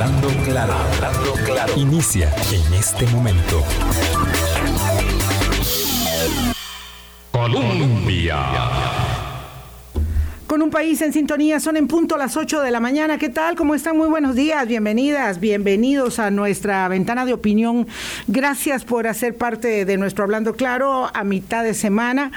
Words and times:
Hablando 0.00 0.28
claro, 0.44 0.74
hablando 0.74 1.32
claro. 1.44 1.72
Inicia 1.76 2.32
en 2.52 2.74
este 2.74 3.04
momento. 3.08 3.64
Colombia. 7.32 9.07
Con 10.48 10.62
un 10.62 10.70
país 10.70 11.02
en 11.02 11.12
sintonía, 11.12 11.60
son 11.60 11.76
en 11.76 11.86
punto 11.86 12.16
las 12.16 12.38
8 12.38 12.62
de 12.62 12.70
la 12.70 12.80
mañana. 12.80 13.18
¿Qué 13.18 13.28
tal? 13.28 13.54
¿Cómo 13.54 13.74
están? 13.74 13.98
Muy 13.98 14.08
buenos 14.08 14.34
días, 14.34 14.66
bienvenidas, 14.66 15.40
bienvenidos 15.40 16.18
a 16.18 16.30
nuestra 16.30 16.88
ventana 16.88 17.26
de 17.26 17.34
opinión. 17.34 17.86
Gracias 18.28 18.82
por 18.86 19.06
hacer 19.06 19.36
parte 19.36 19.84
de 19.84 19.98
nuestro 19.98 20.24
Hablando 20.24 20.54
Claro 20.54 21.10
a 21.12 21.22
mitad 21.22 21.64
de 21.64 21.74
semana 21.74 22.32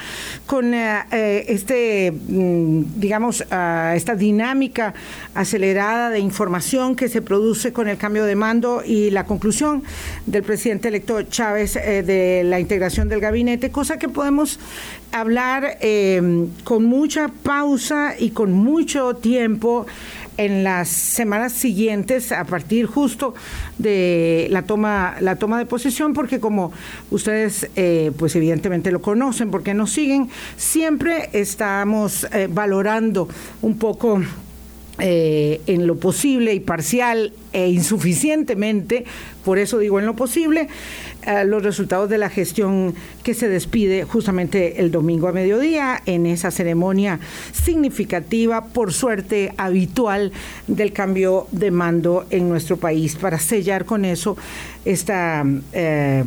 con 0.46 0.74
eh, 0.74 1.04
eh, 1.14 1.46
este, 1.47 2.11
mm, 2.11 3.00
digamos, 3.00 3.46
ah, 3.50 3.93
esta 3.96 4.16
dinámica 4.16 4.93
acelerada 5.34 6.09
de 6.09 6.20
información 6.20 6.98
que 6.98 7.07
se 7.07 7.21
produce 7.21 7.71
con 7.71 7.88
el 7.88 7.96
cambio 7.96 8.25
de 8.25 8.36
mando 8.36 8.84
y 8.86 9.09
la 9.12 9.25
conclusión 9.25 9.84
del 10.25 10.43
presidente 10.43 10.89
electo 10.89 11.21
Chávez 11.21 11.78
eh, 11.78 12.04
de 12.04 12.43
la 12.43 12.59
integración 12.59 13.07
del 13.07 13.21
gabinete, 13.21 13.71
cosa 13.71 13.98
que 13.98 14.09
podemos 14.09 14.59
hablar 15.14 15.78
con 16.64 16.86
mucha 16.86 17.28
pausa 17.28 18.00
y 18.18 18.32
con 18.32 18.54
mucho 18.54 19.15
tiempo 19.15 19.86
en 20.37 20.64
las 20.64 20.87
semanas 20.87 21.51
siguientes 21.54 22.32
a 22.32 22.46
partir 22.46 22.86
justo 22.86 23.33
de 23.78 24.47
la 24.50 24.64
toma 24.64 25.15
la 25.19 25.36
toma 25.36 25.59
de 25.59 25.65
posesión 25.65 26.14
porque 26.14 26.39
como 26.39 26.71
ustedes 27.11 27.69
eh, 27.75 28.11
pues 28.18 28.36
evidentemente 28.36 28.92
lo 28.92 29.01
conocen 29.01 29.51
porque 29.51 29.73
nos 29.73 29.92
siguen 29.92 30.29
siempre 30.57 31.29
estamos 31.33 32.28
eh, 32.31 32.47
valorando 32.50 33.28
un 33.61 33.78
poco 33.78 34.22
eh, 35.03 35.61
en 35.66 35.88
lo 35.88 35.95
posible 35.95 36.53
y 36.53 36.59
parcial 36.59 37.33
e 37.53 37.70
insuficientemente, 37.70 39.06
por 39.44 39.58
eso 39.58 39.80
digo 39.80 40.00
en 40.00 40.06
lo 40.06 40.16
posible, 40.16 40.67
eh, 41.25 41.45
los 41.45 41.64
resultados 41.64 42.09
de 42.09 42.17
la 42.17 42.30
gestión 42.30 42.95
que 43.23 43.33
se 43.33 43.47
despide 43.47 44.03
justamente 44.03 44.81
el 44.81 44.91
domingo 44.91 45.27
a 45.27 45.31
mediodía 45.31 46.02
en 46.05 46.25
esa 46.25 46.52
ceremonia 46.52 47.19
significativa, 47.52 48.66
por 48.66 48.94
suerte 48.94 49.53
habitual, 49.58 50.31
del 50.67 50.94
cambio 50.94 51.47
de 51.52 51.72
mando 51.72 52.25
en 52.30 52.49
nuestro 52.49 52.77
país, 52.77 53.16
para 53.16 53.39
sellar 53.39 53.86
con 53.86 54.05
eso 54.05 54.38
esta 54.83 55.45
eh, 55.73 56.23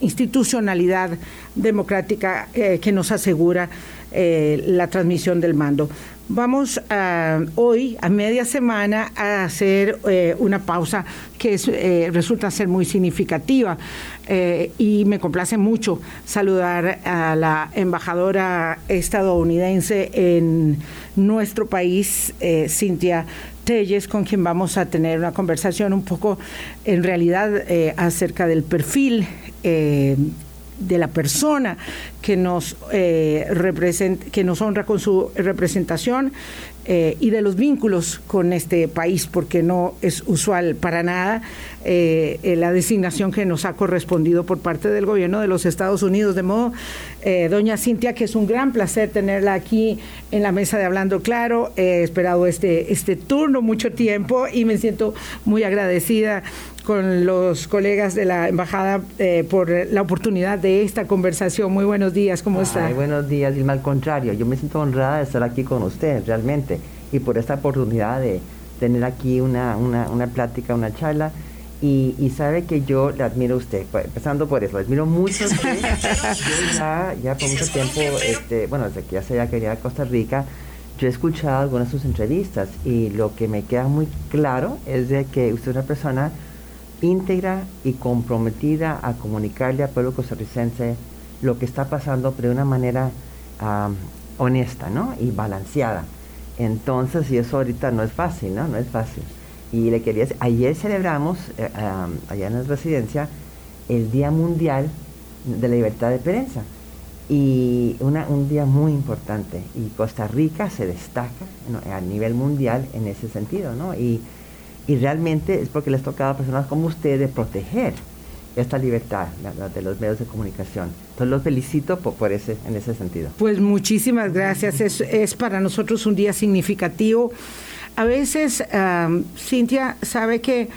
institucionalidad 0.00 1.10
democrática 1.54 2.48
que 2.52 2.92
nos 2.92 3.10
asegura 3.10 3.68
la 4.12 4.86
transmisión 4.88 5.40
del 5.40 5.54
mando. 5.54 5.90
Vamos 6.30 6.78
a, 6.90 7.40
hoy, 7.54 7.96
a 8.02 8.10
media 8.10 8.44
semana, 8.44 9.12
a 9.16 9.44
hacer 9.44 9.98
eh, 10.06 10.36
una 10.38 10.58
pausa 10.58 11.06
que 11.38 11.58
eh, 11.68 12.10
resulta 12.12 12.50
ser 12.50 12.68
muy 12.68 12.84
significativa 12.84 13.78
eh, 14.26 14.70
y 14.76 15.06
me 15.06 15.18
complace 15.20 15.56
mucho 15.56 16.02
saludar 16.26 16.98
a 17.06 17.34
la 17.34 17.70
embajadora 17.74 18.78
estadounidense 18.88 20.10
en 20.12 20.76
nuestro 21.16 21.66
país, 21.66 22.34
Cintia 22.68 23.24
Telles, 23.64 24.06
con 24.06 24.24
quien 24.24 24.44
vamos 24.44 24.76
a 24.76 24.84
tener 24.84 25.18
una 25.18 25.32
conversación 25.32 25.94
un 25.94 26.04
poco, 26.04 26.38
en 26.84 27.04
realidad, 27.04 27.50
acerca 27.96 28.46
del 28.46 28.64
perfil 28.64 29.26
de 30.78 30.98
la 30.98 31.08
persona 31.08 31.76
que 32.22 32.36
nos, 32.36 32.76
eh, 32.92 33.46
que 34.32 34.44
nos 34.44 34.62
honra 34.62 34.84
con 34.84 34.98
su 34.98 35.30
representación 35.34 36.32
eh, 36.84 37.18
y 37.20 37.28
de 37.30 37.42
los 37.42 37.56
vínculos 37.56 38.20
con 38.26 38.54
este 38.54 38.88
país, 38.88 39.26
porque 39.26 39.62
no 39.62 39.94
es 40.00 40.22
usual 40.26 40.74
para 40.74 41.02
nada 41.02 41.42
eh, 41.84 42.54
la 42.56 42.72
designación 42.72 43.30
que 43.30 43.44
nos 43.44 43.66
ha 43.66 43.74
correspondido 43.74 44.44
por 44.44 44.58
parte 44.58 44.88
del 44.88 45.04
gobierno 45.04 45.40
de 45.40 45.48
los 45.48 45.66
Estados 45.66 46.02
Unidos. 46.02 46.34
De 46.34 46.42
modo, 46.42 46.72
doña 47.50 47.76
Cintia, 47.76 48.14
que 48.14 48.24
es 48.24 48.34
un 48.34 48.46
gran 48.46 48.72
placer 48.72 49.10
tenerla 49.10 49.52
aquí 49.52 49.98
en 50.30 50.42
la 50.42 50.50
mesa 50.50 50.78
de 50.78 50.84
Hablando 50.84 51.20
Claro. 51.20 51.72
He 51.76 52.02
esperado 52.02 52.46
este, 52.46 52.90
este 52.90 53.16
turno 53.16 53.60
mucho 53.60 53.92
tiempo 53.92 54.46
y 54.50 54.64
me 54.64 54.78
siento 54.78 55.12
muy 55.44 55.62
agradecida 55.64 56.42
con 56.88 57.26
los 57.26 57.68
colegas 57.68 58.14
de 58.14 58.24
la 58.24 58.48
embajada 58.48 59.02
eh, 59.18 59.46
por 59.50 59.68
la 59.68 60.00
oportunidad 60.00 60.58
de 60.58 60.84
esta 60.84 61.06
conversación. 61.06 61.70
Muy 61.70 61.84
buenos 61.84 62.14
días, 62.14 62.42
¿cómo 62.42 62.62
está? 62.62 62.88
Buenos 62.94 63.28
días, 63.28 63.54
y 63.58 63.68
al 63.68 63.82
contrario, 63.82 64.32
yo 64.32 64.46
me 64.46 64.56
siento 64.56 64.80
honrada 64.80 65.18
de 65.18 65.24
estar 65.24 65.42
aquí 65.42 65.64
con 65.64 65.82
usted, 65.82 66.24
realmente, 66.26 66.80
y 67.12 67.18
por 67.18 67.36
esta 67.36 67.56
oportunidad 67.56 68.22
de 68.22 68.40
tener 68.80 69.04
aquí 69.04 69.38
una, 69.42 69.76
una, 69.76 70.08
una 70.08 70.28
plática, 70.28 70.74
una 70.74 70.94
charla. 70.94 71.30
Y, 71.82 72.32
sabe 72.34 72.64
que 72.64 72.80
yo 72.80 73.10
le 73.10 73.22
admiro 73.22 73.56
a 73.56 73.58
usted, 73.58 73.84
pues, 73.92 74.06
empezando 74.06 74.48
por 74.48 74.64
eso, 74.64 74.78
le 74.78 74.84
admiro 74.84 75.04
mucho 75.04 75.44
a 75.44 75.48
usted. 75.48 75.78
yo 75.82 76.74
ya, 76.74 77.14
ya 77.22 77.34
por 77.34 77.50
mucho 77.50 77.66
tiempo, 77.66 78.00
este, 78.26 78.66
bueno, 78.66 78.86
desde 78.86 79.02
que 79.02 79.16
ya 79.16 79.22
se 79.22 79.34
había 79.34 79.50
querido 79.50 79.72
a 79.72 79.76
Costa 79.76 80.04
Rica, 80.04 80.46
yo 80.98 81.06
he 81.06 81.10
escuchado 81.10 81.58
algunas 81.58 81.88
de 81.88 81.98
sus 81.98 82.06
entrevistas 82.06 82.70
y 82.86 83.10
lo 83.10 83.36
que 83.36 83.46
me 83.46 83.62
queda 83.62 83.88
muy 83.88 84.08
claro 84.30 84.78
es 84.86 85.10
de 85.10 85.26
que 85.26 85.52
usted 85.52 85.72
es 85.72 85.76
una 85.76 85.84
persona 85.84 86.32
íntegra 87.00 87.64
y 87.84 87.92
comprometida 87.92 88.98
a 89.02 89.14
comunicarle 89.14 89.84
al 89.84 89.90
pueblo 89.90 90.12
costarricense 90.12 90.96
lo 91.42 91.58
que 91.58 91.64
está 91.64 91.88
pasando, 91.88 92.32
pero 92.32 92.48
de 92.48 92.54
una 92.54 92.64
manera 92.64 93.10
honesta, 94.38 94.88
¿no? 94.90 95.14
Y 95.20 95.30
balanceada. 95.30 96.04
Entonces, 96.58 97.30
y 97.30 97.38
eso 97.38 97.58
ahorita 97.58 97.90
no 97.90 98.02
es 98.02 98.12
fácil, 98.12 98.54
¿no? 98.54 98.66
No 98.66 98.76
es 98.78 98.88
fácil. 98.88 99.22
Y 99.72 99.90
le 99.90 100.02
quería 100.02 100.24
decir, 100.24 100.36
ayer 100.40 100.74
celebramos, 100.74 101.38
eh, 101.56 101.68
allá 102.28 102.46
en 102.46 102.54
la 102.54 102.62
residencia, 102.62 103.28
el 103.88 104.10
Día 104.10 104.30
Mundial 104.30 104.88
de 105.44 105.68
la 105.68 105.74
Libertad 105.74 106.10
de 106.10 106.18
Prensa. 106.18 106.62
Y 107.28 107.96
una, 108.00 108.26
un 108.28 108.48
día 108.48 108.64
muy 108.64 108.92
importante. 108.92 109.62
Y 109.74 109.88
Costa 109.90 110.26
Rica 110.26 110.70
se 110.70 110.86
destaca 110.86 111.44
a 111.92 112.00
nivel 112.00 112.34
mundial 112.34 112.88
en 112.94 113.06
ese 113.06 113.28
sentido, 113.28 113.74
¿no? 113.74 113.94
Y 113.94 114.22
y 114.88 114.96
realmente 114.96 115.60
es 115.60 115.68
porque 115.68 115.90
les 115.90 116.02
toca 116.02 116.30
a 116.30 116.36
personas 116.36 116.66
como 116.66 116.86
ustedes 116.86 117.30
proteger 117.30 117.92
esta 118.56 118.78
libertad 118.78 119.28
de 119.74 119.82
los 119.82 120.00
medios 120.00 120.18
de 120.18 120.24
comunicación. 120.24 120.88
Entonces 121.10 121.28
los 121.28 121.42
felicito 121.42 122.00
por, 122.00 122.32
ese, 122.32 122.56
en 122.66 122.74
ese 122.74 122.94
sentido. 122.94 123.30
Pues 123.38 123.60
muchísimas 123.60 124.32
gracias. 124.32 124.80
Es, 124.80 125.34
para 125.34 125.60
nosotros 125.60 126.06
un 126.06 126.16
día 126.16 126.32
significativo. 126.32 127.30
A 127.94 128.04
veces, 128.04 128.64
Cintia 129.36 129.96
sabe 130.02 130.40
que 130.40 130.68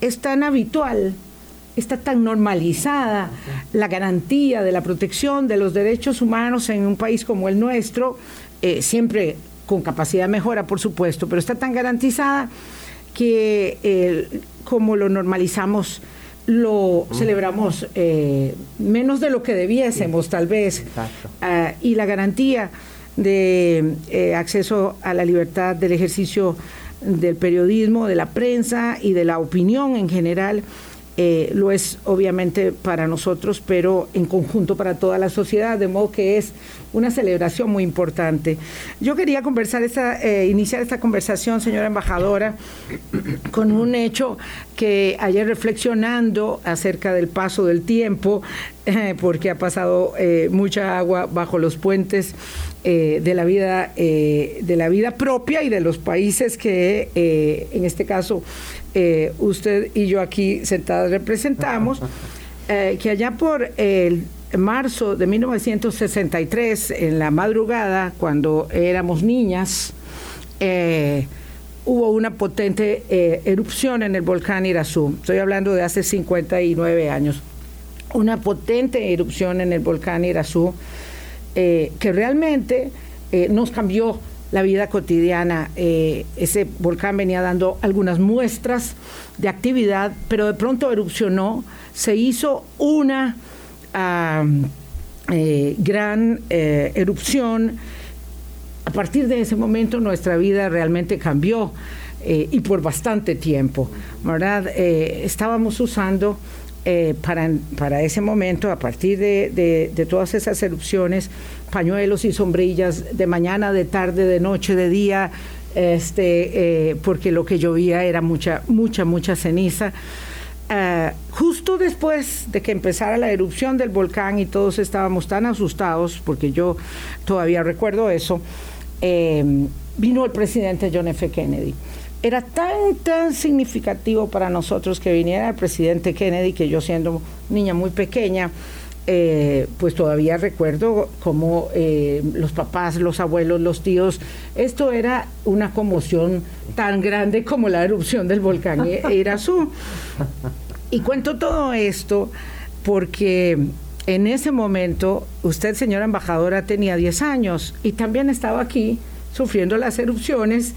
es 0.00 0.18
tan 0.18 0.42
habitual, 0.42 1.14
está 1.76 1.96
tan 1.96 2.24
normalizada 2.24 3.30
la 3.72 3.88
garantía 3.88 4.62
de 4.62 4.72
la 4.72 4.82
protección 4.82 5.48
de 5.48 5.56
los 5.56 5.72
derechos 5.72 6.20
humanos 6.20 6.68
en 6.68 6.86
un 6.86 6.96
país 6.96 7.24
como 7.24 7.48
el 7.48 7.58
nuestro, 7.58 8.18
eh, 8.62 8.82
siempre 8.82 9.36
con 9.70 9.82
capacidad 9.82 10.24
de 10.24 10.28
mejora, 10.32 10.66
por 10.66 10.80
supuesto, 10.80 11.28
pero 11.28 11.38
está 11.38 11.54
tan 11.54 11.72
garantizada 11.72 12.48
que 13.14 13.78
eh, 13.84 14.40
como 14.64 14.96
lo 14.96 15.08
normalizamos, 15.08 16.02
lo 16.46 17.06
celebramos 17.14 17.86
eh, 17.94 18.56
menos 18.80 19.20
de 19.20 19.30
lo 19.30 19.44
que 19.44 19.54
debiésemos, 19.54 20.28
tal 20.28 20.48
vez. 20.48 20.82
Ah, 21.40 21.74
y 21.80 21.94
la 21.94 22.04
garantía 22.04 22.70
de 23.16 23.94
eh, 24.08 24.34
acceso 24.34 24.96
a 25.02 25.14
la 25.14 25.24
libertad 25.24 25.76
del 25.76 25.92
ejercicio 25.92 26.56
del 27.00 27.36
periodismo, 27.36 28.08
de 28.08 28.16
la 28.16 28.26
prensa 28.26 28.98
y 29.00 29.12
de 29.12 29.24
la 29.24 29.38
opinión 29.38 29.94
en 29.94 30.08
general 30.08 30.64
eh, 31.22 31.50
lo 31.52 31.70
es 31.70 31.98
obviamente 32.06 32.72
para 32.72 33.06
nosotros, 33.06 33.60
pero 33.60 34.08
en 34.14 34.24
conjunto 34.24 34.74
para 34.74 34.94
toda 34.94 35.18
la 35.18 35.28
sociedad, 35.28 35.76
de 35.76 35.86
modo 35.86 36.10
que 36.10 36.38
es 36.38 36.54
una 36.94 37.10
celebración 37.10 37.68
muy 37.68 37.82
importante. 37.82 38.56
Yo 39.00 39.16
quería 39.16 39.42
conversar 39.42 39.82
esta, 39.82 40.18
eh, 40.22 40.48
iniciar 40.48 40.80
esta 40.80 40.98
conversación, 40.98 41.60
señora 41.60 41.88
embajadora, 41.88 42.56
con 43.50 43.70
un 43.70 43.94
hecho 43.94 44.38
que 44.76 45.18
ayer 45.20 45.46
reflexionando 45.46 46.62
acerca 46.64 47.12
del 47.12 47.28
paso 47.28 47.66
del 47.66 47.82
tiempo, 47.82 48.40
eh, 48.86 49.14
porque 49.20 49.50
ha 49.50 49.58
pasado 49.58 50.14
mucha 50.50 50.98
agua 50.98 51.26
bajo 51.30 51.58
los 51.58 51.76
puentes 51.76 52.34
de 52.82 53.32
la 53.34 53.44
vida 53.44 53.92
de 53.94 54.74
la 54.76 54.88
vida 54.88 55.16
propia 55.16 55.62
y 55.62 55.68
de 55.68 55.80
los 55.80 55.98
países 55.98 56.56
que 56.56 57.10
en 57.14 57.84
este 57.84 58.06
caso 58.06 58.42
eh, 58.94 59.32
usted 59.38 59.90
y 59.94 60.06
yo 60.06 60.20
aquí 60.20 60.66
sentadas 60.66 61.10
representamos, 61.10 62.00
eh, 62.68 62.98
que 63.00 63.10
allá 63.10 63.32
por 63.32 63.70
el 63.76 64.24
marzo 64.58 65.14
de 65.14 65.26
1963, 65.28 66.90
en 66.90 67.18
la 67.20 67.30
madrugada, 67.30 68.12
cuando 68.18 68.68
éramos 68.72 69.22
niñas, 69.22 69.92
eh, 70.58 71.28
hubo 71.84 72.10
una 72.10 72.34
potente 72.34 73.04
erupción 73.44 74.02
en 74.02 74.16
el 74.16 74.22
volcán 74.22 74.66
Irazú. 74.66 75.14
Estoy 75.20 75.38
hablando 75.38 75.72
de 75.72 75.82
hace 75.82 76.02
59 76.02 77.10
años. 77.10 77.42
Una 78.12 78.38
potente 78.38 79.12
erupción 79.12 79.60
en 79.60 79.72
el 79.72 79.80
volcán 79.80 80.24
Irazú 80.24 80.74
que 81.54 82.12
realmente 82.12 82.90
nos 83.50 83.70
cambió 83.70 84.20
la 84.52 84.62
vida 84.62 84.88
cotidiana. 84.88 85.70
Eh, 85.76 86.26
ese 86.36 86.66
volcán 86.78 87.16
venía 87.16 87.40
dando 87.40 87.78
algunas 87.82 88.18
muestras 88.18 88.94
de 89.38 89.48
actividad, 89.48 90.12
pero 90.28 90.46
de 90.46 90.54
pronto 90.54 90.90
erupcionó, 90.90 91.64
se 91.94 92.16
hizo 92.16 92.64
una 92.78 93.36
eh, 95.32 95.74
gran 95.78 96.40
eh, 96.50 96.92
erupción. 96.94 97.78
A 98.84 98.90
partir 98.90 99.28
de 99.28 99.40
ese 99.40 99.56
momento 99.56 100.00
nuestra 100.00 100.36
vida 100.36 100.68
realmente 100.68 101.18
cambió 101.18 101.72
y 102.22 102.60
por 102.60 102.82
bastante 102.82 103.34
tiempo, 103.34 103.90
¿verdad? 104.22 104.68
estábamos 104.76 105.80
usando 105.80 106.38
eh, 106.86 107.14
para, 107.20 107.50
para, 107.76 108.00
ese 108.02 108.22
momento, 108.22 108.70
a 108.70 108.76
partir 108.76 109.18
de, 109.18 109.90
de, 109.94 110.06
todas 110.06 110.32
esas 110.32 110.62
erupciones, 110.62 111.30
pañuelos 111.70 112.24
y 112.24 112.32
sombrillas 112.32 113.18
de 113.18 113.26
mañana, 113.26 113.70
de 113.70 113.84
tarde, 113.84 114.24
de 114.24 114.40
noche, 114.40 114.74
de 114.74 114.88
día, 114.88 115.30
este, 115.74 116.90
eh, 116.90 116.96
porque 116.96 117.32
lo 117.32 117.44
que 117.44 117.58
llovía 117.58 118.04
era 118.04 118.22
mucha, 118.22 118.62
mucha, 118.66 119.04
mucha 119.04 119.36
ceniza. 119.36 119.92
Eh, 120.70 121.10
justo 121.32 121.76
después 121.76 122.46
de 122.50 122.62
que 122.62 122.72
empezara 122.72 123.18
la 123.18 123.30
erupción 123.30 123.76
del 123.76 123.90
volcán 123.90 124.38
y 124.38 124.46
todos 124.46 124.78
estábamos 124.78 125.28
tan 125.28 125.44
asustados, 125.44 126.22
porque 126.24 126.50
yo 126.50 126.78
todavía 127.26 127.62
recuerdo 127.62 128.08
eso, 128.08 128.40
vino 129.02 130.24
el 130.24 130.30
presidente 130.30 130.90
John 130.94 131.08
F. 131.08 131.30
Kennedy 131.30 131.74
era 132.22 132.42
tan, 132.42 132.96
tan 133.02 133.34
significativo 133.34 134.28
para 134.28 134.50
nosotros 134.50 135.00
que 135.00 135.12
viniera 135.12 135.48
el 135.48 135.54
presidente 135.54 136.14
Kennedy, 136.14 136.52
que 136.52 136.68
yo 136.68 136.80
siendo 136.80 137.22
niña 137.48 137.72
muy 137.72 137.90
pequeña, 137.90 138.50
eh, 139.06 139.66
pues 139.78 139.94
todavía 139.94 140.36
recuerdo 140.36 141.08
cómo 141.20 141.68
eh, 141.74 142.22
los 142.34 142.52
papás, 142.52 142.96
los 142.96 143.20
abuelos, 143.20 143.60
los 143.60 143.82
tíos, 143.82 144.20
esto 144.54 144.92
era 144.92 145.26
una 145.44 145.72
conmoción 145.72 146.44
tan 146.74 147.00
grande 147.00 147.42
como 147.42 147.68
la 147.68 147.82
erupción 147.82 148.28
del 148.28 148.40
volcán 148.40 148.86
Irazú. 149.10 149.70
Y 150.90 151.00
cuento 151.00 151.38
todo 151.38 151.72
esto 151.72 152.30
porque 152.84 153.58
en 154.06 154.26
ese 154.26 154.50
momento 154.50 155.26
usted, 155.42 155.74
señora 155.74 156.04
embajadora, 156.04 156.66
tenía 156.66 156.96
10 156.96 157.22
años 157.22 157.74
y 157.82 157.92
también 157.92 158.28
estaba 158.28 158.60
aquí 158.60 158.98
sufriendo 159.32 159.76
las 159.76 159.98
erupciones 159.98 160.74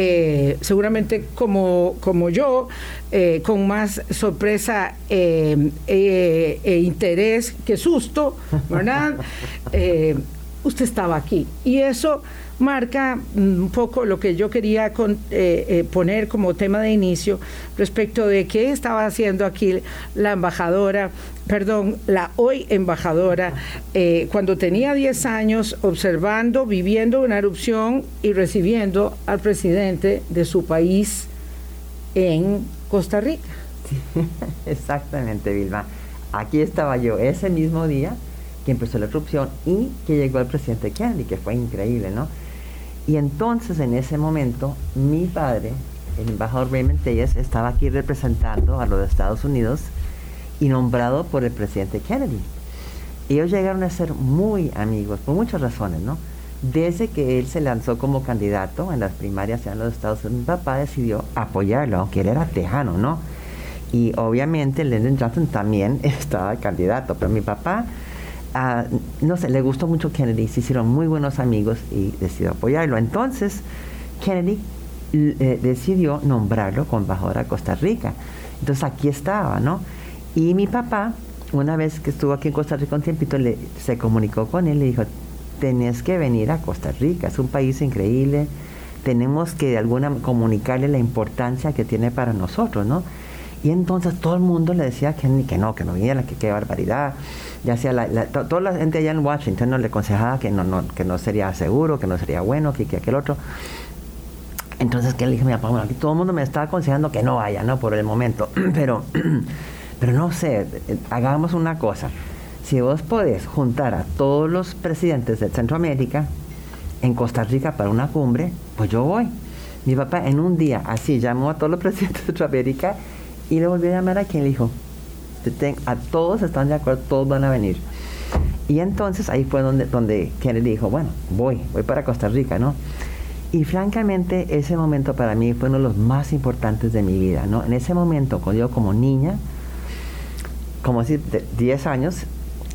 eh, 0.00 0.58
seguramente 0.60 1.24
como, 1.34 1.96
como 1.98 2.30
yo, 2.30 2.68
eh, 3.10 3.42
con 3.44 3.66
más 3.66 4.00
sorpresa 4.10 4.94
eh, 5.10 5.72
e 5.88 6.78
interés 6.84 7.52
que 7.66 7.76
susto, 7.76 8.36
¿verdad? 8.68 9.16
usted 10.62 10.84
estaba 10.84 11.16
aquí. 11.16 11.48
Y 11.64 11.78
eso 11.78 12.22
marca 12.58 13.18
un 13.36 13.70
poco 13.72 14.04
lo 14.04 14.18
que 14.18 14.34
yo 14.34 14.50
quería 14.50 14.92
poner 15.92 16.28
como 16.28 16.54
tema 16.54 16.80
de 16.80 16.90
inicio 16.90 17.38
respecto 17.76 18.26
de 18.26 18.46
qué 18.46 18.72
estaba 18.72 19.06
haciendo 19.06 19.46
aquí 19.46 19.80
la 20.14 20.32
embajadora 20.32 21.10
perdón, 21.48 21.96
la 22.06 22.30
hoy 22.36 22.66
embajadora, 22.68 23.54
eh, 23.94 24.28
cuando 24.30 24.56
tenía 24.56 24.94
10 24.94 25.26
años, 25.26 25.76
observando, 25.82 26.66
viviendo 26.66 27.22
una 27.22 27.38
erupción 27.38 28.04
y 28.22 28.34
recibiendo 28.34 29.16
al 29.26 29.40
presidente 29.40 30.22
de 30.28 30.44
su 30.44 30.66
país 30.66 31.26
en 32.14 32.64
Costa 32.90 33.20
Rica. 33.20 33.48
exactamente, 34.66 35.52
Vilma. 35.52 35.86
Aquí 36.32 36.60
estaba 36.60 36.98
yo 36.98 37.18
ese 37.18 37.48
mismo 37.48 37.88
día 37.88 38.14
que 38.66 38.72
empezó 38.72 38.98
la 38.98 39.06
erupción 39.06 39.48
y 39.64 39.88
que 40.06 40.18
llegó 40.18 40.38
el 40.40 40.46
presidente 40.46 40.90
Kennedy, 40.90 41.24
que 41.24 41.38
fue 41.38 41.54
increíble, 41.54 42.10
¿no? 42.10 42.28
Y 43.08 43.16
entonces 43.16 43.80
en 43.80 43.94
ese 43.94 44.18
momento 44.18 44.76
mi 44.94 45.24
padre, 45.24 45.72
el 46.18 46.28
embajador 46.28 46.70
Raymond 46.70 47.02
Telles, 47.02 47.36
estaba 47.36 47.68
aquí 47.68 47.88
representando 47.88 48.80
a 48.80 48.86
los 48.86 49.08
Estados 49.08 49.44
Unidos 49.44 49.80
y 50.60 50.68
nombrado 50.68 51.24
por 51.24 51.42
el 51.42 51.50
presidente 51.50 52.00
Kennedy. 52.00 52.38
Ellos 53.30 53.50
llegaron 53.50 53.82
a 53.82 53.88
ser 53.88 54.12
muy 54.12 54.70
amigos 54.76 55.20
por 55.20 55.34
muchas 55.34 55.62
razones, 55.62 56.02
¿no? 56.02 56.18
Desde 56.60 57.08
que 57.08 57.38
él 57.38 57.46
se 57.46 57.62
lanzó 57.62 57.96
como 57.96 58.22
candidato 58.22 58.92
en 58.92 59.00
las 59.00 59.12
primarias 59.12 59.66
en 59.66 59.78
los 59.78 59.94
Estados 59.94 60.24
Unidos, 60.24 60.40
mi 60.40 60.44
papá 60.44 60.76
decidió 60.76 61.24
apoyarlo, 61.34 62.00
aunque 62.00 62.20
él 62.20 62.28
era 62.28 62.44
tejano, 62.44 62.98
¿no? 62.98 63.20
Y 63.90 64.12
obviamente 64.18 64.84
Lyndon 64.84 65.16
Johnson 65.18 65.46
también 65.46 66.00
estaba 66.02 66.56
candidato, 66.56 67.14
pero 67.14 67.30
mi 67.30 67.40
papá, 67.40 67.86
no 69.20 69.36
sé, 69.36 69.48
le 69.48 69.60
gustó 69.60 69.86
mucho 69.86 70.12
Kennedy, 70.12 70.48
se 70.48 70.60
hicieron 70.60 70.88
muy 70.88 71.06
buenos 71.06 71.38
amigos 71.38 71.78
y 71.90 72.12
decidió 72.20 72.52
apoyarlo. 72.52 72.96
Entonces, 72.96 73.62
Kennedy 74.24 74.58
eh, 75.12 75.58
decidió 75.62 76.20
nombrarlo 76.22 76.84
como 76.84 77.02
embajador 77.02 77.38
a 77.38 77.44
Costa 77.44 77.74
Rica. 77.74 78.12
Entonces 78.60 78.84
aquí 78.84 79.08
estaba, 79.08 79.60
¿no? 79.60 79.80
Y 80.34 80.54
mi 80.54 80.66
papá, 80.66 81.14
una 81.52 81.76
vez 81.76 82.00
que 82.00 82.10
estuvo 82.10 82.32
aquí 82.32 82.48
en 82.48 82.54
Costa 82.54 82.76
Rica 82.76 82.96
un 82.96 83.02
tiempito, 83.02 83.38
le, 83.38 83.56
se 83.80 83.96
comunicó 83.96 84.46
con 84.46 84.66
él 84.66 84.78
le 84.78 84.86
dijo, 84.86 85.04
tenés 85.60 86.02
que 86.02 86.18
venir 86.18 86.50
a 86.50 86.58
Costa 86.58 86.92
Rica, 86.92 87.28
es 87.28 87.38
un 87.38 87.48
país 87.48 87.80
increíble, 87.80 88.46
tenemos 89.02 89.52
que 89.52 89.70
de 89.70 89.78
alguna 89.78 90.10
comunicarle 90.22 90.88
la 90.88 90.98
importancia 90.98 91.72
que 91.72 91.84
tiene 91.84 92.10
para 92.10 92.32
nosotros, 92.32 92.86
¿no? 92.86 93.02
Y 93.64 93.70
entonces 93.70 94.14
todo 94.20 94.34
el 94.34 94.40
mundo 94.40 94.72
le 94.74 94.84
decía 94.84 95.14
que, 95.14 95.28
que 95.46 95.58
no, 95.58 95.74
que 95.74 95.84
no 95.84 95.94
viniera, 95.94 96.22
que 96.22 96.34
qué 96.34 96.52
barbaridad. 96.52 97.14
Ya 97.64 97.76
sea 97.76 97.92
la, 97.92 98.26
toda 98.26 98.60
la 98.60 98.72
gente 98.74 98.98
allá 98.98 99.10
en 99.10 99.24
Washington 99.24 99.70
no 99.70 99.78
le 99.78 99.88
aconsejaba 99.88 100.38
que 100.38 100.50
no, 100.50 100.84
que 100.94 101.04
no 101.04 101.18
sería 101.18 101.52
seguro, 101.54 101.98
que 101.98 102.06
no 102.06 102.18
sería 102.18 102.40
bueno, 102.40 102.72
que, 102.72 102.86
que 102.86 102.98
aquel 102.98 103.16
otro. 103.16 103.36
Entonces 104.78 105.14
que 105.14 105.26
le 105.26 105.32
dije 105.32 105.44
mi 105.44 105.54
bueno, 105.54 105.78
aquí 105.78 105.94
todo 105.94 106.12
el 106.12 106.18
mundo 106.18 106.32
me 106.32 106.42
está 106.42 106.62
aconsejando 106.62 107.10
que 107.10 107.24
no 107.24 107.36
vaya, 107.36 107.64
¿no? 107.64 107.78
Por 107.80 107.94
el 107.94 108.04
momento. 108.04 108.48
Pero 108.74 109.02
Pero 110.00 110.12
no 110.12 110.32
sé, 110.32 110.66
hagamos 111.10 111.54
una 111.54 111.78
cosa. 111.78 112.10
Si 112.64 112.80
vos 112.80 113.02
podés 113.02 113.46
juntar 113.46 113.94
a 113.94 114.04
todos 114.16 114.48
los 114.48 114.74
presidentes 114.74 115.40
de 115.40 115.48
Centroamérica 115.48 116.26
en 117.02 117.14
Costa 117.14 117.42
Rica 117.44 117.72
para 117.72 117.90
una 117.90 118.08
cumbre, 118.08 118.52
pues 118.76 118.90
yo 118.90 119.02
voy. 119.04 119.28
Mi 119.86 119.96
papá 119.96 120.26
en 120.26 120.38
un 120.38 120.56
día 120.56 120.82
así 120.84 121.18
llamó 121.18 121.50
a 121.50 121.54
todos 121.54 121.70
los 121.70 121.80
presidentes 121.82 122.22
de 122.22 122.26
Centroamérica 122.26 122.96
y 123.50 123.60
le 123.60 123.66
volvió 123.66 123.90
a 123.90 123.94
llamar 123.94 124.18
a 124.18 124.24
quien 124.24 124.44
le 124.44 124.50
dijo, 124.50 124.70
a 125.86 125.96
todos 125.96 126.42
están 126.42 126.68
de 126.68 126.74
acuerdo, 126.74 127.02
todos 127.08 127.28
van 127.28 127.44
a 127.44 127.50
venir. 127.50 127.78
Y 128.68 128.80
entonces 128.80 129.30
ahí 129.30 129.44
fue 129.44 129.62
donde, 129.62 129.86
donde 129.86 130.30
Kennedy 130.40 130.70
dijo, 130.70 130.90
bueno, 130.90 131.08
voy, 131.30 131.60
voy 131.72 131.82
para 131.82 132.04
Costa 132.04 132.28
Rica, 132.28 132.58
¿no? 132.58 132.74
Y 133.50 133.64
francamente 133.64 134.58
ese 134.58 134.76
momento 134.76 135.14
para 135.14 135.34
mí 135.34 135.54
fue 135.54 135.70
uno 135.70 135.78
de 135.78 135.84
los 135.84 135.96
más 135.96 136.32
importantes 136.34 136.92
de 136.92 137.02
mi 137.02 137.18
vida, 137.18 137.46
¿no? 137.46 137.64
En 137.64 137.72
ese 137.72 137.94
momento, 137.94 138.40
cuando 138.40 138.60
yo 138.60 138.70
como 138.70 138.92
niña, 138.92 139.36
como 140.82 141.00
decir, 141.00 141.22
10 141.56 141.86
años 141.86 142.24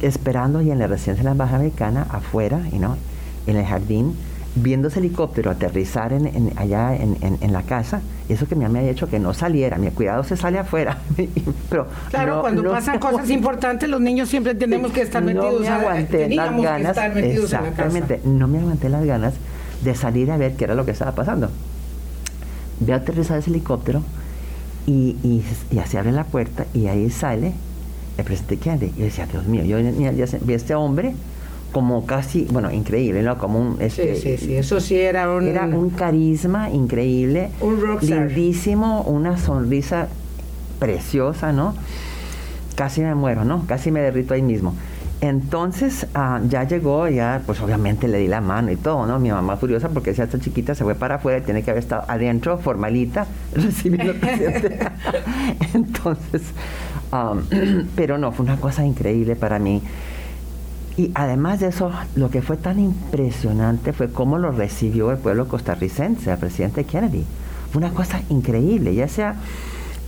esperando 0.01 0.62
y 0.62 0.71
en 0.71 0.79
la 0.79 0.88
residencia 0.88 1.21
de 1.21 1.25
la 1.25 1.31
Embajada 1.31 1.57
Americana, 1.57 2.07
afuera, 2.09 2.59
no, 2.74 2.97
en 3.45 3.57
el 3.57 3.65
jardín, 3.65 4.15
viendo 4.55 4.88
ese 4.88 5.00
helicóptero 5.00 5.50
aterrizar 5.50 6.13
en, 6.13 6.53
allá 6.57 6.95
en, 6.95 7.53
la 7.53 7.63
casa, 7.63 8.01
eso 8.29 8.48
que 8.48 8.55
me 8.55 8.65
había 8.65 8.81
hecho 8.83 9.10
que 9.10 9.19
no 9.19 9.33
saliera, 9.33 9.77
mi 9.77 9.89
cuidado 9.89 10.24
se 10.24 10.38
sale 10.38 10.60
afuera. 10.60 11.00
Pero 11.69 11.88
claro, 12.10 12.41
cuando 12.41 12.63
pasan 12.72 13.00
cosas 13.00 13.29
importantes, 13.29 13.89
los 13.89 14.00
niños 14.00 14.29
siempre 14.29 14.53
tenemos 14.55 14.91
que 14.91 15.01
estar 15.01 15.24
metidos, 15.24 15.53
no 15.53 15.60
me 15.60 15.67
aguanté 15.69 16.29
las 16.29 16.62
ganas, 16.62 16.98
exactamente, 17.17 18.22
no 18.24 18.48
me 18.48 18.60
aguanté 18.60 18.89
las 18.89 19.05
ganas 19.05 19.33
de 19.83 19.95
salir 19.95 20.31
a 20.31 20.38
ver 20.38 20.55
qué 20.55 20.65
era 20.65 20.75
lo 20.75 20.86
que 20.86 20.91
estaba 20.91 21.13
pasando. 21.13 21.50
Veo 22.79 22.95
aterrizar 22.95 23.38
ese 23.39 23.50
helicóptero 23.50 24.03
y, 24.86 25.17
y, 25.24 25.43
y 25.72 25.79
así 25.79 25.98
abre 25.98 26.12
la 26.12 26.25
puerta 26.25 26.65
y 26.74 26.88
ahí 26.88 27.10
sale 27.10 27.53
el 28.17 28.24
presidente 28.24 28.57
Kennedy. 28.57 28.93
Yo 28.98 29.05
decía, 29.05 29.25
Dios 29.25 29.45
mío, 29.45 29.63
yo 29.63 29.77
vi 30.41 30.53
a 30.53 30.55
este 30.55 30.75
hombre 30.75 31.15
como 31.73 32.05
casi, 32.05 32.47
bueno, 32.49 32.71
increíble, 32.71 33.21
¿no? 33.23 33.37
Como 33.37 33.59
un... 33.59 33.81
Este, 33.81 34.15
sí, 34.15 34.37
sí, 34.37 34.45
sí, 34.45 34.55
eso 34.55 34.79
sí 34.79 34.95
era 34.95 35.29
un... 35.29 35.47
Era 35.47 35.65
un 35.65 35.89
carisma 35.89 36.69
increíble. 36.69 37.49
Un 37.59 37.81
rockstar. 37.81 38.27
Lindísimo, 38.27 39.01
una 39.01 39.37
sonrisa 39.37 40.07
preciosa, 40.79 41.51
¿no? 41.51 41.73
Casi 42.75 43.01
me 43.01 43.15
muero, 43.15 43.43
¿no? 43.43 43.65
Casi 43.67 43.91
me 43.91 43.99
derrito 44.01 44.33
ahí 44.33 44.41
mismo. 44.41 44.75
Entonces 45.19 46.05
ah, 46.15 46.41
ya 46.49 46.65
llegó, 46.65 47.07
ya 47.07 47.41
pues 47.45 47.61
obviamente 47.61 48.09
le 48.09 48.17
di 48.17 48.27
la 48.27 48.41
mano 48.41 48.71
y 48.71 48.75
todo, 48.75 49.05
¿no? 49.05 49.19
Mi 49.19 49.31
mamá 49.31 49.55
furiosa 49.55 49.87
porque 49.89 50.13
si 50.13 50.21
esta 50.21 50.37
chiquita 50.37 50.75
se 50.75 50.83
fue 50.83 50.95
para 50.95 51.15
afuera 51.15 51.39
y 51.39 51.41
tiene 51.41 51.63
que 51.63 51.71
haber 51.71 51.81
estado 51.81 52.03
adentro, 52.09 52.57
formalita, 52.57 53.25
recibiendo 53.53 54.11
al 54.11 54.19
presidente. 54.19 54.79
Entonces, 55.73 56.41
pero 57.95 58.17
no, 58.17 58.31
fue 58.31 58.45
una 58.45 58.57
cosa 58.57 58.85
increíble 58.85 59.35
para 59.35 59.59
mí. 59.59 59.81
Y 60.95 61.12
además 61.15 61.59
de 61.59 61.67
eso, 61.67 61.91
lo 62.15 62.29
que 62.29 62.41
fue 62.41 62.57
tan 62.57 62.79
impresionante 62.79 63.93
fue 63.93 64.12
cómo 64.12 64.38
lo 64.38 64.51
recibió 64.51 65.12
el 65.12 65.17
pueblo 65.17 65.47
costarricense, 65.47 66.31
el 66.31 66.38
presidente 66.38 66.83
Kennedy. 66.83 67.25
Fue 67.71 67.79
una 67.79 67.93
cosa 67.93 68.21
increíble, 68.29 68.93
ya 68.93 69.07
sea 69.07 69.35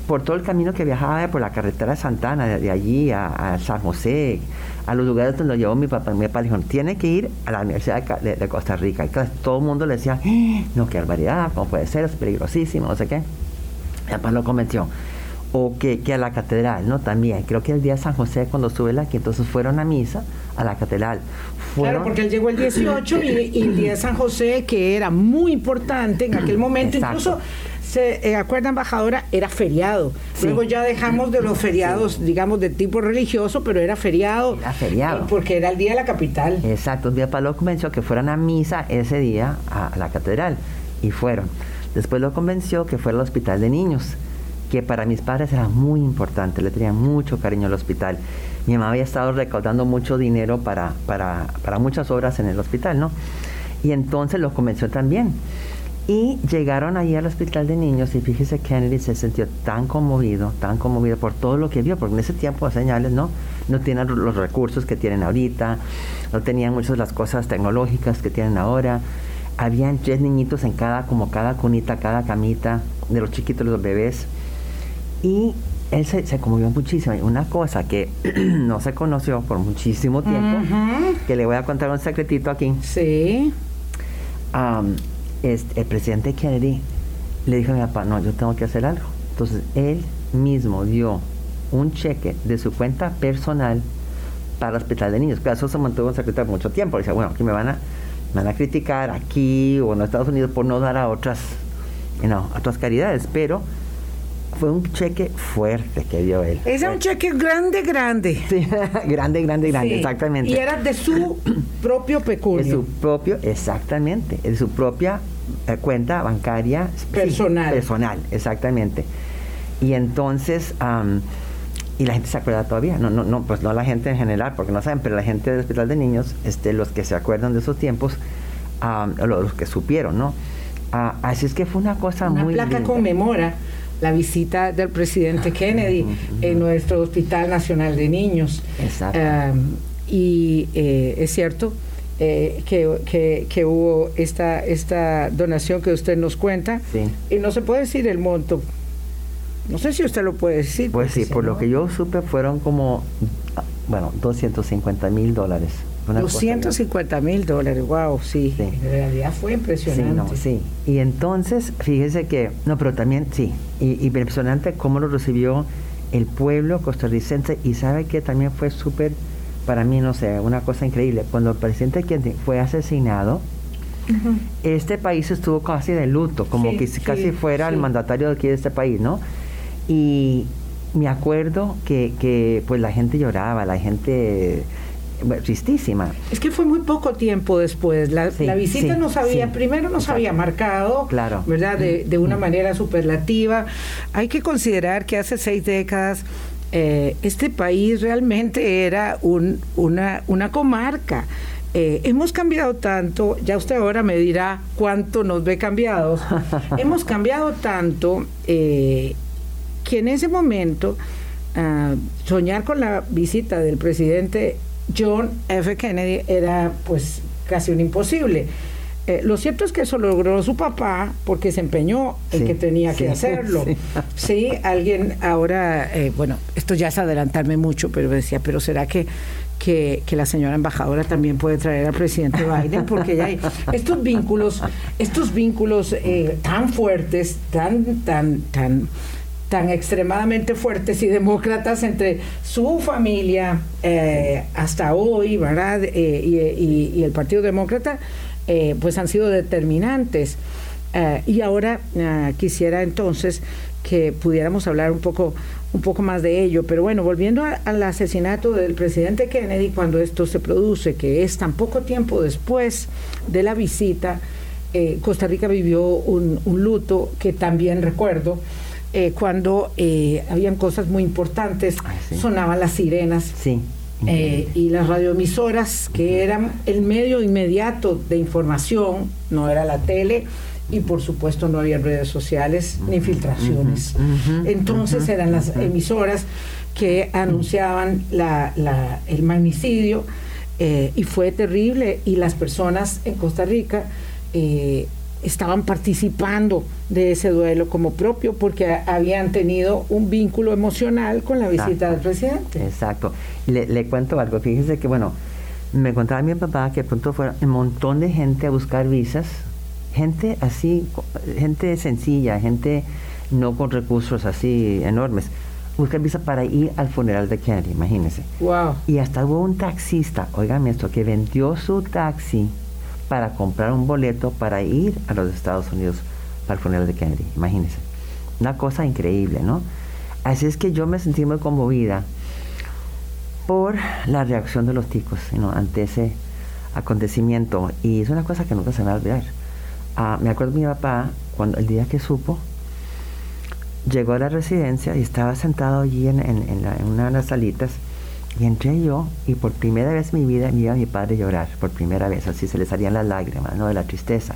por 0.08 0.22
todo 0.22 0.36
el 0.36 0.44
camino 0.44 0.74
que 0.74 0.86
viajaba 0.86 1.28
por 1.30 1.42
la 1.42 1.50
carretera 1.50 1.94
de 1.94 1.98
Santana, 1.98 2.46
de, 2.46 2.70
allí 2.70 3.12
a, 3.12 3.58
San 3.60 3.82
José, 3.82 4.40
a 4.86 4.94
los 4.94 5.06
lugares 5.06 5.36
donde 5.36 5.56
lo 5.56 5.60
llevó 5.60 5.76
mi 5.76 5.88
papá. 5.88 6.12
Mi 6.12 6.28
papá 6.28 6.44
dijo, 6.44 6.60
tiene 6.60 6.96
que 6.98 7.08
ir 7.08 7.32
a 7.48 7.52
la 7.52 7.62
Universidad 7.62 8.04
de, 8.20 8.48
Costa 8.48 8.76
Rica. 8.76 9.06
Y 9.06 9.10
todo 9.42 9.58
el 9.58 9.64
mundo 9.64 9.88
le 9.88 9.96
decía, 9.96 10.20
no, 10.76 10.88
qué 10.88 11.00
barbaridad, 11.00 11.52
¿cómo 11.56 11.68
puede 11.68 11.88
ser? 11.88 12.06
Es 12.06 12.12
peligrosísimo, 12.12 12.88
no 12.88 12.96
sé 12.96 13.08
qué. 13.08 13.24
Mi 14.06 14.12
papá 14.12 14.30
lo 14.30 14.44
convenció. 14.44 14.88
O 15.52 15.76
que, 15.80 16.02
que, 16.02 16.14
a 16.14 16.18
la 16.20 16.32
catedral, 16.32 16.88
¿no? 16.88 17.00
También. 17.00 17.44
Creo 17.44 17.64
que 17.64 17.72
el 17.72 17.82
día 17.82 17.96
de 17.96 18.02
San 18.02 18.14
José, 18.14 18.48
cuando 18.52 18.68
estuve 18.68 19.00
aquí, 19.00 19.18
entonces 19.18 19.48
fueron 19.48 19.80
a 19.80 19.86
misa 19.86 20.24
a 20.56 20.64
la 20.64 20.76
catedral. 20.76 21.22
Claro, 21.76 22.04
porque 22.04 22.22
él 22.22 22.30
llegó 22.30 22.50
el 22.50 22.56
18 22.56 23.24
y, 23.24 23.62
el 23.62 23.76
día 23.76 23.92
de 23.92 23.98
San 23.98 24.16
José, 24.16 24.64
que 24.66 24.96
era 24.96 25.10
muy 25.10 25.52
importante 25.52 26.26
en 26.26 26.36
aquel 26.36 26.58
momento, 26.58 26.98
incluso 26.98 27.40
se 27.96 28.28
eh, 28.28 28.36
acuerda 28.36 28.70
embajadora, 28.70 29.26
era 29.32 29.48
feriado. 29.48 30.12
Luego 30.42 30.64
ya 30.64 30.82
dejamos 30.82 31.32
de 31.32 31.42
los 31.42 31.58
feriados, 31.58 32.24
digamos, 32.24 32.60
de 32.60 32.70
tipo 32.70 33.00
religioso, 33.00 33.64
pero 33.64 33.80
era 33.80 33.96
feriado. 33.96 34.58
Era 34.60 34.74
feriado. 34.74 35.22
Eh, 35.22 35.28
porque 35.30 35.56
era 35.56 35.70
el 35.70 35.78
día 35.78 35.92
de 35.92 35.96
la 35.96 36.06
capital. 36.06 36.60
Exacto. 36.66 37.08
Un 37.08 37.16
día 37.16 37.30
Pablo 37.30 37.56
convenció 37.56 37.92
que 37.92 38.02
fueran 38.02 38.28
a 38.28 38.36
misa 38.36 38.86
ese 38.90 39.20
día 39.20 39.58
a, 39.72 39.92
la 39.98 40.10
catedral. 40.10 40.58
Y 41.02 41.12
fueron. 41.12 41.48
Después 41.94 42.22
lo 42.22 42.34
convenció 42.34 42.86
que 42.86 42.98
fuera 42.98 43.18
al 43.18 43.24
hospital 43.24 43.62
de 43.62 43.70
niños, 43.70 44.16
que 44.70 44.84
para 44.84 45.06
mis 45.06 45.22
padres 45.22 45.54
era 45.54 45.70
muy 45.70 46.02
importante, 46.02 46.62
le 46.62 46.72
tenía 46.72 46.92
mucho 46.92 47.40
cariño 47.40 47.68
al 47.68 47.74
hospital. 47.74 48.18
Mi 48.68 48.74
mamá 48.74 48.90
había 48.90 49.04
estado 49.04 49.32
recaudando 49.32 49.86
mucho 49.86 50.18
dinero 50.18 50.60
para, 50.60 50.94
para, 51.06 51.48
para 51.64 51.80
muchas 51.80 52.10
obras 52.12 52.40
en 52.40 52.48
el 52.48 52.60
hospital, 52.60 53.00
¿no? 53.00 53.12
Y 53.84 53.92
entonces 53.92 54.40
lo 54.40 54.54
convenció 54.54 54.90
también. 54.90 55.34
Y 56.08 56.38
llegaron 56.52 56.98
ahí 56.98 57.16
al 57.16 57.26
hospital 57.26 57.66
de 57.66 57.76
niños 57.76 58.14
y 58.14 58.22
fíjese 58.22 58.60
Kennedy 58.60 59.00
se 59.00 59.16
sintió 59.16 59.48
tan 59.64 59.88
conmovido, 59.88 60.54
tan 60.60 60.78
conmovido 60.78 61.18
por 61.18 61.34
todo 61.34 61.58
lo 61.58 61.72
que 61.72 61.82
vio, 61.82 61.98
porque 61.98 62.14
en 62.14 62.20
ese 62.20 62.34
tiempo 62.34 62.70
señales 62.70 63.12
no, 63.12 63.32
no 63.68 63.80
tienen 63.80 64.08
los 64.08 64.36
recursos 64.36 64.86
que 64.86 64.96
tienen 64.96 65.24
ahorita, 65.24 65.80
no 66.32 66.42
tenían 66.42 66.76
muchas 66.76 66.92
de 66.92 66.98
las 66.98 67.12
cosas 67.12 67.48
tecnológicas 67.48 68.22
que 68.22 68.30
tienen 68.30 68.60
ahora. 68.60 69.02
Habían 69.58 69.98
tres 69.98 70.22
niñitos 70.22 70.64
en 70.64 70.74
cada, 70.74 71.08
como 71.08 71.32
cada 71.32 71.56
cunita, 71.56 71.98
cada 71.98 72.22
camita, 72.22 72.82
de 73.10 73.22
los 73.22 73.32
chiquitos, 73.32 73.66
los 73.66 73.82
bebés. 73.82 74.28
Y 75.24 75.56
él 75.92 76.06
se, 76.06 76.26
se 76.26 76.40
conmovió 76.40 76.70
muchísimo. 76.70 77.16
Una 77.22 77.46
cosa 77.46 77.88
que 77.88 78.10
no 78.38 78.80
se 78.82 78.94
conoció 78.94 79.42
por 79.42 79.60
muchísimo 79.60 80.24
tiempo, 80.24 80.58
que 81.28 81.36
le 81.36 81.46
voy 81.46 81.56
a 81.56 81.64
contar 81.64 81.90
un 81.90 82.00
secretito 82.00 82.50
aquí. 82.50 82.74
Sí 82.82 83.54
el 85.44 85.86
presidente 85.86 86.34
Kennedy 86.34 86.82
le 87.46 87.58
dijo 87.58 87.72
a 87.72 87.76
mi 87.76 87.82
papá, 87.82 88.06
no, 88.06 88.20
yo 88.20 88.34
tengo 88.34 88.56
que 88.56 88.66
hacer 88.66 88.86
algo. 88.86 89.06
Entonces 89.32 89.62
él 89.76 90.04
mismo 90.34 90.86
dio 90.86 91.20
un 91.72 91.92
cheque 91.92 92.36
de 92.46 92.58
su 92.58 92.72
cuenta 92.72 93.12
personal 93.12 93.82
para 94.60 94.72
el 94.72 94.78
hospital 94.78 95.12
de 95.12 95.20
niños. 95.20 95.40
Claro, 95.40 95.58
eso 95.58 95.68
se 95.68 95.78
mantuvo 95.78 96.10
en 96.10 96.16
secreto 96.16 96.46
mucho 96.46 96.70
tiempo. 96.72 96.98
Dice, 96.98 97.12
bueno, 97.12 97.32
aquí 97.32 97.44
me 97.44 97.52
van 97.52 97.70
a, 97.70 97.78
van 98.34 98.48
a 98.48 98.54
criticar 98.54 99.12
aquí 99.12 99.80
o 99.80 99.94
en 99.94 100.02
Estados 100.02 100.30
Unidos 100.30 100.52
por 100.52 100.66
no 100.66 100.80
dar 100.80 100.98
a 100.98 101.10
otras, 101.10 101.40
no, 102.24 102.50
otras 102.56 102.78
caridades, 102.78 103.28
pero 103.32 103.62
fue 104.60 104.72
un 104.72 104.84
cheque 104.94 105.30
fuerte 105.30 106.06
que 106.06 106.24
dio 106.24 106.44
él. 106.44 106.60
Es 106.66 106.82
un 106.84 107.00
cheque 107.00 107.32
grande, 107.34 107.82
grande. 107.82 108.42
Sí, 108.50 108.68
grande, 109.08 109.42
grande, 109.42 109.72
grande, 109.72 109.96
exactamente. 109.96 110.50
Y 110.50 110.56
era 110.56 110.82
de 110.82 110.94
su 110.94 111.38
propio 111.82 112.22
peculio. 112.22 112.64
De 112.64 112.72
su 112.72 112.86
propio, 112.86 113.38
exactamente, 113.42 114.38
de 114.38 114.56
su 114.56 114.70
propia 114.70 115.20
eh, 115.68 115.78
cuenta 115.78 116.22
bancaria 116.24 116.88
personal. 117.12 117.74
personal, 117.74 118.20
exactamente. 118.32 119.06
Y 119.82 119.94
entonces, 119.94 120.74
y 121.98 122.06
la 122.06 122.14
gente 122.14 122.30
se 122.30 122.38
acuerda 122.38 122.64
todavía, 122.64 122.98
no, 122.98 123.10
no, 123.10 123.24
no, 123.24 123.44
pues 123.44 123.62
no 123.62 123.74
la 123.74 123.84
gente 123.84 124.10
en 124.10 124.18
general, 124.18 124.54
porque 124.56 124.72
no 124.72 124.82
saben, 124.82 125.00
pero 125.00 125.16
la 125.16 125.24
gente 125.24 125.52
del 125.52 125.60
Hospital 125.62 125.88
de 125.88 125.96
Niños, 125.96 126.36
este, 126.46 126.72
los 126.72 126.90
que 126.90 127.04
se 127.04 127.16
acuerdan 127.16 127.54
de 127.54 127.60
esos 127.60 127.78
tiempos, 127.78 128.18
los, 129.18 129.54
que 129.54 129.66
supieron, 129.66 130.18
¿no? 130.18 130.34
Ah, 130.92 131.16
así 131.24 131.46
es 131.46 131.54
que 131.54 131.66
fue 131.66 131.82
una 131.82 131.96
cosa 131.96 132.30
una 132.30 132.44
muy. 132.44 132.54
placa 132.54 132.84
conmemora 132.84 133.56
la 134.02 134.12
visita 134.12 134.72
del 134.72 134.90
presidente 134.90 135.52
Kennedy 135.52 136.06
en 136.42 136.60
nuestro 136.60 137.02
Hospital 137.02 137.50
Nacional 137.50 137.96
de 137.96 138.10
Niños. 138.10 138.62
Exacto. 138.82 139.20
y 140.08 140.68
eh, 140.74 141.16
es 141.18 141.32
cierto, 141.34 141.74
eh, 142.20 142.64
que, 142.66 143.46
que, 143.50 143.66
hubo 143.66 144.10
esta, 144.16 144.64
esta 144.64 145.30
donación 145.30 145.82
que 145.82 145.92
usted 145.92 146.18
nos 146.18 146.38
cuenta. 146.38 146.82
Y 147.30 147.36
no 147.36 147.52
se 147.52 147.62
puede 147.62 147.82
decir 147.82 148.08
el 148.08 148.20
monto. 148.20 148.62
No 149.68 149.78
sé 149.80 149.94
si 149.94 150.04
usted 150.04 150.24
lo 150.24 150.34
puede 150.34 150.58
decir. 150.58 150.92
Pues 150.92 151.12
sí, 151.12 151.26
por 151.26 151.44
lo 151.44 151.58
que 151.58 151.68
yo 151.68 151.90
supe 151.90 152.22
fueron 152.22 152.60
como, 152.60 153.04
bueno, 153.88 154.14
250 154.22 155.10
mil 155.10 155.34
dólares. 155.34 155.72
250 156.14 157.22
mil 157.22 157.46
dólares, 157.46 157.86
wow, 157.86 158.20
sí. 158.22 158.54
En 158.58 158.82
realidad 158.82 159.34
fue 159.34 159.54
impresionante. 159.54 160.38
Sí, 160.38 160.62
Y 160.86 161.00
entonces, 161.00 161.74
fíjese 161.80 162.28
que, 162.28 162.52
no, 162.66 162.78
pero 162.78 162.94
también, 162.94 163.28
sí, 163.32 163.52
y, 163.80 164.06
impresionante 164.06 164.74
cómo 164.74 165.00
lo 165.00 165.08
recibió 165.08 165.66
el 166.12 166.26
pueblo 166.26 166.80
costarricense 166.80 167.58
y 167.64 167.74
sabe 167.74 168.06
que 168.06 168.22
también 168.22 168.52
fue 168.52 168.70
súper 168.70 169.14
para 169.66 169.84
mí, 169.84 170.00
no 170.00 170.14
sé, 170.14 170.40
una 170.40 170.62
cosa 170.62 170.86
increíble. 170.86 171.24
Cuando 171.32 171.52
el 171.52 171.58
presidente 171.58 172.04
Kennedy 172.04 172.36
fue 172.46 172.60
asesinado, 172.60 173.42
este 174.62 175.00
país 175.00 175.32
estuvo 175.32 175.62
casi 175.62 175.92
de 175.92 176.06
luto, 176.06 176.46
como 176.46 176.78
que 176.78 176.88
casi 177.04 177.32
fuera 177.32 177.68
el 177.70 177.78
mandatario 177.78 178.28
de 178.28 178.34
aquí 178.36 178.48
de 178.48 178.54
este 178.54 178.70
país, 178.70 179.02
¿no? 179.02 179.20
Y 179.88 180.46
me 180.94 181.08
acuerdo 181.08 181.76
que, 181.86 182.14
que 182.20 182.64
pues 182.68 182.80
la 182.80 182.92
gente 182.92 183.18
lloraba, 183.18 183.66
la 183.66 183.80
gente 183.80 184.64
tristísima. 185.44 186.12
Es 186.32 186.40
que 186.40 186.52
fue 186.52 186.66
muy 186.66 186.80
poco 186.80 187.14
tiempo 187.14 187.60
después. 187.60 188.12
La, 188.12 188.30
visita 188.30 188.96
nos 188.98 189.18
había, 189.18 189.52
primero 189.52 189.90
nos 189.90 190.10
había 190.10 190.34
marcado, 190.34 191.08
claro. 191.08 191.44
¿verdad? 191.46 191.78
De, 191.78 192.04
de 192.06 192.18
una 192.18 192.38
manera 192.38 192.74
superlativa. 192.74 193.66
Hay 194.14 194.28
que 194.28 194.42
considerar 194.42 195.06
que 195.06 195.18
hace 195.18 195.38
seis 195.38 195.66
décadas 195.66 196.24
eh, 196.78 197.16
este 197.22 197.50
país 197.50 198.02
realmente 198.02 198.86
era 198.86 199.18
una, 199.22 200.24
una 200.28 200.52
comarca. 200.52 201.26
Eh, 201.74 202.02
hemos 202.04 202.34
cambiado 202.34 202.76
tanto, 202.76 203.38
ya 203.44 203.56
usted 203.56 203.76
ahora 203.76 204.04
me 204.04 204.18
dirá 204.18 204.62
cuánto 204.76 205.24
nos 205.24 205.46
ve 205.46 205.58
cambiados, 205.58 206.22
hemos 206.78 207.06
cambiado 207.06 207.54
tanto 207.54 208.26
eh, 208.48 209.16
que 209.86 210.00
en 210.00 210.10
ese 210.10 210.28
momento 210.28 210.98
ah, 211.56 211.96
soñar 212.26 212.66
con 212.66 212.82
la 212.82 213.04
visita 213.10 213.60
del 213.60 213.78
presidente 213.78 214.58
John 214.98 215.32
F. 215.50 215.76
Kennedy 215.78 216.24
era 216.28 216.72
pues 216.86 217.22
casi 217.48 217.72
un 217.72 217.80
imposible. 217.80 218.48
Eh, 219.08 219.22
lo 219.24 219.38
cierto 219.38 219.66
es 219.66 219.72
que 219.72 219.82
eso 219.82 220.00
lo 220.00 220.08
logró 220.08 220.42
su 220.42 220.56
papá 220.56 221.14
porque 221.26 221.52
se 221.52 221.60
empeñó 221.60 222.18
en 222.32 222.48
que 222.48 222.56
tenía 222.56 222.96
que 222.96 223.10
hacerlo. 223.12 223.64
Sí. 224.16 224.52
alguien 224.64 225.18
ahora, 225.22 225.96
eh, 225.96 226.12
bueno, 226.16 226.38
esto 226.56 226.74
ya 226.74 226.88
es 226.88 226.98
adelantarme 226.98 227.56
mucho, 227.56 227.92
pero 227.92 228.10
decía, 228.10 228.40
pero 228.40 228.60
¿será 228.60 228.88
que, 228.88 229.06
que, 229.60 230.02
la 230.12 230.26
señora 230.26 230.56
embajadora 230.56 231.04
también 231.04 231.38
puede 231.38 231.60
traer 231.60 231.86
al 231.86 231.94
presidente 231.94 232.44
Biden? 232.44 232.86
Porque 232.88 233.16
ya 233.16 233.26
hay 233.26 233.40
estos 233.74 234.02
vínculos, 234.02 234.64
estos 234.98 235.36
vínculos 235.36 235.94
eh, 235.94 236.40
tan 236.42 236.70
fuertes, 236.74 237.38
tan, 237.52 238.02
tan, 238.02 238.42
tan 238.42 238.88
tan 239.50 239.70
extremadamente 239.70 240.56
fuertes 240.56 241.04
y 241.04 241.08
demócratas 241.08 241.84
entre 241.84 242.20
su 242.44 242.80
familia 242.80 243.62
hasta 244.56 244.96
hoy, 244.96 245.38
¿verdad? 245.38 245.82
y, 245.84 247.04
el 247.04 247.12
Partido 247.12 247.42
Demócrata 247.42 248.00
eh, 248.48 248.76
pues 248.80 248.98
han 248.98 249.08
sido 249.08 249.30
determinantes. 249.30 250.38
Eh, 250.94 251.24
y 251.26 251.42
ahora 251.42 251.80
eh, 251.96 252.34
quisiera 252.38 252.84
entonces 252.84 253.42
que 253.84 254.14
pudiéramos 254.14 254.68
hablar 254.68 254.92
un 254.92 255.00
poco, 255.00 255.34
un 255.74 255.82
poco 255.82 256.02
más 256.02 256.22
de 256.22 256.44
ello. 256.44 256.64
Pero 256.64 256.84
bueno, 256.84 257.04
volviendo 257.04 257.44
al 257.44 257.84
asesinato 257.84 258.52
del 258.52 258.76
presidente 258.76 259.28
Kennedy, 259.30 259.70
cuando 259.70 260.00
esto 260.00 260.26
se 260.26 260.40
produce, 260.40 260.96
que 260.96 261.24
es 261.24 261.38
tan 261.38 261.54
poco 261.54 261.82
tiempo 261.82 262.22
después 262.22 262.88
de 263.28 263.44
la 263.44 263.54
visita, 263.54 264.20
Costa 265.00 265.26
Rica 265.26 265.48
vivió 265.48 265.82
un, 265.84 266.42
luto 266.46 267.10
que 267.18 267.32
también 267.32 267.82
recuerdo. 267.82 268.40
Cuando 269.16 269.72
habían 270.30 270.56
cosas 270.56 270.88
muy 270.88 271.04
importantes, 271.04 271.78
ah, 271.84 271.94
sonaban 272.20 272.60
las 272.60 272.72
sirenas. 272.72 273.34
Sí 273.38 273.60
eh, 274.08 274.50
y 274.54 274.70
las 274.70 274.88
radioemisoras, 274.88 275.90
que 275.92 276.24
eran 276.24 276.52
el 276.66 276.82
medio 276.82 277.22
inmediato 277.22 278.00
de 278.10 278.18
información, 278.18 279.10
no 279.30 279.50
era 279.50 279.66
la 279.66 279.80
tele, 279.80 280.26
y 280.70 280.82
por 280.82 281.02
supuesto 281.02 281.48
no 281.48 281.60
había 281.60 281.78
redes 281.78 282.08
sociales 282.08 282.80
ni 282.88 283.00
filtraciones. 283.00 283.96
Entonces 284.46 285.08
eran 285.10 285.32
las 285.32 285.56
emisoras 285.56 286.26
que 286.74 287.10
anunciaban 287.14 288.04
el 288.12 289.24
magnicidio 289.24 290.04
eh, 290.58 290.92
y 290.96 291.04
fue 291.04 291.32
terrible 291.32 292.00
y 292.06 292.16
las 292.16 292.34
personas 292.34 293.02
en 293.06 293.16
Costa 293.16 293.46
Rica 293.46 293.86
eh, 294.34 294.88
estaban 295.26 295.64
participando 295.64 296.64
de 296.90 297.12
ese 297.12 297.30
duelo 297.30 297.68
como 297.68 297.94
propio 297.94 298.34
porque 298.34 298.78
habían 298.86 299.32
tenido 299.32 299.86
un 299.90 300.10
vínculo 300.10 300.54
emocional 300.54 301.24
con 301.24 301.40
la 301.40 301.50
visita 301.50 301.92
del 301.92 302.00
presidente. 302.00 302.64
Exacto. 302.64 303.14
Le, 303.48 303.66
le 303.66 303.86
cuento 303.88 304.20
algo. 304.20 304.40
Fíjese 304.40 304.80
que, 304.80 304.88
bueno, 304.88 305.12
me 305.74 305.94
contaba 305.94 306.22
mi 306.22 306.36
papá 306.36 306.72
que 306.72 306.84
de 306.84 306.88
pronto 306.88 307.14
fue 307.14 307.32
un 307.42 307.50
montón 307.50 308.00
de 308.00 308.10
gente 308.10 308.48
a 308.48 308.50
buscar 308.50 308.88
visas, 308.88 309.28
gente 309.94 310.38
así, 310.42 310.88
gente 311.38 311.76
sencilla, 311.78 312.40
gente 312.40 312.84
no 313.32 313.56
con 313.56 313.72
recursos 313.72 314.26
así 314.26 314.82
enormes, 314.84 315.30
buscar 315.78 316.00
visas 316.00 316.22
para 316.22 316.46
ir 316.46 316.72
al 316.78 316.88
funeral 316.88 317.28
de 317.28 317.40
Kennedy, 317.40 317.72
imagínense. 317.72 318.24
Wow. 318.40 318.76
Y 318.88 319.00
hasta 319.00 319.26
hubo 319.26 319.42
un 319.42 319.58
taxista, 319.58 320.28
oigan 320.34 320.68
esto, 320.68 320.90
que 320.92 321.04
vendió 321.04 321.56
su 321.58 321.82
taxi 321.82 322.50
para 323.10 323.36
comprar 323.36 323.72
un 323.72 323.88
boleto 323.88 324.32
para 324.32 324.62
ir 324.62 324.98
a 325.08 325.14
los 325.14 325.34
Estados 325.34 325.72
Unidos 325.72 325.98
para 326.48 326.58
el 326.58 326.64
funeral 326.64 326.88
de 326.88 326.94
Kennedy, 326.94 327.26
imagínense. 327.36 327.78
Una 328.40 328.58
cosa 328.58 328.86
increíble, 328.86 329.42
¿no? 329.42 329.62
Así 330.24 330.46
es 330.46 330.58
que 330.58 330.72
yo 330.72 330.88
me 330.88 331.00
sentí 331.00 331.26
muy 331.26 331.38
conmovida 331.38 332.04
por 333.48 333.76
la 334.08 334.24
reacción 334.24 334.66
de 334.66 334.74
los 334.74 334.88
ticos 334.88 335.20
ante 335.54 335.84
ese 335.84 336.14
acontecimiento. 336.74 337.72
Y 337.84 338.02
es 338.02 338.10
una 338.10 338.24
cosa 338.24 338.46
que 338.46 338.56
nunca 338.56 338.72
se 338.72 338.82
me 338.82 338.88
va 338.88 338.94
a 338.94 338.96
olvidar. 338.96 339.24
Ah, 339.96 340.18
me 340.22 340.30
acuerdo 340.30 340.54
de 340.54 340.60
mi 340.60 340.66
papá, 340.66 341.10
cuando 341.38 341.58
el 341.58 341.68
día 341.68 341.86
que 341.86 342.00
supo, 342.00 342.38
llegó 343.90 344.14
a 344.14 344.20
la 344.20 344.30
residencia 344.30 344.96
y 344.96 345.02
estaba 345.02 345.36
sentado 345.36 345.82
allí 345.82 346.08
en, 346.08 346.20
una 346.86 347.06
de 347.06 347.12
las 347.12 347.28
salitas. 347.28 347.72
Y 348.40 348.46
entré 348.46 348.82
yo 348.82 349.08
y 349.28 349.36
por 349.36 349.54
primera 349.54 349.94
vez 349.94 350.14
en 350.14 350.20
mi 350.20 350.26
vida 350.26 350.52
vi 350.52 350.68
a 350.68 350.74
mi 350.74 350.86
padre 350.86 351.16
llorar, 351.16 351.48
por 351.60 351.70
primera 351.70 352.10
vez, 352.10 352.28
así 352.28 352.48
se 352.48 352.58
le 352.58 352.66
salían 352.66 352.94
las 352.94 353.06
lágrimas, 353.06 353.56
¿no? 353.56 353.68
De 353.68 353.74
la 353.74 353.84
tristeza. 353.84 354.36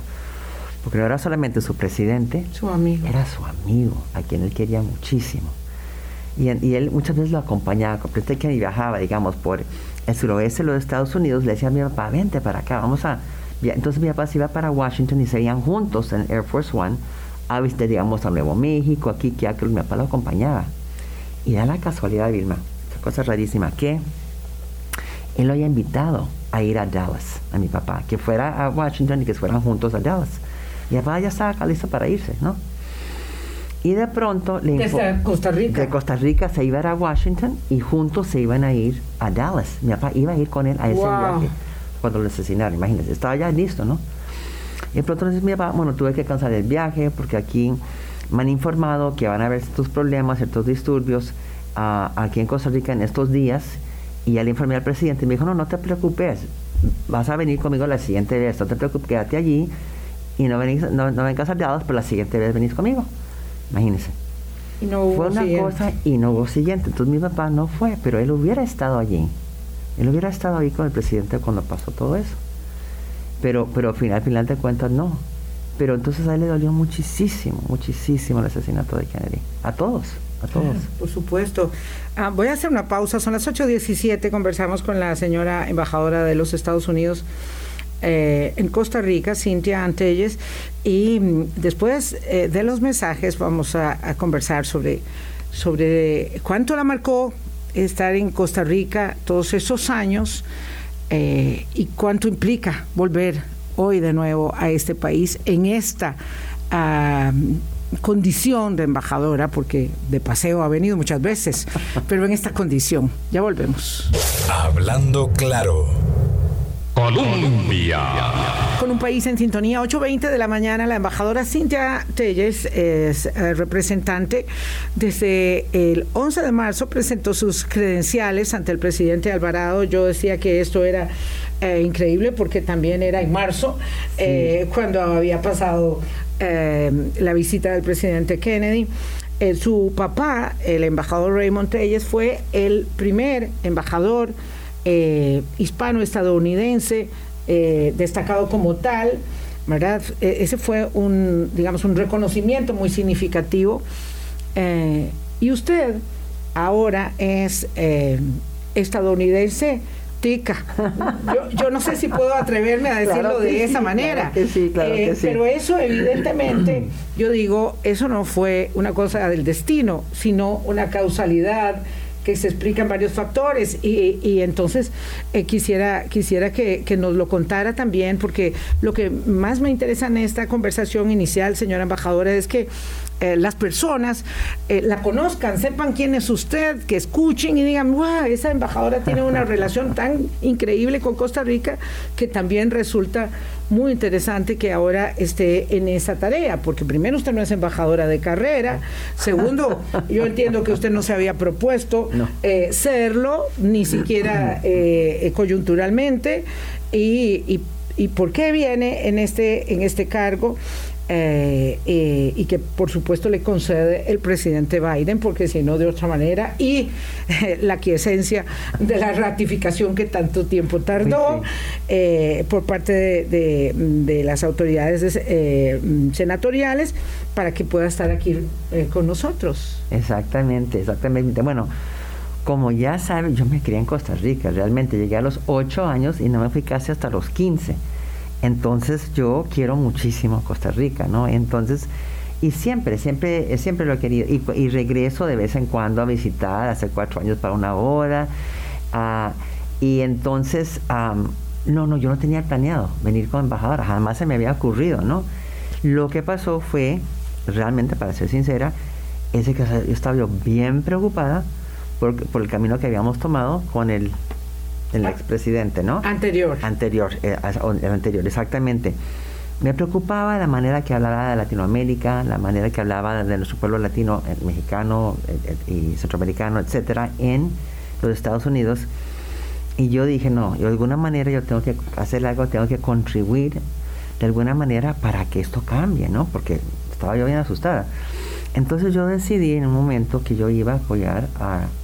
Porque 0.82 0.98
no 0.98 1.04
era 1.04 1.18
solamente 1.18 1.60
su 1.60 1.74
presidente, 1.74 2.46
su 2.52 2.70
amigo. 2.70 3.06
Era 3.06 3.26
su 3.26 3.44
amigo, 3.44 3.96
a 4.14 4.22
quien 4.22 4.42
él 4.42 4.54
quería 4.54 4.80
muchísimo. 4.80 5.50
Y, 6.38 6.48
él 6.48 6.90
muchas 6.90 7.16
veces 7.16 7.32
lo 7.32 7.38
acompañaba, 7.38 7.98
porque 7.98 8.22
que 8.22 8.48
viajaba, 8.48 8.98
digamos, 8.98 9.36
por 9.36 9.62
el 10.06 10.14
suroeste 10.14 10.62
de 10.62 10.72
los 10.72 10.78
Estados 10.78 11.14
Unidos, 11.14 11.44
le 11.44 11.52
decía 11.52 11.68
a 11.68 11.72
mi 11.72 11.82
papá, 11.82 12.08
vente 12.08 12.40
para 12.40 12.60
acá, 12.60 12.80
vamos 12.80 13.04
a... 13.04 13.20
Entonces 13.62 14.00
mi 14.00 14.08
papá 14.08 14.26
se 14.26 14.38
iba 14.38 14.48
para 14.48 14.70
Washington 14.70 15.20
y 15.20 15.26
se 15.26 15.42
iban 15.42 15.60
juntos 15.60 16.14
en 16.14 16.24
Air 16.30 16.44
Force 16.44 16.74
One 16.74 16.96
a 17.48 17.60
visitar, 17.60 17.88
digamos, 17.88 18.24
a 18.24 18.30
Nuevo 18.30 18.54
México, 18.54 19.10
aquí, 19.10 19.32
que 19.32 19.52
mi 19.66 19.74
papá 19.74 19.96
lo 19.96 20.04
acompañaba. 20.04 20.64
Y 21.44 21.54
da 21.54 21.66
la 21.66 21.76
casualidad, 21.76 22.32
Vilma, 22.32 22.56
cosa 23.00 23.22
rarísima, 23.22 23.70
que 23.70 24.00
él 25.36 25.46
lo 25.46 25.52
había 25.52 25.66
invitado 25.66 26.28
a 26.52 26.62
ir 26.62 26.78
a 26.78 26.86
Dallas, 26.86 27.40
a 27.52 27.58
mi 27.58 27.68
papá, 27.68 28.02
que 28.08 28.18
fuera 28.18 28.64
a 28.64 28.70
Washington 28.70 29.22
y 29.22 29.24
que 29.24 29.34
fueran 29.34 29.60
juntos 29.60 29.94
a 29.94 30.00
Dallas. 30.00 30.28
Mi 30.90 30.98
papá 30.98 31.20
ya 31.20 31.28
estaba 31.28 31.66
listo 31.66 31.86
para 31.86 32.08
irse, 32.08 32.34
¿no? 32.40 32.56
Y 33.82 33.94
de 33.94 34.06
pronto 34.08 34.58
le 34.58 34.72
Desde 34.72 35.22
Costa 35.22 35.50
Rica. 35.50 35.80
De 35.80 35.88
Costa 35.88 36.16
Rica 36.16 36.48
se 36.50 36.64
iba 36.64 36.80
a, 36.80 36.94
Washington 36.94 37.58
y 37.70 37.80
juntos 37.80 38.26
se 38.26 38.40
iban 38.40 38.62
a 38.62 38.74
ir 38.74 39.00
a 39.18 39.30
Dallas. 39.30 39.78
Mi 39.80 39.92
papá 39.92 40.10
iba 40.14 40.32
a 40.32 40.36
ir 40.36 40.50
con 40.50 40.66
él 40.66 40.76
a 40.80 40.90
ese 40.90 41.00
viaje 41.00 41.48
cuando 42.00 42.18
lo 42.18 42.26
asesinaron, 42.26 42.74
imagínense, 42.74 43.12
estaba 43.12 43.36
ya 43.36 43.50
listo, 43.50 43.84
¿no? 43.84 43.98
Y 44.92 44.96
de 44.96 45.02
pronto 45.02 45.26
mi 45.26 45.52
papá, 45.52 45.72
bueno, 45.72 45.94
tuve 45.94 46.12
que 46.12 46.24
cansar 46.24 46.52
el 46.52 46.62
viaje 46.62 47.10
porque 47.10 47.36
aquí 47.36 47.72
me 48.30 48.42
han 48.42 48.48
informado 48.48 49.14
que 49.14 49.28
van 49.28 49.40
a 49.42 49.46
haber 49.46 49.60
estos 49.60 49.88
problemas, 49.88 50.38
ciertos 50.38 50.66
disturbios 50.66 51.32
aquí 51.74 52.40
en 52.40 52.46
Costa 52.46 52.70
Rica 52.70 52.92
en 52.92 53.02
estos 53.02 53.30
días. 53.30 53.64
Y 54.26 54.32
ya 54.32 54.44
le 54.44 54.50
informé 54.50 54.76
al 54.76 54.82
presidente 54.82 55.24
y 55.24 55.28
me 55.28 55.34
dijo, 55.34 55.44
no, 55.44 55.54
no 55.54 55.66
te 55.66 55.78
preocupes, 55.78 56.40
vas 57.08 57.28
a 57.28 57.36
venir 57.36 57.58
conmigo 57.58 57.86
la 57.86 57.98
siguiente 57.98 58.38
vez, 58.38 58.60
no 58.60 58.66
te 58.66 58.76
preocupes, 58.76 59.08
quédate 59.08 59.36
allí 59.36 59.70
y 60.38 60.48
no, 60.48 60.58
venís, 60.58 60.82
no, 60.90 61.10
no 61.10 61.24
vengas 61.24 61.50
a 61.50 61.54
Dallas, 61.54 61.82
pero 61.84 61.94
la 61.94 62.02
siguiente 62.02 62.38
vez 62.38 62.54
venís 62.54 62.74
conmigo. 62.74 63.04
Imagínense. 63.70 64.10
fue 64.80 65.28
una 65.28 65.44
cosa 65.60 65.92
y 66.04 66.16
no 66.16 66.32
hubo 66.32 66.46
siguiente. 66.46 66.90
Entonces 66.90 67.12
mi 67.12 67.20
papá 67.20 67.50
no 67.50 67.66
fue, 67.66 67.98
pero 68.02 68.18
él 68.18 68.30
hubiera 68.30 68.62
estado 68.62 68.98
allí. 68.98 69.28
Él 69.98 70.08
hubiera 70.08 70.30
estado 70.30 70.56
ahí 70.56 70.70
con 70.70 70.86
el 70.86 70.92
presidente 70.92 71.38
cuando 71.38 71.62
pasó 71.62 71.90
todo 71.90 72.16
eso. 72.16 72.34
Pero, 73.42 73.68
pero 73.74 73.90
al 73.90 73.94
final, 73.94 74.16
al 74.16 74.22
final 74.22 74.46
de 74.46 74.56
cuentas 74.56 74.90
no. 74.90 75.18
Pero 75.76 75.94
entonces 75.94 76.26
a 76.26 76.34
él 76.34 76.40
le 76.40 76.46
dolió 76.46 76.72
muchísimo, 76.72 77.62
muchísimo 77.68 78.40
el 78.40 78.46
asesinato 78.46 78.96
de 78.96 79.04
Kennedy. 79.04 79.40
A 79.62 79.72
todos, 79.72 80.06
a 80.42 80.46
todos. 80.46 80.76
por 80.98 81.08
supuesto. 81.08 81.70
Ah, 82.16 82.30
voy 82.30 82.48
a 82.48 82.52
hacer 82.52 82.70
una 82.70 82.88
pausa. 82.88 83.20
Son 83.20 83.32
las 83.32 83.46
8.17. 83.46 84.30
Conversamos 84.30 84.82
con 84.82 85.00
la 85.00 85.16
señora 85.16 85.68
embajadora 85.68 86.24
de 86.24 86.34
los 86.34 86.54
Estados 86.54 86.88
Unidos 86.88 87.24
eh, 88.02 88.54
en 88.56 88.68
Costa 88.68 89.02
Rica, 89.02 89.34
Cintia 89.34 89.84
Antelles, 89.84 90.38
y 90.84 91.20
mm, 91.20 91.48
después 91.56 92.16
eh, 92.26 92.48
de 92.50 92.62
los 92.62 92.80
mensajes 92.80 93.38
vamos 93.38 93.74
a, 93.74 94.14
conversar 94.16 94.64
sobre, 94.64 95.00
sobre 95.52 96.40
cuánto 96.42 96.76
la 96.76 96.84
marcó 96.84 97.34
estar 97.74 98.14
en 98.14 98.30
Costa 98.30 98.64
Rica 98.64 99.18
todos 99.24 99.52
esos 99.52 99.90
años 99.90 100.44
eh, 101.10 101.66
y 101.74 101.86
cuánto 101.94 102.26
implica 102.26 102.86
volver 102.94 103.42
hoy 103.76 104.00
de 104.00 104.14
nuevo 104.14 104.54
a 104.56 104.70
este 104.70 104.94
país 104.94 105.38
en 105.44 105.66
esta 105.66 106.16
ah, 106.70 107.32
condición 108.00 108.76
de 108.76 108.84
embajadora, 108.84 109.48
porque 109.48 109.90
de 110.08 110.20
paseo 110.20 110.62
ha 110.62 110.68
venido 110.68 110.96
muchas 110.96 111.20
veces, 111.20 111.66
pero 112.08 112.24
en 112.24 112.32
esta 112.32 112.52
condición. 112.52 113.10
Ya 113.30 113.42
volvemos. 113.42 114.10
Hablando 114.50 115.30
claro. 115.32 115.86
Colombia. 116.94 118.00
Con 118.78 118.90
un 118.90 118.98
país 118.98 119.24
en 119.26 119.38
sintonía, 119.38 119.80
8.20 119.80 120.30
de 120.30 120.38
la 120.38 120.48
mañana, 120.48 120.86
la 120.86 120.96
embajadora 120.96 121.44
Cintia 121.44 122.06
Telles 122.14 122.66
es 122.66 123.26
eh, 123.26 123.54
representante. 123.54 124.46
Desde 124.96 125.66
el 125.72 126.06
11 126.12 126.42
de 126.42 126.52
marzo 126.52 126.88
presentó 126.88 127.32
sus 127.32 127.64
credenciales 127.64 128.52
ante 128.52 128.72
el 128.72 128.78
presidente 128.78 129.32
Alvarado. 129.32 129.84
Yo 129.84 130.04
decía 130.04 130.38
que 130.38 130.60
esto 130.60 130.84
era 130.84 131.08
eh, 131.60 131.82
increíble 131.84 132.32
porque 132.32 132.60
también 132.60 133.02
era 133.02 133.22
en 133.22 133.32
marzo, 133.32 133.78
eh, 134.18 134.68
cuando 134.74 135.00
había 135.00 135.40
pasado 135.40 136.00
la 136.40 137.32
visita 137.34 137.72
del 137.72 137.82
presidente 137.82 138.38
Kennedy. 138.38 138.86
su 139.60 139.92
papá, 139.94 140.56
el 140.64 140.84
embajador 140.84 141.34
Raymond 141.34 141.68
Telles, 141.68 142.04
fue 142.04 142.40
el 142.52 142.86
primer 142.96 143.50
embajador 143.62 144.32
eh, 144.86 145.42
hispano-estadounidense, 145.58 147.10
eh, 147.48 147.92
destacado 147.98 148.48
como 148.48 148.76
tal, 148.76 149.18
¿verdad? 149.66 150.00
E, 150.22 150.42
ese 150.42 150.56
fue 150.56 150.88
un, 150.94 151.50
digamos, 151.54 151.84
un 151.84 151.96
reconocimiento 151.96 152.72
muy 152.72 152.88
significativo. 152.88 153.82
Eh, 154.54 155.10
y 155.38 155.50
usted 155.52 155.96
ahora 156.54 157.12
es 157.18 157.66
estadounidense 158.74 159.80
tica. 160.20 160.64
Yo, 161.58 161.70
no 161.70 161.80
sé 161.80 161.96
si 161.96 162.08
puedo 162.08 162.34
atreverme 162.34 162.90
a 162.90 163.00
decirlo 163.00 163.40
de 163.40 163.64
esa 163.64 163.80
manera. 163.80 164.32
pero 165.22 165.46
eso 165.46 165.78
evidentemente, 165.78 166.84
yo 167.16 167.30
digo, 167.30 167.76
eso 167.82 168.08
no 168.08 168.24
fue 168.24 168.70
una 168.74 168.92
cosa 168.92 169.28
del 169.28 169.44
destino, 169.44 170.04
sino 170.12 170.62
una 170.64 170.90
causalidad 170.90 171.82
que 172.24 172.36
se 172.36 172.48
explican 172.48 172.86
varios 172.86 173.12
factores 173.12 173.78
y, 173.82 174.18
y 174.22 174.42
entonces 174.42 174.92
eh, 175.32 175.44
quisiera, 175.44 176.04
quisiera 176.04 176.52
que, 176.52 176.82
que, 176.84 176.98
nos 176.98 177.14
lo 177.14 177.28
contara 177.28 177.74
también 177.74 178.18
porque 178.18 178.52
lo 178.82 178.92
que 178.92 179.08
más 179.08 179.60
me 179.60 179.70
interesa 179.70 180.08
en 180.08 180.18
esta 180.18 180.46
conversación 180.46 181.10
inicial, 181.10 181.56
señora 181.56 181.82
embajadora, 181.82 182.34
es 182.34 182.46
que 182.46 182.68
eh, 183.20 183.36
las 183.36 183.54
personas 183.54 184.24
eh, 184.70 184.80
la 184.82 185.02
conozcan, 185.02 185.58
sepan 185.58 185.92
quién 185.92 186.14
es 186.14 186.30
usted, 186.30 186.82
que 186.84 186.96
escuchen 186.96 187.58
y 187.58 187.62
digan, 187.62 187.92
wow, 187.92 188.24
esa 188.26 188.50
embajadora 188.50 189.00
tiene 189.00 189.22
una 189.22 189.44
relación 189.44 189.94
tan 189.94 190.28
increíble 190.40 191.00
con 191.00 191.14
Costa 191.16 191.44
Rica 191.44 191.76
que 192.16 192.26
también 192.26 192.70
resulta 192.70 193.28
muy 193.68 193.92
interesante 193.92 194.56
que 194.56 194.72
ahora 194.72 195.12
esté 195.16 195.76
en 195.76 195.86
esa 195.88 196.16
tarea, 196.16 196.62
porque 196.62 196.86
primero 196.86 197.18
usted 197.18 197.32
no 197.32 197.42
es 197.42 197.50
embajadora 197.50 198.06
de 198.06 198.20
carrera, 198.20 198.80
segundo, 199.16 199.82
yo 200.08 200.24
entiendo 200.24 200.64
que 200.64 200.72
usted 200.72 200.90
no 200.90 201.02
se 201.02 201.12
había 201.12 201.34
propuesto 201.34 202.08
eh, 202.42 202.70
serlo, 202.72 203.44
ni 203.58 203.84
siquiera 203.84 204.62
coyunturalmente, 205.34 206.44
y, 206.90 207.44
y, 207.46 207.60
y, 207.96 208.08
por 208.08 208.32
qué 208.32 208.50
viene 208.50 209.08
en 209.08 209.18
este, 209.18 209.72
en 209.72 209.82
este 209.82 210.06
cargo. 210.06 210.56
Eh, 211.12 211.80
eh, 211.86 212.32
y 212.36 212.44
que 212.44 212.60
por 212.60 212.88
supuesto 212.88 213.28
le 213.30 213.42
concede 213.42 214.12
el 214.12 214.20
presidente 214.20 214.78
Biden, 214.78 215.18
porque 215.18 215.48
si 215.48 215.60
no 215.60 215.76
de 215.76 215.86
otra 215.86 216.06
manera, 216.06 216.54
y 216.56 216.88
eh, 217.28 217.58
la 217.62 217.78
quiesencia 217.78 218.44
de 218.78 218.96
la 218.96 219.10
ratificación 219.10 219.96
que 219.96 220.04
tanto 220.04 220.46
tiempo 220.46 220.78
tardó 220.78 221.42
por 222.48 222.62
parte 222.62 222.92
de, 222.92 223.72
de, 223.74 224.22
las 224.22 224.44
autoridades 224.44 225.18
senatoriales 226.12 226.94
para 227.34 227.52
que 227.52 227.64
pueda 227.64 227.88
estar 227.88 228.12
aquí 228.12 228.38
con 228.92 229.08
nosotros. 229.08 229.82
Exactamente, 229.90 230.78
exactamente. 230.78 231.42
Bueno. 231.42 231.68
Como 232.42 232.70
ya 232.72 232.98
saben, 232.98 233.36
yo 233.36 233.44
me 233.44 233.60
crié 233.60 233.78
en 233.78 233.84
Costa 233.84 234.14
Rica, 234.14 234.50
realmente 234.50 234.96
llegué 234.96 235.14
a 235.14 235.20
los 235.20 235.40
8 235.44 235.84
años 235.84 236.20
y 236.20 236.30
no 236.30 236.40
me 236.40 236.48
fui 236.48 236.62
casi 236.62 236.90
hasta 236.90 237.10
los 237.10 237.28
15 237.28 237.74
Entonces 238.42 239.12
yo 239.14 239.46
quiero 239.52 239.76
muchísimo 239.76 240.42
Costa 240.44 240.70
Rica, 240.70 241.06
¿no? 241.06 241.28
Entonces, 241.28 241.86
y 242.42 242.52
siempre, 242.52 242.96
siempre, 242.96 243.56
siempre 243.58 243.84
lo 243.84 243.94
he 243.94 243.98
querido. 243.98 244.26
Y, 244.28 244.68
regreso 244.70 245.26
de 245.26 245.36
vez 245.36 245.56
en 245.56 245.66
cuando 245.66 246.00
a 246.00 246.06
visitar, 246.06 246.68
hace 246.68 246.88
cuatro 246.88 247.20
años 247.20 247.38
para 247.38 247.52
una 247.52 247.74
hora. 247.74 248.28
Ah, 248.92 249.32
y 249.80 250.00
entonces, 250.00 250.80
no, 251.66 251.86
no, 251.86 251.96
yo 251.98 252.08
no 252.08 252.18
tenía 252.18 252.42
planeado 252.42 252.90
venir 253.02 253.28
como 253.28 253.42
embajadora, 253.42 253.84
jamás 253.84 254.18
se 254.18 254.26
me 254.26 254.34
había 254.34 254.52
ocurrido, 254.52 255.02
¿no? 255.02 255.24
Lo 255.82 256.08
que 256.08 256.22
pasó 256.22 256.60
fue, 256.60 257.00
realmente, 257.46 257.96
para 257.96 258.12
ser 258.12 258.28
sincera, 258.28 258.72
ese 259.32 259.54
que 259.54 259.64
yo 259.64 259.92
estaba 259.92 260.26
bien 260.44 260.82
preocupada 260.82 261.44
por, 261.98 262.16
por 262.26 262.42
el 262.42 262.48
camino 262.48 262.78
que 262.78 262.86
habíamos 262.86 263.18
tomado 263.18 263.62
con 263.72 263.90
el 263.90 264.10
el 264.92 265.06
expresidente, 265.06 265.82
¿no? 265.82 266.00
Anterior. 266.04 266.58
Anterior, 266.62 267.12
eh, 267.22 267.36
el 267.82 267.92
anterior, 267.92 268.26
exactamente. 268.26 268.94
Me 269.60 269.74
preocupaba 269.74 270.38
la 270.38 270.46
manera 270.46 270.82
que 270.82 270.94
hablaba 270.94 271.30
de 271.30 271.36
Latinoamérica, 271.36 272.24
la 272.24 272.38
manera 272.38 272.70
que 272.70 272.80
hablaba 272.80 273.22
de 273.24 273.36
nuestro 273.36 273.58
pueblo 273.58 273.76
latino, 273.78 274.22
el 274.26 274.44
mexicano 274.46 275.16
y 275.66 275.96
centroamericano, 275.96 276.60
etcétera, 276.60 277.10
en 277.18 277.50
los 278.00 278.12
Estados 278.12 278.46
Unidos. 278.46 278.86
Y 279.76 279.90
yo 279.90 280.06
dije, 280.06 280.30
no, 280.30 280.54
de 280.54 280.66
alguna 280.66 280.96
manera 280.96 281.30
yo 281.30 281.42
tengo 281.42 281.62
que 281.62 281.76
hacer 281.96 282.24
algo, 282.26 282.46
tengo 282.46 282.68
que 282.68 282.78
contribuir 282.78 283.60
de 284.18 284.26
alguna 284.26 284.54
manera 284.54 284.94
para 284.94 285.26
que 285.26 285.40
esto 285.40 285.62
cambie, 285.62 286.08
¿no? 286.08 286.24
Porque 286.26 286.60
estaba 286.90 287.16
yo 287.16 287.26
bien 287.26 287.38
asustada. 287.38 287.86
Entonces 288.54 288.94
yo 288.94 289.06
decidí 289.06 289.52
en 289.52 289.66
un 289.66 289.74
momento 289.74 290.22
que 290.22 290.36
yo 290.36 290.48
iba 290.48 290.72
a 290.72 290.76
apoyar 290.76 291.28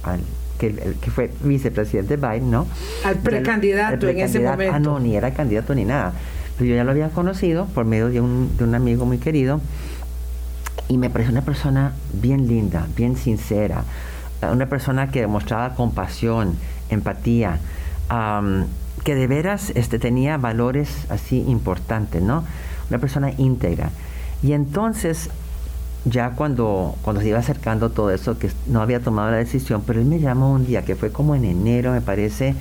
al 0.03 0.19
que, 0.57 0.95
que 1.01 1.11
fue 1.11 1.31
vicepresidente 1.41 2.17
Biden, 2.17 2.51
¿no? 2.51 2.67
Al 3.03 3.17
precandidato 3.17 4.07
en 4.07 4.19
ese 4.19 4.39
momento. 4.39 4.73
Ah, 4.75 4.79
no, 4.79 4.99
ni 4.99 5.15
era 5.15 5.31
candidato 5.31 5.73
ni 5.75 5.85
nada. 5.85 6.13
Pero 6.57 6.69
yo 6.69 6.75
ya 6.75 6.83
lo 6.83 6.91
había 6.91 7.09
conocido 7.09 7.65
por 7.67 7.85
medio 7.85 8.09
de 8.09 8.21
un, 8.21 8.57
de 8.57 8.63
un 8.63 8.73
amigo 8.73 9.05
muy 9.05 9.19
querido 9.19 9.61
y 10.89 10.97
me 10.97 11.09
pareció 11.09 11.31
una 11.31 11.41
persona 11.41 11.93
bien 12.13 12.47
linda, 12.47 12.87
bien 12.95 13.15
sincera, 13.17 13.83
una 14.41 14.67
persona 14.67 15.11
que 15.11 15.21
demostraba 15.21 15.75
compasión, 15.75 16.57
empatía, 16.89 17.59
que 19.03 19.15
de 19.15 19.27
veras 19.27 19.71
este, 19.75 19.99
tenía 19.99 20.37
valores 20.37 21.05
así 21.09 21.43
importantes, 21.47 22.21
¿no? 22.21 22.43
Una 22.89 22.99
persona 22.99 23.31
íntegra. 23.37 23.89
Y 24.41 24.53
entonces 24.53 25.29
ya 26.05 26.31
cuando, 26.31 26.95
cuando 27.01 27.21
se 27.21 27.29
iba 27.29 27.39
acercando 27.39 27.89
todo 27.89 28.11
eso, 28.11 28.37
que 28.37 28.49
no 28.67 28.81
había 28.81 28.99
tomado 28.99 29.31
la 29.31 29.37
decisión, 29.37 29.83
pero 29.85 29.99
él 29.99 30.05
me 30.05 30.19
llamó 30.19 30.51
un 30.51 30.65
día, 30.65 30.83
que 30.83 30.95
fue 30.95 31.11
como 31.11 31.35
en 31.35 31.45
enero, 31.45 31.91
me 31.91 32.01
parece, 32.01 32.55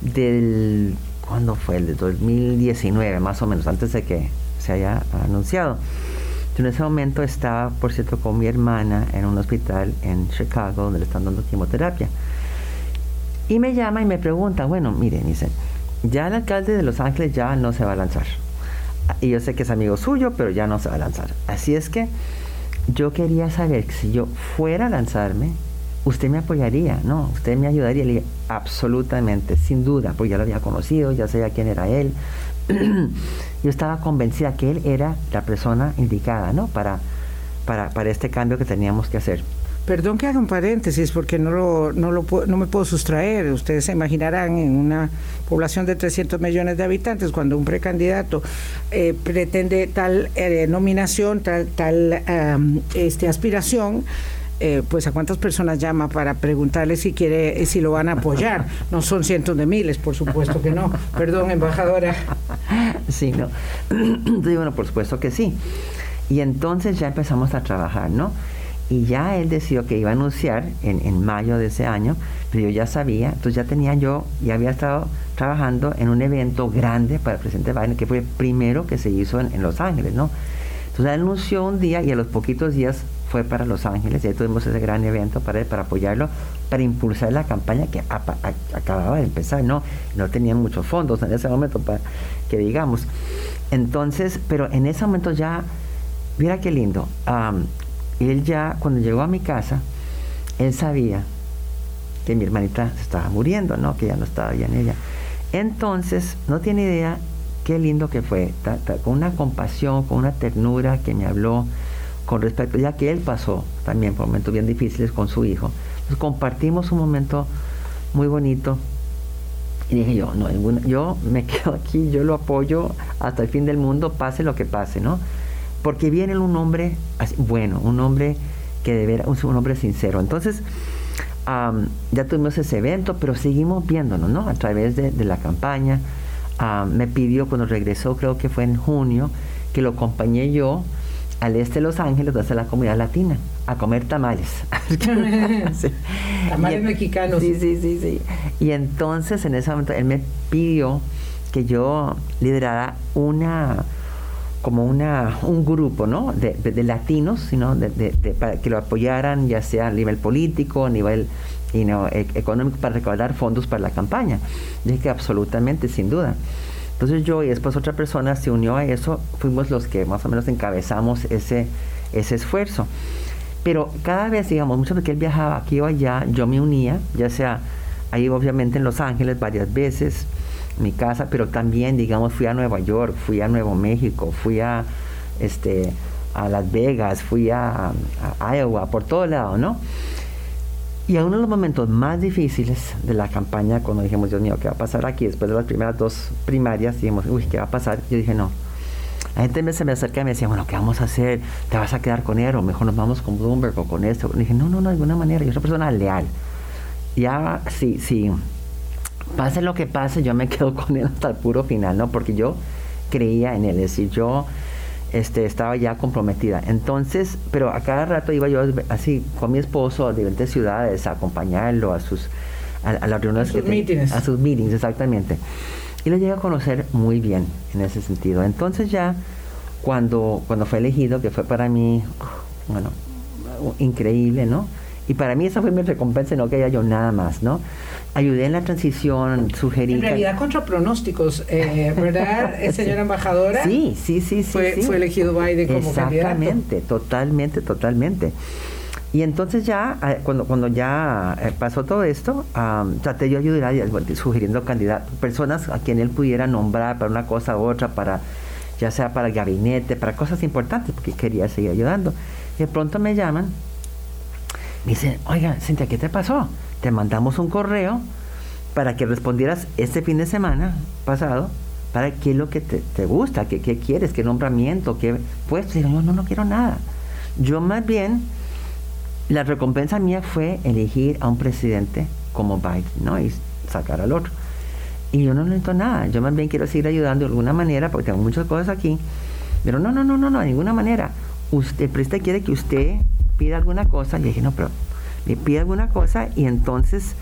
del, 0.00 0.94
¿cuándo 1.26 1.54
fue? 1.54 1.76
El 1.76 1.86
de 1.86 1.94
2019, 1.94 3.20
más 3.20 3.40
o 3.42 3.46
menos, 3.46 3.66
antes 3.66 3.92
de 3.92 4.02
que 4.02 4.30
se 4.58 4.72
haya 4.72 5.02
anunciado. 5.24 5.78
Yo 6.56 6.64
en 6.64 6.66
ese 6.66 6.82
momento 6.82 7.22
estaba, 7.22 7.70
por 7.70 7.92
cierto, 7.92 8.18
con 8.18 8.38
mi 8.38 8.46
hermana 8.46 9.06
en 9.12 9.24
un 9.24 9.38
hospital 9.38 9.94
en 10.02 10.28
Chicago, 10.30 10.82
donde 10.82 10.98
le 10.98 11.06
están 11.06 11.24
dando 11.24 11.42
quimioterapia. 11.44 12.08
Y 13.48 13.58
me 13.58 13.74
llama 13.74 14.02
y 14.02 14.04
me 14.04 14.18
pregunta, 14.18 14.66
bueno, 14.66 14.92
miren, 14.92 15.26
dice, 15.26 15.48
ya 16.02 16.26
el 16.26 16.34
alcalde 16.34 16.76
de 16.76 16.82
Los 16.82 17.00
Ángeles 17.00 17.32
ya 17.32 17.56
no 17.56 17.72
se 17.72 17.84
va 17.84 17.92
a 17.92 17.96
lanzar. 17.96 18.26
Y 19.20 19.30
yo 19.30 19.40
sé 19.40 19.54
que 19.54 19.62
es 19.62 19.70
amigo 19.70 19.96
suyo, 19.96 20.32
pero 20.36 20.50
ya 20.50 20.66
no 20.66 20.78
se 20.78 20.88
va 20.88 20.96
a 20.96 20.98
lanzar. 20.98 21.30
Así 21.46 21.74
es 21.74 21.88
que 21.88 22.08
yo 22.88 23.12
quería 23.12 23.50
saber 23.50 23.86
que 23.86 23.92
si 23.92 24.12
yo 24.12 24.26
fuera 24.56 24.86
a 24.86 24.90
lanzarme, 24.90 25.52
usted 26.04 26.28
me 26.28 26.38
apoyaría, 26.38 27.00
¿no? 27.04 27.30
Usted 27.34 27.56
me 27.56 27.66
ayudaría. 27.66 28.04
Le 28.04 28.24
absolutamente, 28.48 29.56
sin 29.56 29.84
duda, 29.84 30.14
porque 30.16 30.30
ya 30.30 30.36
lo 30.36 30.42
había 30.42 30.60
conocido, 30.60 31.12
ya 31.12 31.28
sabía 31.28 31.50
quién 31.50 31.68
era 31.68 31.88
él. 31.88 32.12
yo 33.62 33.70
estaba 33.70 33.98
convencida 33.98 34.54
que 34.54 34.70
él 34.70 34.82
era 34.84 35.16
la 35.32 35.42
persona 35.42 35.94
indicada, 35.98 36.52
¿no? 36.52 36.68
Para, 36.68 37.00
para, 37.66 37.90
para 37.90 38.10
este 38.10 38.30
cambio 38.30 38.58
que 38.58 38.64
teníamos 38.64 39.08
que 39.08 39.16
hacer. 39.16 39.42
Perdón 39.86 40.16
que 40.16 40.28
haga 40.28 40.38
un 40.38 40.46
paréntesis 40.46 41.10
porque 41.10 41.40
no, 41.40 41.50
lo, 41.50 41.92
no, 41.92 42.12
lo, 42.12 42.24
no 42.46 42.56
me 42.56 42.66
puedo 42.66 42.84
sustraer. 42.84 43.50
Ustedes 43.52 43.84
se 43.86 43.92
imaginarán 43.92 44.56
en 44.56 44.76
una 44.76 45.10
población 45.48 45.86
de 45.86 45.96
300 45.96 46.40
millones 46.40 46.76
de 46.76 46.84
habitantes, 46.84 47.32
cuando 47.32 47.58
un 47.58 47.64
precandidato 47.64 48.42
eh, 48.92 49.14
pretende 49.24 49.88
tal 49.88 50.30
eh, 50.36 50.66
nominación, 50.68 51.40
tal, 51.40 51.66
tal 51.66 52.22
este, 52.94 53.28
aspiración, 53.28 54.04
eh, 54.60 54.84
pues 54.88 55.08
a 55.08 55.12
cuántas 55.12 55.38
personas 55.38 55.80
llama 55.80 56.06
para 56.06 56.34
preguntarle 56.34 56.96
si 56.96 57.12
quiere, 57.12 57.66
si 57.66 57.80
lo 57.80 57.90
van 57.90 58.08
a 58.08 58.12
apoyar. 58.12 58.66
No 58.92 59.02
son 59.02 59.24
cientos 59.24 59.56
de 59.56 59.66
miles, 59.66 59.98
por 59.98 60.14
supuesto 60.14 60.62
que 60.62 60.70
no. 60.70 60.92
Perdón, 61.18 61.50
embajadora. 61.50 62.14
Sí, 63.08 63.32
no. 63.32 63.48
bueno, 64.40 64.72
por 64.72 64.86
supuesto 64.86 65.18
que 65.18 65.32
sí. 65.32 65.52
Y 66.30 66.38
entonces 66.38 67.00
ya 67.00 67.08
empezamos 67.08 67.52
a 67.54 67.64
trabajar, 67.64 68.08
¿no? 68.08 68.32
Y 68.90 69.04
ya 69.06 69.36
él 69.36 69.48
decidió 69.48 69.86
que 69.86 69.96
iba 69.96 70.10
a 70.10 70.12
anunciar 70.12 70.66
en, 70.82 71.24
mayo 71.24 71.56
de 71.56 71.66
ese 71.66 71.86
año, 71.86 72.16
pero 72.50 72.64
yo 72.64 72.70
ya 72.70 72.86
sabía, 72.86 73.28
entonces 73.28 73.54
ya 73.54 73.64
tenía 73.64 73.94
yo, 73.94 74.24
ya 74.44 74.54
había 74.54 74.70
estado 74.70 75.08
trabajando 75.34 75.94
en 75.96 76.08
un 76.08 76.20
evento 76.20 76.68
grande 76.68 77.18
para 77.18 77.36
el 77.36 77.40
presidente 77.40 77.72
Biden, 77.72 77.96
que 77.96 78.06
fue 78.06 78.18
el 78.18 78.24
primero 78.24 78.86
que 78.86 78.98
se 78.98 79.10
hizo 79.10 79.40
en, 79.40 79.62
Los 79.62 79.80
Ángeles, 79.80 80.12
¿no? 80.12 80.30
Entonces 80.90 81.14
él 81.14 81.20
anunció 81.20 81.64
un 81.64 81.80
día 81.80 82.02
y 82.02 82.10
a 82.12 82.16
los 82.16 82.26
poquitos 82.26 82.74
días 82.74 83.02
fue 83.30 83.44
para 83.44 83.64
Los 83.64 83.86
Ángeles 83.86 84.22
y 84.24 84.28
ahí 84.28 84.34
tuvimos 84.34 84.66
ese 84.66 84.78
gran 84.78 85.04
evento 85.04 85.40
para 85.40 85.60
él, 85.60 85.64
para 85.64 85.82
apoyarlo, 85.82 86.28
para 86.68 86.82
impulsar 86.82 87.32
la 87.32 87.44
campaña 87.44 87.86
que 87.86 88.00
acababa 88.00 89.16
de 89.16 89.22
empezar, 89.22 89.64
¿no? 89.64 89.82
No 90.16 90.28
tenían 90.28 90.58
muchos 90.58 90.84
fondos 90.86 91.22
en 91.22 91.32
ese 91.32 91.48
momento 91.48 91.78
para 91.78 92.00
que 92.50 92.58
digamos. 92.58 93.06
Entonces, 93.70 94.38
pero 94.48 94.70
en 94.70 94.84
ese 94.84 95.06
momento 95.06 95.30
ya, 95.30 95.64
mira 96.36 96.60
qué 96.60 96.70
lindo, 96.70 97.08
él 98.30 98.44
ya, 98.44 98.76
cuando 98.78 99.00
llegó 99.00 99.22
a 99.22 99.26
mi 99.26 99.40
casa, 99.40 99.80
él 100.58 100.72
sabía 100.72 101.24
que 102.26 102.34
mi 102.34 102.44
hermanita 102.44 102.92
se 102.94 103.02
estaba 103.02 103.28
muriendo, 103.28 103.76
¿no? 103.76 103.96
Que 103.96 104.06
ya 104.06 104.16
no 104.16 104.24
estaba 104.24 104.52
bien 104.52 104.74
ella. 104.74 104.94
Entonces, 105.52 106.36
no 106.48 106.60
tiene 106.60 106.82
idea 106.82 107.18
qué 107.64 107.78
lindo 107.78 108.08
que 108.08 108.22
fue, 108.22 108.52
con 109.04 109.14
una 109.14 109.32
compasión, 109.32 110.04
con 110.04 110.18
una 110.18 110.32
ternura 110.32 110.98
que 110.98 111.14
me 111.14 111.26
habló 111.26 111.66
con 112.26 112.40
respecto, 112.40 112.78
ya 112.78 112.94
que 112.96 113.10
él 113.10 113.18
pasó 113.18 113.64
también 113.84 114.14
por 114.14 114.26
momentos 114.26 114.52
bien 114.52 114.66
difíciles 114.66 115.12
con 115.12 115.28
su 115.28 115.44
hijo. 115.44 115.70
Entonces 115.94 116.16
compartimos 116.16 116.92
un 116.92 116.98
momento 116.98 117.46
muy 118.14 118.26
bonito 118.26 118.78
y 119.90 119.96
dije 119.96 120.14
yo, 120.14 120.32
no, 120.34 120.50
yo 120.80 121.16
me 121.30 121.44
quedo 121.46 121.74
aquí, 121.74 122.10
yo 122.10 122.24
lo 122.24 122.34
apoyo 122.34 122.92
hasta 123.20 123.42
el 123.42 123.48
fin 123.48 123.64
del 123.66 123.76
mundo, 123.76 124.12
pase 124.12 124.42
lo 124.42 124.54
que 124.54 124.64
pase, 124.64 125.00
¿no? 125.00 125.18
Porque 125.82 126.10
viene 126.10 126.36
un 126.38 126.56
hombre 126.56 126.96
bueno, 127.38 127.80
un 127.80 128.00
hombre 128.00 128.36
que 128.84 128.94
de 128.94 129.06
ver, 129.06 129.24
un 129.26 129.56
hombre 129.56 129.76
sincero. 129.76 130.20
Entonces, 130.20 130.62
ya 131.46 132.24
tuvimos 132.24 132.56
ese 132.58 132.78
evento, 132.78 133.16
pero 133.16 133.34
seguimos 133.34 133.86
viéndonos, 133.86 134.30
¿no? 134.30 134.48
A 134.48 134.54
través 134.54 134.96
de, 134.96 135.12
la 135.24 135.36
campaña. 135.36 136.00
me 136.88 137.06
pidió 137.06 137.46
cuando 137.46 137.66
regresó, 137.66 138.16
creo 138.16 138.38
que 138.38 138.48
fue 138.48 138.64
en 138.64 138.76
junio, 138.76 139.30
que 139.72 139.82
lo 139.82 139.90
acompañé 139.90 140.52
yo 140.52 140.84
al 141.40 141.56
este 141.56 141.74
de 141.74 141.80
Los 141.80 141.98
Ángeles, 141.98 142.36
hacer 142.36 142.56
la 142.56 142.66
comunidad 142.66 142.96
latina, 142.96 143.36
a 143.66 143.74
comer 143.74 144.04
tamales. 144.04 144.48
Tamales 146.48 146.82
mexicanos. 146.84 147.40
Sí, 147.40 147.56
sí, 147.58 147.80
sí, 147.80 147.98
sí. 148.00 148.20
Y 148.60 148.70
entonces 148.70 149.44
en 149.44 149.56
ese 149.56 149.70
momento 149.70 149.92
él 149.92 150.04
me 150.04 150.20
pidió 150.50 151.00
que 151.50 151.64
yo 151.64 152.14
liderara 152.40 152.94
una 153.14 153.84
como 154.62 154.86
una, 154.86 155.38
un 155.42 155.64
grupo 155.64 156.06
¿no? 156.06 156.32
de, 156.32 156.82
latinos 156.84 157.40
sino 157.40 157.74
de, 157.74 157.90
para 158.38 158.60
que 158.60 158.70
lo 158.70 158.78
apoyaran 158.78 159.48
ya 159.48 159.60
sea 159.60 159.88
a 159.88 159.90
nivel 159.90 160.16
político, 160.16 160.86
a 160.86 160.90
nivel 160.90 161.26
e, 161.74 162.26
económico, 162.34 162.78
para 162.78 162.94
recaudar 162.94 163.34
fondos 163.34 163.66
para 163.66 163.82
la 163.82 163.90
campaña. 163.90 164.38
Dije 164.84 164.98
que 165.00 165.10
absolutamente, 165.10 165.88
sin 165.88 166.08
duda. 166.08 166.34
Entonces 166.92 167.24
yo 167.24 167.42
y 167.42 167.48
después 167.48 167.74
otra 167.76 167.94
persona 167.94 168.36
se 168.36 168.50
unió 168.50 168.76
a 168.76 168.84
eso, 168.84 169.20
fuimos 169.38 169.70
los 169.70 169.86
que 169.88 170.04
más 170.04 170.24
o 170.24 170.28
menos 170.28 170.46
encabezamos 170.46 171.24
ese, 171.26 171.66
ese 172.12 172.34
esfuerzo. 172.36 172.86
Pero 173.64 173.90
cada 174.02 174.28
vez, 174.28 174.48
digamos, 174.48 174.78
mucho 174.78 174.94
porque 174.94 175.12
él 175.12 175.16
viajaba 175.16 175.56
aquí 175.56 175.80
o 175.80 175.86
allá, 175.86 176.24
yo 176.30 176.46
me 176.46 176.60
unía, 176.60 177.00
ya 177.16 177.30
sea 177.30 177.60
ahí 178.10 178.28
obviamente 178.28 178.78
en 178.78 178.84
Los 178.84 179.00
Ángeles 179.00 179.40
varias 179.40 179.72
veces, 179.72 180.26
mi 180.78 180.92
casa, 180.92 181.28
pero 181.30 181.48
también, 181.48 181.96
digamos, 181.96 182.32
fui 182.32 182.46
a 182.46 182.54
Nueva 182.54 182.80
York, 182.80 183.14
fui 183.14 183.40
a 183.40 183.48
Nuevo 183.48 183.74
México, 183.74 184.32
fui 184.32 184.60
a, 184.60 184.84
este, 185.40 185.92
a 186.34 186.48
Las 186.48 186.70
Vegas, 186.70 187.22
fui 187.22 187.50
a, 187.50 187.92
Iowa, 188.40 188.86
por 188.86 189.04
todo 189.04 189.26
lado, 189.26 189.58
¿no? 189.58 189.76
Y 191.08 191.16
a 191.16 191.24
uno 191.24 191.36
de 191.36 191.42
los 191.42 191.50
momentos 191.50 191.88
más 191.88 192.20
difíciles 192.20 192.94
de 193.02 193.14
la 193.14 193.28
campaña, 193.28 193.80
cuando 193.80 194.02
dijimos, 194.02 194.30
Dios 194.30 194.40
mío, 194.40 194.56
¿qué 194.60 194.68
va 194.68 194.74
a 194.74 194.78
pasar 194.78 195.04
aquí? 195.04 195.26
Después 195.26 195.50
de 195.50 195.56
las 195.56 195.64
primeras 195.64 195.98
dos 195.98 196.30
primarias, 196.46 196.94
dijimos, 196.94 197.26
uy, 197.26 197.44
¿qué 197.46 197.58
va 197.58 197.64
a 197.64 197.70
pasar? 197.70 197.98
Yo 198.10 198.16
dije, 198.16 198.34
no. 198.34 198.50
La 199.34 199.42
gente 199.42 199.72
se 199.72 199.84
me 199.84 199.92
acerca 199.92 200.20
y 200.20 200.24
me 200.24 200.30
decía, 200.30 200.46
bueno, 200.46 200.66
¿qué 200.66 200.76
vamos 200.76 201.00
a 201.00 201.04
hacer? 201.04 201.40
¿Te 201.70 201.76
vas 201.76 201.92
a 201.94 202.00
quedar 202.00 202.22
con 202.22 202.38
él? 202.38 202.54
O 202.54 202.62
mejor 202.62 202.86
nos 202.86 202.94
vamos 202.94 203.22
con 203.22 203.38
Bloomberg 203.38 203.78
o 203.78 203.84
con 203.84 204.04
esto. 204.04 204.30
Y 204.34 204.40
dije, 204.40 204.54
no, 204.54 204.68
no, 204.68 204.80
no, 204.80 204.90
de 204.90 204.94
alguna 204.94 205.16
manera. 205.16 205.44
Yo 205.44 205.52
soy 205.52 205.58
una 205.58 205.62
persona 205.62 205.90
leal. 205.90 206.26
Ya, 207.16 207.62
sí, 207.70 207.98
sí 207.98 208.30
pase 209.36 209.62
lo 209.62 209.74
que 209.74 209.86
pase, 209.86 210.22
yo 210.22 210.34
me 210.34 210.48
quedo 210.50 210.74
con 210.74 210.96
él 210.96 211.06
hasta 211.06 211.30
el 211.30 211.36
puro 211.36 211.64
final, 211.64 211.96
¿no? 211.96 212.08
Porque 212.08 212.34
yo 212.34 212.56
creía 213.10 213.54
en 213.54 213.64
él, 213.64 213.76
es 213.76 213.82
decir, 213.82 214.10
yo 214.10 214.46
este, 215.12 215.44
estaba 215.44 215.76
ya 215.76 215.96
comprometida. 215.96 216.62
Entonces, 216.66 217.36
pero 217.50 217.70
a 217.70 217.80
cada 217.80 218.06
rato 218.06 218.32
iba 218.32 218.48
yo 218.48 218.62
así 218.88 219.24
con 219.38 219.52
mi 219.52 219.58
esposo 219.58 220.06
a 220.06 220.12
diferentes 220.12 220.50
ciudades 220.50 221.06
a 221.06 221.12
acompañarlo 221.12 221.92
a 221.92 222.00
sus 222.00 222.28
a, 222.84 223.06
las 223.06 223.20
reuniones 223.20 223.50
a 223.50 223.52
sus 223.52 223.64
meetings. 223.64 224.12
a 224.12 224.20
sus 224.20 224.38
meetings, 224.38 224.72
exactamente. 224.72 225.36
Y 226.04 226.10
lo 226.10 226.16
llegué 226.16 226.32
a 226.32 226.36
conocer 226.36 226.86
muy 226.92 227.20
bien 227.20 227.46
en 227.74 227.82
ese 227.82 228.02
sentido. 228.02 228.42
Entonces 228.42 228.90
ya 228.90 229.14
cuando 229.82 230.42
cuando 230.46 230.66
fue 230.66 230.78
elegido, 230.78 231.20
que 231.20 231.30
fue 231.30 231.44
para 231.44 231.68
mí, 231.68 232.02
bueno, 232.68 232.90
increíble, 233.78 234.46
¿no? 234.46 234.66
Y 235.12 235.14
para 235.14 235.34
mí 235.34 235.44
esa 235.44 235.60
fue 235.60 235.70
mi 235.70 235.82
recompensa, 235.82 236.36
no 236.36 236.48
que 236.48 236.56
haya 236.56 236.68
yo 236.68 236.82
nada 236.82 237.12
más, 237.12 237.42
¿no? 237.42 237.60
Ayudé 238.14 238.46
en 238.46 238.52
la 238.52 238.62
transición, 238.62 239.50
sugerí... 239.54 239.92
En 239.92 240.00
realidad 240.00 240.38
contra 240.38 240.64
pronósticos, 240.64 241.44
eh, 241.48 241.92
¿verdad, 241.94 242.54
señora 242.72 243.02
embajadora? 243.02 243.62
Sí, 243.64 243.94
sí, 243.94 244.22
sí, 244.22 244.42
sí. 244.42 244.50
Fue, 244.50 244.72
fue 244.80 244.96
elegido 244.96 245.38
Biden 245.38 245.66
como 245.66 245.86
Exactamente, 245.86 246.80
totalmente, 246.80 247.60
totalmente. 247.60 248.32
Y 249.12 249.20
entonces 249.20 249.66
ya, 249.66 249.98
eh, 250.02 250.20
cuando, 250.22 250.46
cuando 250.46 250.68
ya 250.68 251.36
eh, 251.42 251.52
pasó 251.58 251.84
todo 251.84 252.04
esto, 252.04 252.46
traté 253.02 253.28
yo 253.28 253.42
de 253.42 253.62
ayudar 253.62 254.16
sugiriendo 254.16 254.64
candidatos, 254.64 255.14
personas 255.16 255.68
a 255.68 255.80
quien 255.80 255.98
él 255.98 256.08
pudiera 256.08 256.46
nombrar 256.46 256.96
para 256.96 257.10
una 257.10 257.26
cosa 257.26 257.58
u 257.58 257.64
otra, 257.64 257.88
para 257.88 258.20
ya 258.80 258.90
sea 258.90 259.12
para 259.12 259.28
el 259.28 259.34
gabinete, 259.34 259.94
para 259.94 260.16
cosas 260.16 260.42
importantes, 260.42 260.94
porque 260.94 261.12
quería 261.12 261.50
seguir 261.50 261.70
ayudando. 261.72 262.14
Y 262.56 262.60
de 262.60 262.66
pronto 262.66 262.98
me 262.98 263.14
llaman 263.14 263.50
me 264.84 264.90
dice, 264.90 265.18
oiga, 265.26 265.54
Cintia, 265.60 265.86
¿qué 265.86 265.98
te 265.98 266.08
pasó? 266.08 266.48
Te 266.80 266.90
mandamos 266.90 267.38
un 267.38 267.48
correo 267.48 268.00
para 268.74 268.96
que 268.96 269.06
respondieras 269.06 269.66
este 269.76 270.02
fin 270.02 270.18
de 270.18 270.26
semana 270.26 270.74
pasado 271.04 271.50
para 271.92 272.10
qué 272.10 272.30
es 272.30 272.36
lo 272.36 272.48
que 272.48 272.60
te, 272.60 273.06
gusta, 273.06 273.46
qué, 273.46 273.60
qué, 273.60 273.78
quieres, 273.78 274.12
qué 274.12 274.24
nombramiento, 274.24 274.98
qué 274.98 275.20
puesto. 275.48 275.78
Y 275.78 275.82
yo, 275.82 275.88
no, 275.88 276.00
no 276.00 276.24
quiero 276.24 276.44
nada. 276.44 276.78
Yo 277.38 277.60
más 277.60 277.84
bien, 277.84 278.22
la 279.28 279.44
recompensa 279.44 279.98
mía 279.98 280.22
fue 280.22 280.58
elegir 280.64 281.18
a 281.20 281.28
un 281.28 281.36
presidente 281.36 282.06
como 282.32 282.58
Biden, 282.58 282.84
¿no? 283.04 283.20
Y 283.20 283.32
sacar 283.70 284.00
al 284.00 284.12
otro. 284.12 284.32
Y 285.12 285.24
yo 285.24 285.34
no 285.34 285.44
necesito 285.44 285.74
nada. 285.74 286.06
Yo 286.06 286.22
más 286.22 286.34
bien 286.34 286.48
quiero 286.48 286.66
seguir 286.66 286.86
ayudando 286.86 287.26
de 287.26 287.30
alguna 287.30 287.52
manera, 287.52 287.90
porque 287.90 288.06
tengo 288.06 288.22
muchas 288.22 288.46
cosas 288.46 288.70
aquí. 288.70 288.98
Pero 289.62 289.78
no, 289.78 289.92
no, 289.92 290.02
no, 290.02 290.16
no, 290.16 290.30
no, 290.30 290.40
de 290.40 290.46
ninguna 290.46 290.72
manera. 290.72 291.10
Usted, 291.50 291.84
el 291.84 291.90
presidente 291.90 292.24
quiere 292.24 292.40
que 292.40 292.52
usted 292.52 292.96
pide 293.42 293.56
alguna 293.56 293.86
cosa, 293.86 294.18
le 294.18 294.28
dije, 294.28 294.40
no, 294.40 294.52
pero 294.52 294.68
le 295.26 295.36
pide 295.36 295.58
alguna 295.58 295.88
cosa 295.88 296.28
y 296.36 296.44
entonces 296.44 297.16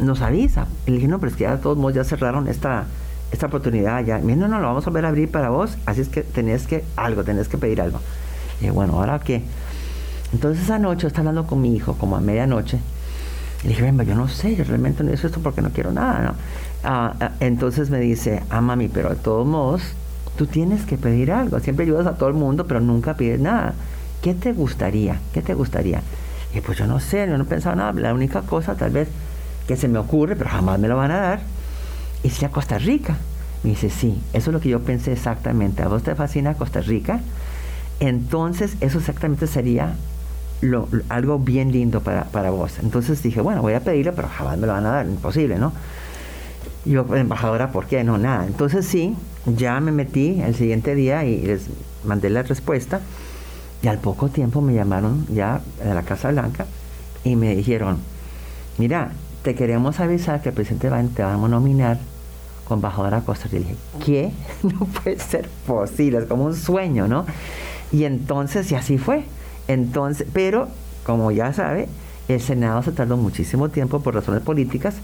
nos 0.00 0.20
avisa. 0.20 0.66
Le 0.86 0.94
dije, 0.94 1.06
no, 1.06 1.20
pero 1.20 1.30
es 1.30 1.36
que 1.36 1.44
ya 1.44 1.52
de 1.56 1.62
todos 1.62 1.78
modos 1.78 1.94
ya 1.94 2.02
cerraron 2.02 2.48
esta, 2.48 2.86
esta 3.30 3.46
oportunidad, 3.46 4.04
ya, 4.04 4.18
no, 4.18 4.48
no, 4.48 4.58
lo 4.58 4.66
vamos 4.66 4.84
a 4.84 4.90
volver 4.90 5.04
a 5.04 5.08
abrir 5.10 5.30
para 5.30 5.50
vos, 5.50 5.78
así 5.86 6.00
es 6.00 6.08
que 6.08 6.22
tenés 6.22 6.66
que 6.66 6.84
algo, 6.96 7.22
tenés 7.22 7.46
que 7.46 7.56
pedir 7.56 7.80
algo. 7.80 8.00
Y 8.56 8.62
dije, 8.62 8.72
bueno, 8.72 8.94
¿ahora 8.94 9.20
qué? 9.20 9.44
Entonces 10.32 10.64
esa 10.64 10.80
noche 10.80 11.06
está 11.06 11.20
hablando 11.20 11.46
con 11.46 11.60
mi 11.60 11.72
hijo, 11.72 11.94
como 11.94 12.16
a 12.16 12.20
medianoche, 12.20 12.80
le 13.62 13.68
dije, 13.68 13.82
venga, 13.82 14.02
yo 14.02 14.16
no 14.16 14.26
sé, 14.26 14.56
yo 14.56 14.64
realmente 14.64 15.04
no 15.04 15.12
hice 15.12 15.28
esto 15.28 15.38
porque 15.40 15.62
no 15.62 15.70
quiero 15.70 15.92
nada, 15.92 16.20
¿no? 16.20 16.34
Ah, 16.82 17.14
ah, 17.20 17.30
entonces 17.38 17.90
me 17.90 18.00
dice, 18.00 18.42
ah, 18.50 18.60
mami, 18.60 18.88
pero 18.88 19.10
de 19.10 19.16
todos 19.16 19.46
modos, 19.46 19.82
tú 20.36 20.46
tienes 20.46 20.84
que 20.84 20.98
pedir 20.98 21.30
algo. 21.30 21.60
Siempre 21.60 21.84
ayudas 21.84 22.08
a 22.08 22.16
todo 22.16 22.28
el 22.28 22.34
mundo, 22.34 22.66
pero 22.66 22.80
nunca 22.80 23.14
pides 23.14 23.38
nada. 23.38 23.74
¿Qué 24.22 24.34
te 24.34 24.52
gustaría? 24.52 25.20
¿Qué 25.32 25.42
te 25.42 25.54
gustaría? 25.54 26.02
Y 26.54 26.60
pues 26.60 26.78
yo 26.78 26.86
no 26.86 27.00
sé, 27.00 27.26
yo 27.28 27.38
no 27.38 27.44
pensaba 27.44 27.76
nada. 27.76 27.92
La 27.92 28.14
única 28.14 28.42
cosa 28.42 28.74
tal 28.74 28.90
vez 28.90 29.08
que 29.66 29.76
se 29.76 29.88
me 29.88 29.98
ocurre, 29.98 30.34
pero 30.34 30.50
jamás 30.50 30.78
me 30.78 30.88
lo 30.88 30.96
van 30.96 31.10
a 31.10 31.20
dar, 31.20 31.40
es 32.22 32.38
ir 32.38 32.46
a 32.46 32.50
Costa 32.50 32.78
Rica. 32.78 33.16
Me 33.62 33.70
dice, 33.70 33.90
sí, 33.90 34.20
eso 34.32 34.50
es 34.50 34.54
lo 34.54 34.60
que 34.60 34.68
yo 34.68 34.80
pensé 34.80 35.12
exactamente. 35.12 35.82
¿A 35.82 35.88
vos 35.88 36.02
te 36.02 36.14
fascina 36.14 36.54
Costa 36.54 36.80
Rica? 36.80 37.20
Entonces, 38.00 38.76
eso 38.80 38.98
exactamente 38.98 39.46
sería 39.46 39.94
algo 41.08 41.38
bien 41.38 41.72
lindo 41.72 42.00
para, 42.00 42.24
para, 42.24 42.50
vos. 42.50 42.78
Entonces 42.82 43.22
dije, 43.22 43.40
bueno, 43.40 43.62
voy 43.62 43.74
a 43.74 43.80
pedirlo, 43.80 44.14
pero 44.14 44.28
jamás 44.28 44.58
me 44.58 44.66
lo 44.66 44.72
van 44.72 44.86
a 44.86 44.90
dar, 44.90 45.06
imposible, 45.06 45.58
¿no? 45.58 45.72
Yo, 46.84 47.04
embajadora, 47.14 47.70
¿por 47.72 47.86
qué? 47.86 48.02
No, 48.04 48.18
nada. 48.18 48.46
Entonces 48.46 48.86
sí, 48.86 49.14
ya 49.46 49.78
me 49.80 49.92
metí 49.92 50.40
el 50.40 50.54
siguiente 50.54 50.94
día 50.94 51.24
y 51.24 51.42
les 51.42 51.66
mandé 52.04 52.30
la 52.30 52.42
respuesta. 52.42 53.00
Y 53.82 53.88
al 53.88 53.98
poco 53.98 54.28
tiempo 54.28 54.60
me 54.60 54.74
llamaron 54.74 55.26
ya 55.32 55.60
de 55.82 55.94
la 55.94 56.02
Casa 56.02 56.30
Blanca 56.30 56.66
y 57.24 57.36
me 57.36 57.54
dijeron, 57.54 57.98
mira, 58.76 59.12
te 59.42 59.54
queremos 59.54 60.00
avisar 60.00 60.42
que 60.42 60.48
el 60.48 60.54
presidente 60.54 60.88
Biden 60.88 61.10
te 61.10 61.22
vamos 61.22 61.46
a 61.46 61.50
nominar 61.50 61.98
con 62.64 62.78
embajadora 62.78 63.20
Costa. 63.20 63.48
Y 63.52 63.58
dije, 63.58 63.76
¿qué? 64.04 64.32
No 64.62 64.86
puede 64.86 65.18
ser 65.18 65.48
posible, 65.66 66.18
es 66.18 66.24
como 66.24 66.44
un 66.44 66.56
sueño, 66.56 67.08
¿no? 67.08 67.24
Y 67.92 68.04
entonces, 68.04 68.70
y 68.72 68.74
así 68.74 68.98
fue. 68.98 69.24
Entonces, 69.68 70.26
pero, 70.32 70.68
como 71.04 71.30
ya 71.30 71.52
sabe, 71.52 71.88
el 72.28 72.40
Senado 72.40 72.82
se 72.82 72.92
tardó 72.92 73.16
muchísimo 73.16 73.68
tiempo 73.68 74.00
por 74.00 74.14
razones 74.14 74.42
políticas 74.42 74.96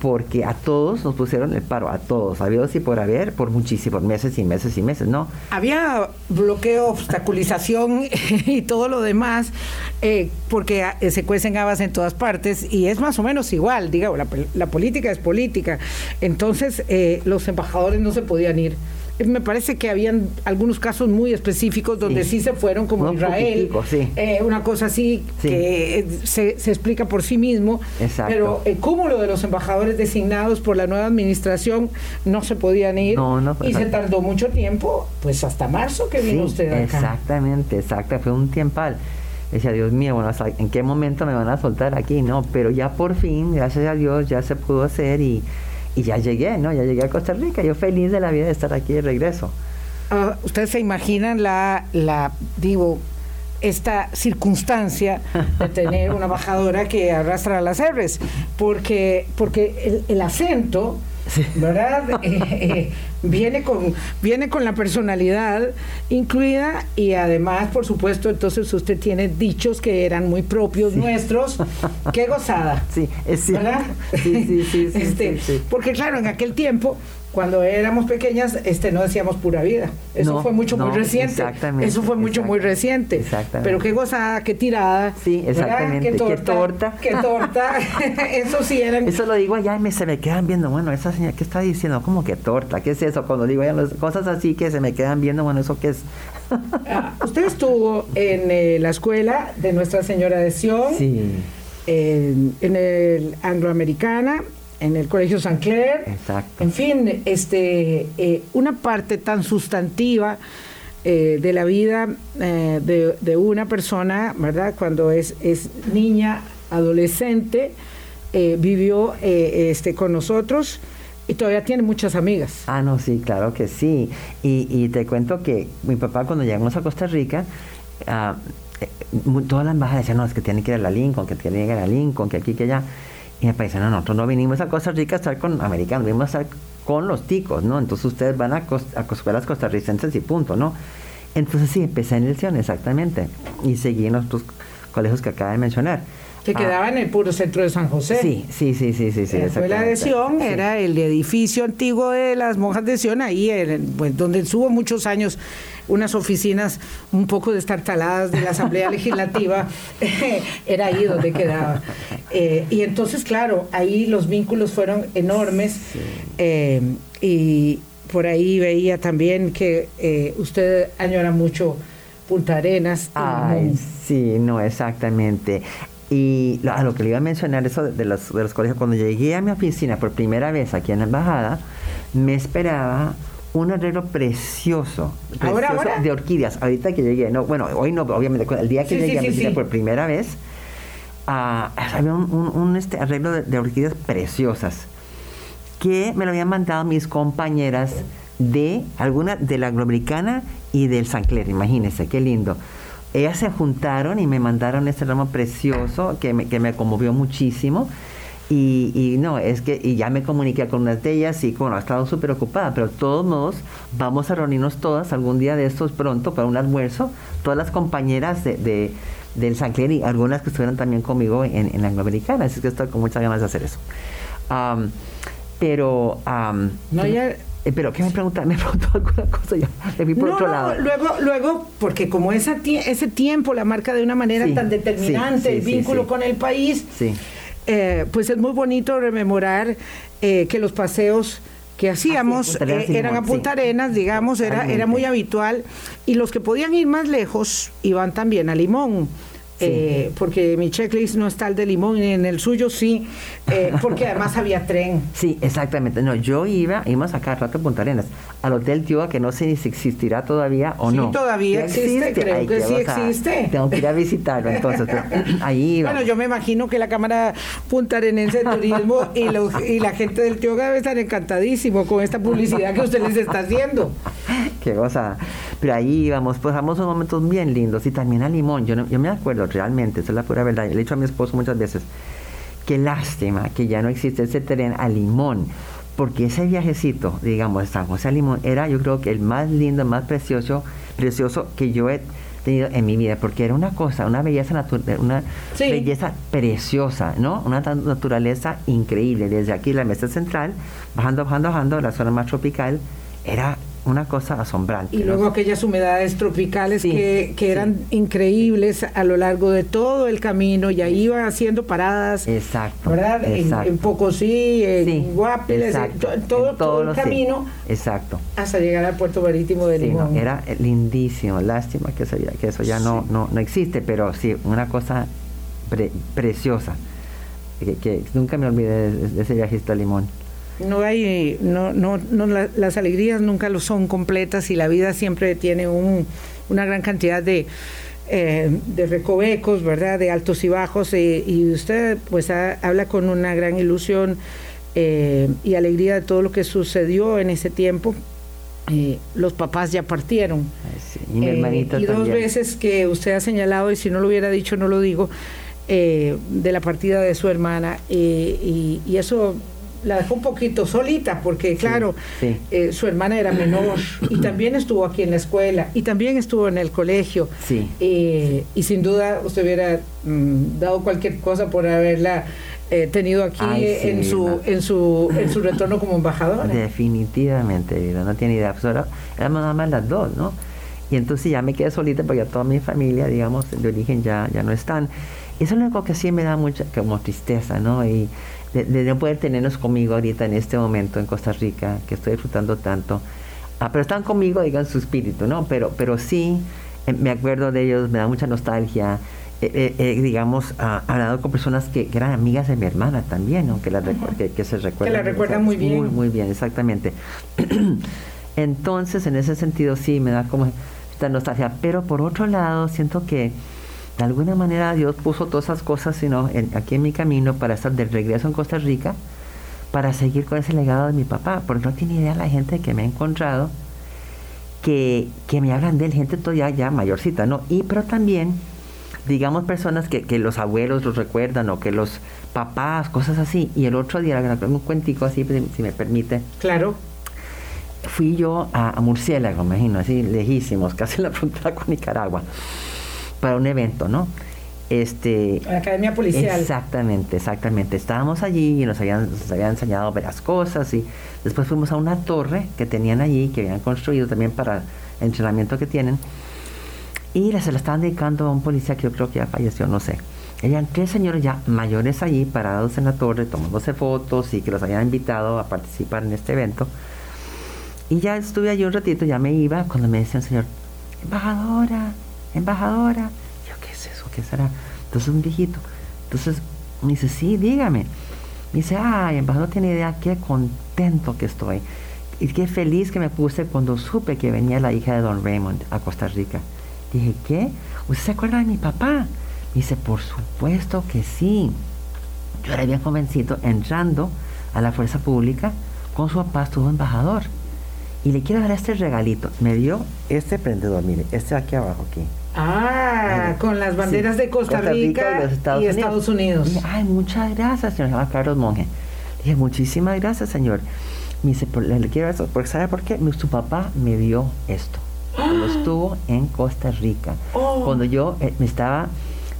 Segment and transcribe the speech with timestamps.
[0.00, 4.02] porque a todos nos pusieron el paro, a todos, habidos y por haber, por muchísimos
[4.02, 5.28] meses y meses y meses, ¿no?
[5.50, 8.04] Había bloqueo, obstaculización
[8.46, 9.52] y todo lo demás,
[10.02, 13.90] eh, porque eh, se cuecen habas en todas partes y es más o menos igual,
[13.90, 14.10] diga,
[14.54, 15.78] la, política es política.
[16.20, 18.76] Entonces, eh, los embajadores no se podían ir
[19.24, 23.70] me parece que habían algunos casos muy específicos donde sí, se fueron, como Israel,
[24.16, 27.80] eh, una cosa así que eh, se, explica por sí mismo,
[28.26, 31.90] pero el cúmulo de los embajadores designados por la nueva administración
[32.24, 33.18] no se podían ir
[33.64, 36.82] y se tardó mucho tiempo, pues hasta marzo que vino usted acá.
[36.98, 38.96] Exactamente, exacto, fue un tiempal.
[39.52, 42.22] Decía, Dios mío, bueno, ¿en qué momento me van a soltar aquí?
[42.22, 45.42] No, pero ya por fin, gracias a Dios, ya se pudo hacer y
[45.96, 46.72] y ya llegué, ¿no?
[46.72, 47.62] Ya llegué a Costa Rica.
[47.62, 49.50] Yo feliz de la vida de estar aquí de regreso.
[50.10, 52.98] Ah, ¿Ustedes se imaginan la, la, digo,
[53.60, 55.20] esta circunstancia
[55.58, 58.18] de tener una embajadora que arrastra las R's?
[58.56, 60.98] Porque, porque el acento
[61.54, 62.04] ¿verdad?
[62.22, 65.70] Eh, eh, viene, con, viene con la personalidad
[66.10, 71.58] incluida y además, por supuesto, entonces usted tiene dichos que eran muy propios nuestros.
[72.12, 72.84] ¡Qué gozada!
[72.92, 73.64] Sí, es cierto.
[73.64, 73.82] ¿Verdad?
[74.22, 75.40] Sí, sí, sí, este,
[75.70, 76.96] Porque claro, en aquel tiempo
[77.32, 79.90] cuando éramos pequeñas, este no decíamos pura vida.
[80.14, 81.32] Eso fue mucho muy reciente.
[81.32, 81.86] Exactamente.
[81.86, 83.16] Eso fue mucho muy reciente.
[83.16, 83.70] Exactamente.
[83.70, 85.14] Pero qué gozada, qué tirada.
[85.22, 86.10] Sí, exactamente.
[86.10, 86.94] Qué torta.
[87.00, 87.78] Qué torta.
[88.32, 89.06] eso sí eran.
[89.06, 91.60] Eso lo digo allá y me, se me quedan viendo, bueno, esa señora, ¿qué está
[91.60, 92.02] diciendo?
[92.02, 92.80] ¿Cómo que torta?
[92.80, 93.24] ¿Qué es eso?
[93.24, 95.98] Cuando digo allá cosas así que se me quedan viendo, bueno, ¿eso qué es?
[96.50, 100.94] Ah, usted estuvo en eh, la escuela de Nuestra Señora de Sion.
[100.98, 101.30] Sí.
[101.86, 104.42] En, en el Angloamericana
[104.80, 106.04] en el Colegio San Clair.
[106.06, 106.64] Exacto.
[106.64, 110.38] En fin, este, eh, una parte tan sustantiva
[111.04, 112.08] eh, de la vida
[112.40, 112.80] eh,
[113.20, 114.74] de, una persona, ¿verdad?
[114.78, 117.72] Cuando es, es niña, adolescente,
[118.32, 120.78] vivió este, con nosotros
[121.26, 122.62] y todavía tiene muchas amigas.
[122.68, 124.08] Ah, no, sí, claro que sí.
[124.42, 127.44] Y, te cuento que mi papá cuando llegamos a Costa Rica,
[128.06, 128.36] ah,
[129.48, 131.58] toda la embajada decía, no, es que tiene que ir a la Lincoln, que tiene
[131.58, 132.82] que ir a la Lincoln, que aquí, que allá.
[133.40, 136.34] Y me parece, no, nosotros no vinimos a Costa Rica a estar con americanos, vinimos
[136.34, 137.78] a estar con los ticos, ¿no?
[137.78, 138.62] Entonces ustedes van a,
[139.10, 140.74] escuelas costarricenses y punto, ¿no?
[141.34, 143.28] Entonces sí, empecé en lección, exactamente.
[143.64, 144.24] Y seguí en los
[144.92, 146.02] colegios que acaba de mencionar.
[146.44, 148.18] Que quedaba en el puro centro de San José.
[148.20, 149.38] Sí, sí, sí, sí, sí.
[149.38, 153.50] la escuela de Sion era el edificio antiguo de las monjas de Sion, ahí
[153.96, 155.38] pues, donde estuvo muchos años
[155.90, 156.80] unas oficinas
[157.12, 159.68] un poco destartaladas de la Asamblea Legislativa,
[160.66, 161.82] era ahí donde quedaba.
[162.30, 165.76] Eh, y entonces, claro, ahí los vínculos fueron enormes
[166.38, 166.80] eh,
[167.20, 171.76] y por ahí veía también que eh, usted añora mucho
[172.28, 173.10] Punta Arenas.
[173.14, 173.74] Ay,
[174.06, 175.62] sí, no, exactamente.
[176.10, 178.96] Y a lo que le iba a mencionar, eso de los, de los colegios, cuando
[178.96, 181.60] llegué a mi oficina por primera vez aquí en la embajada,
[182.12, 183.14] me esperaba
[183.52, 186.60] un arreglo precioso, precioso de orquídeas.
[186.60, 189.50] Ahorita que llegué, no, bueno, hoy no, obviamente, el día que llegué a mi oficina
[189.50, 190.34] por primera vez,
[191.28, 194.86] uh, había un, un, este arreglo de, orquídeas preciosas
[195.78, 197.94] que me lo habían mandado mis compañeras
[198.38, 200.42] de alguna de la Angloamericana
[200.72, 202.56] y del Sancler, imagínense, qué lindo
[203.14, 207.88] ellas se juntaron y me mandaron este ramo precioso que me, que me conmovió muchísimo.
[208.48, 211.76] Y, y, no, es que y ya me comuniqué con unas de ellas y bueno,
[211.76, 213.56] ha estado súper ocupada, pero de todos modos
[213.96, 217.12] vamos a reunirnos todas algún día de estos pronto para un almuerzo,
[217.44, 218.92] todas las compañeras de, de
[219.36, 222.68] del San Clair y algunas que estuvieron también conmigo en, en la Angloamericana, así que
[222.68, 223.78] estoy con muchas ganas de hacer eso.
[225.60, 226.18] pero...
[226.90, 228.44] no, ya eh, pero ¿qué me pregunta?
[228.44, 229.68] Me preguntó alguna cosa, ya
[229.98, 230.74] me fui por otro lado.
[230.78, 235.60] Luego, luego, porque como esa, ese tiempo la marca de una manera tan determinante el
[235.60, 236.84] vínculo con el país,
[237.66, 239.76] eh, pues es muy bonito rememorar
[240.22, 241.40] eh, que los paseos
[241.76, 245.64] que hacíamos eran a Punta Arenas, digamos, era, era muy habitual,
[246.04, 249.08] y los que podían ir más lejos iban también a Limón.
[249.60, 253.06] Eh, porque mi checklist no está el de limón y en el suyo sí,
[253.50, 255.02] eh, porque además había tren.
[255.14, 256.02] Sí, exactamente.
[256.02, 258.06] No, yo iba, íbamos a rato a Punta Arenas,
[258.42, 261.06] al Hotel Tioga, que no sé si existirá todavía o no.
[261.06, 263.48] Sí, todavía existe, creo que sí existe.
[263.50, 264.88] tengo que ir a visitarlo, entonces,
[265.42, 265.90] ahí iba.
[265.92, 267.34] Bueno, yo me imagino que la Cámara
[267.68, 269.26] Punta Arenense de Turismo y,
[269.66, 273.40] y la gente del Tioga debe estar encantadísimo con esta publicidad que usted les está
[273.40, 273.92] haciendo.
[274.62, 275.16] Qué cosa.
[275.60, 278.66] Pero ahí íbamos, pasamos unos momentos bien lindos y también a Limón.
[278.66, 280.66] Yo, yo me acuerdo realmente, esa es la pura verdad.
[280.66, 281.82] Le he dicho a mi esposo muchas veces,
[282.66, 285.46] qué lástima que ya no existe ese tren a Limón,
[285.96, 289.50] porque ese viajecito, digamos, de San José a Limón, era yo creo que el más
[289.50, 290.64] lindo, más precioso,
[290.96, 292.00] precioso que yo he
[292.44, 295.22] tenido en mi vida, porque era una cosa, una belleza natural, una
[295.58, 297.42] belleza preciosa, ¿no?
[297.44, 299.28] Una naturaleza increíble.
[299.28, 300.54] Desde aquí, la mesa central,
[300.94, 302.80] bajando, bajando, bajando, la zona más tropical,
[303.24, 303.58] era
[303.90, 304.96] una cosa asombrante.
[304.96, 310.70] Y luego aquellas humedades tropicales que, eran increíbles a lo largo de todo el camino,
[310.70, 312.28] y ahí iban haciendo paradas.
[312.28, 312.90] Exacto.
[312.90, 313.24] ¿Verdad?
[313.24, 317.46] En, Pocosí, en Guapiles, en, todo, el camino.
[317.68, 318.20] Exacto.
[318.36, 320.16] Hasta llegar al puerto marítimo de Limón.
[320.16, 321.40] era lindísimo.
[321.40, 325.06] Lástima que eso ya, que eso ya no, no, no existe, pero sí, una cosa
[326.14, 326.76] preciosa.
[327.60, 330.06] Que, nunca me olvidé de, ese viajito a Limón
[330.66, 335.34] no hay, no, no, no las alegrías nunca lo son completas y la vida siempre
[335.34, 336.06] tiene un,
[336.48, 337.46] una gran cantidad de,
[338.08, 339.98] eh, de recovecos, ¿verdad?
[339.98, 344.18] De altos y bajos eh, y usted pues habla con una gran ilusión
[344.74, 347.94] eh, y alegría de todo lo que sucedió en ese tiempo.
[349.14, 350.44] los papás ya partieron.
[351.12, 354.56] y mi y dos veces que usted ha señalado, y si no lo hubiera dicho,
[354.56, 355.08] no lo digo,
[355.68, 357.78] de la partida de su hermana.
[357.88, 359.36] y, y eso
[359.84, 364.84] la dejó un poquito solita porque claro eh, su hermana era menor y también estuvo
[364.84, 367.28] aquí en la escuela y también estuvo en el colegio.
[367.80, 372.26] Eh, y sin duda usted hubiera mm, dado cualquier cosa por haberla
[372.70, 376.46] eh, tenido aquí en su en su en su retorno como embajadora.
[376.46, 378.52] Definitivamente no tiene idea.
[378.52, 378.64] Pues
[379.16, 380.32] éramos nada más las dos no
[380.90, 384.28] y entonces ya me quedé solita porque ya toda mi familia digamos de origen ya
[384.32, 384.88] ya no están.
[385.38, 388.08] Eso es lo único que sí me da mucha como tristeza no y
[388.52, 392.56] de, no poder tenernos conmigo ahorita en este momento en Costa Rica, que estoy disfrutando
[392.56, 393.00] tanto.
[393.60, 395.44] Ah, pero están conmigo, digan su espíritu, ¿no?
[395.46, 396.40] Pero, pero sí,
[396.86, 398.98] eh, me acuerdo de ellos, me da mucha nostalgia.
[399.42, 403.62] Eh, eh, digamos, ah, hablado con personas que, eran amigas de mi hermana también, ¿no?
[403.62, 404.92] que, la que, se recuerdan.
[404.92, 405.78] Que la recuerdan muy bien.
[405.78, 406.92] Muy, muy bien, exactamente.
[408.36, 410.52] Entonces, en ese sentido, sí, me da como
[410.92, 411.52] esta nostalgia.
[411.62, 413.32] Pero por otro lado, siento que
[414.00, 417.70] de alguna manera Dios puso todas esas cosas sino aquí en mi camino para estar
[417.72, 418.94] de regreso en Costa Rica,
[419.72, 422.72] para seguir con ese legado de mi papá, porque no tiene idea la gente que
[422.72, 423.50] me ha encontrado,
[424.62, 427.42] que, me hablan de él, gente todavía ya mayorcita, ¿no?
[427.50, 428.40] Y pero también
[429.06, 432.00] digamos, personas que, que los abuelos los recuerdan o que los
[432.32, 433.50] papás, cosas así.
[433.54, 435.26] Y el otro día, un cuentico así,
[435.56, 436.22] si me permite.
[436.38, 436.74] Claro.
[437.82, 442.22] Fui yo a, a Murciélago, imagino, así lejísimos, casi en la frontera con Nicaragua,
[443.20, 444.08] para un evento, ¿no?
[444.70, 446.40] Este, la Academia Policial.
[446.40, 447.76] Exactamente, exactamente.
[447.76, 450.86] Estábamos allí y nos habían, nos habían enseñado varias cosas y
[451.24, 454.58] después fuimos a una torre que tenían allí, que habían construido también para
[455.00, 455.98] el entrenamiento que tienen
[457.12, 459.80] y se la estaban dedicando a un policía que yo creo que ya falleció, no
[459.80, 459.98] sé.
[460.42, 464.62] Habían tres señores ya mayores allí, parados en la torre, tomándose fotos y que los
[464.62, 466.66] habían invitado a participar en este evento.
[467.90, 470.44] Y ya estuve allí un ratito, ya me iba, cuando me decía el señor,
[471.02, 471.92] embajadora,
[472.34, 473.10] embajadora,
[474.14, 474.50] ¿qué será?
[474.86, 475.58] Entonces un viejito.
[476.04, 476.42] Entonces
[476.82, 477.86] me dice, sí, dígame.
[478.52, 481.60] Me dice, ay, embajador tiene idea qué contento que estoy.
[482.18, 485.62] Y qué feliz que me puse cuando supe que venía la hija de don Raymond
[485.70, 486.40] a Costa Rica.
[486.92, 487.50] Dije, ¿qué?
[487.88, 488.92] ¿Usted se acuerda de mi papá?
[488.94, 489.06] Me
[489.54, 491.50] dice, por supuesto que sí.
[492.44, 494.10] Yo era bien jovencito entrando
[494.54, 495.52] a la fuerza pública
[495.94, 497.22] con su papá estuvo embajador.
[498.04, 499.30] Y le quiero dar este regalito.
[499.40, 502.02] Me dio este prendedor, mire, este aquí abajo aquí.
[502.34, 505.28] Ah, con las banderas de Costa, Rica,
[505.60, 506.58] y, Estados, Unidos.
[506.64, 508.06] ay, muchas gracias, señor.
[508.10, 508.66] Carlos Monge.
[509.18, 510.60] Dije, muchísimas gracias, señor.
[511.22, 512.98] Me dice, le quiero eso, porque ¿sabe por qué?
[513.18, 514.78] Su papá me dio esto.
[515.14, 517.14] Cuando estuvo en Costa Rica.
[517.34, 517.62] Oh.
[517.64, 518.88] Cuando yo eh, me estaba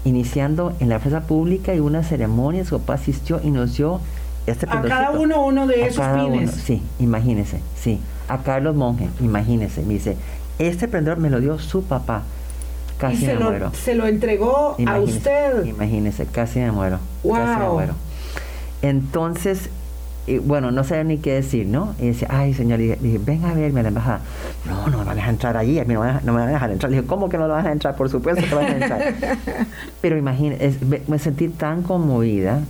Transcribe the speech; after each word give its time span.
iniciando 0.05 0.75
en 0.81 0.89
la 0.89 0.99
fuerza 0.99 1.21
pública 1.23 1.75
y 1.75 1.81
una 1.81 2.03
ceremonia, 2.03 2.65
su 2.65 2.79
papá 2.81 2.95
asistió 2.95 3.41
y 3.43 3.51
nos 3.51 3.77
dio 3.77 4.01
este 4.47 4.67
A 4.69 4.83
cada 4.83 5.11
uno 5.13 5.45
uno 5.45 5.67
de 5.67 5.87
esos 5.87 6.05
pines. 6.07 6.51
sí, 6.51 6.83
imagínese, 6.99 7.61
sí. 7.81 8.01
A 8.29 8.39
Carlos 8.39 8.75
Monge, 8.75 9.09
imagínese. 9.21 9.83
Me 9.83 9.95
dice, 9.95 10.17
este 10.59 10.89
prendedor 10.89 11.19
me 11.19 11.31
lo 11.31 11.41
dio 11.41 11.59
su 11.59 11.83
papá 11.85 12.23
Casi 13.01 13.25
se 13.25 13.35
me 13.35 13.35
lo, 13.35 13.47
muero. 13.47 13.73
Se 13.73 13.95
lo 13.95 14.07
entregó 14.07 14.77
a 14.87 15.01
usted. 15.01 15.65
Imagínese, 15.65 16.27
casi 16.27 16.59
me 16.59 16.71
muero. 16.71 16.99
Casi 17.23 17.61
me 17.61 17.69
muero. 17.69 17.95
Entonces, 18.83 19.71
bueno, 20.39 20.71
no 20.71 20.85
sabía 20.85 21.05
ni 21.05 21.19
qué 21.19 21.33
decir, 21.33 21.67
¿no? 21.67 21.95
Y 21.99 22.09
decía, 22.09 22.29
ay, 22.31 22.55
señor, 22.55 22.81
y 22.81 22.89
dije, 22.89 23.19
ven 23.19 23.45
a 23.45 23.55
verme 23.55 23.81
a 23.81 23.83
la 23.85 23.89
embajada. 23.89 24.21
No, 24.67 24.87
no 24.89 24.99
me 24.99 25.05
van 25.05 25.09
a 25.09 25.15
dejar 25.15 25.31
entrar 25.31 25.57
allí, 25.57 25.79
a 25.79 25.85
mí 25.85 25.95
no 25.95 26.01
me, 26.01 26.33
van 26.33 26.39
a 26.39 26.47
dejar 26.47 26.71
entrar. 26.71 26.91
Le 26.91 26.99
dije, 26.99 27.09
¿cómo 27.09 27.29
que 27.29 27.39
no 27.39 27.49
lo 27.49 27.55
van 27.55 27.67
a 27.67 27.73
entrar? 27.73 27.97
Por 27.97 28.11
supuesto 28.11 28.43
que 28.43 28.51
lo 28.51 28.57
van 28.57 28.67
a 28.67 28.73
entrar. 28.73 29.15
Pero 30.01 30.17
imagínese, 30.17 30.77
me 31.09 31.19
sentí 31.19 31.49
tan 31.49 31.83
conmovida. 31.83 32.61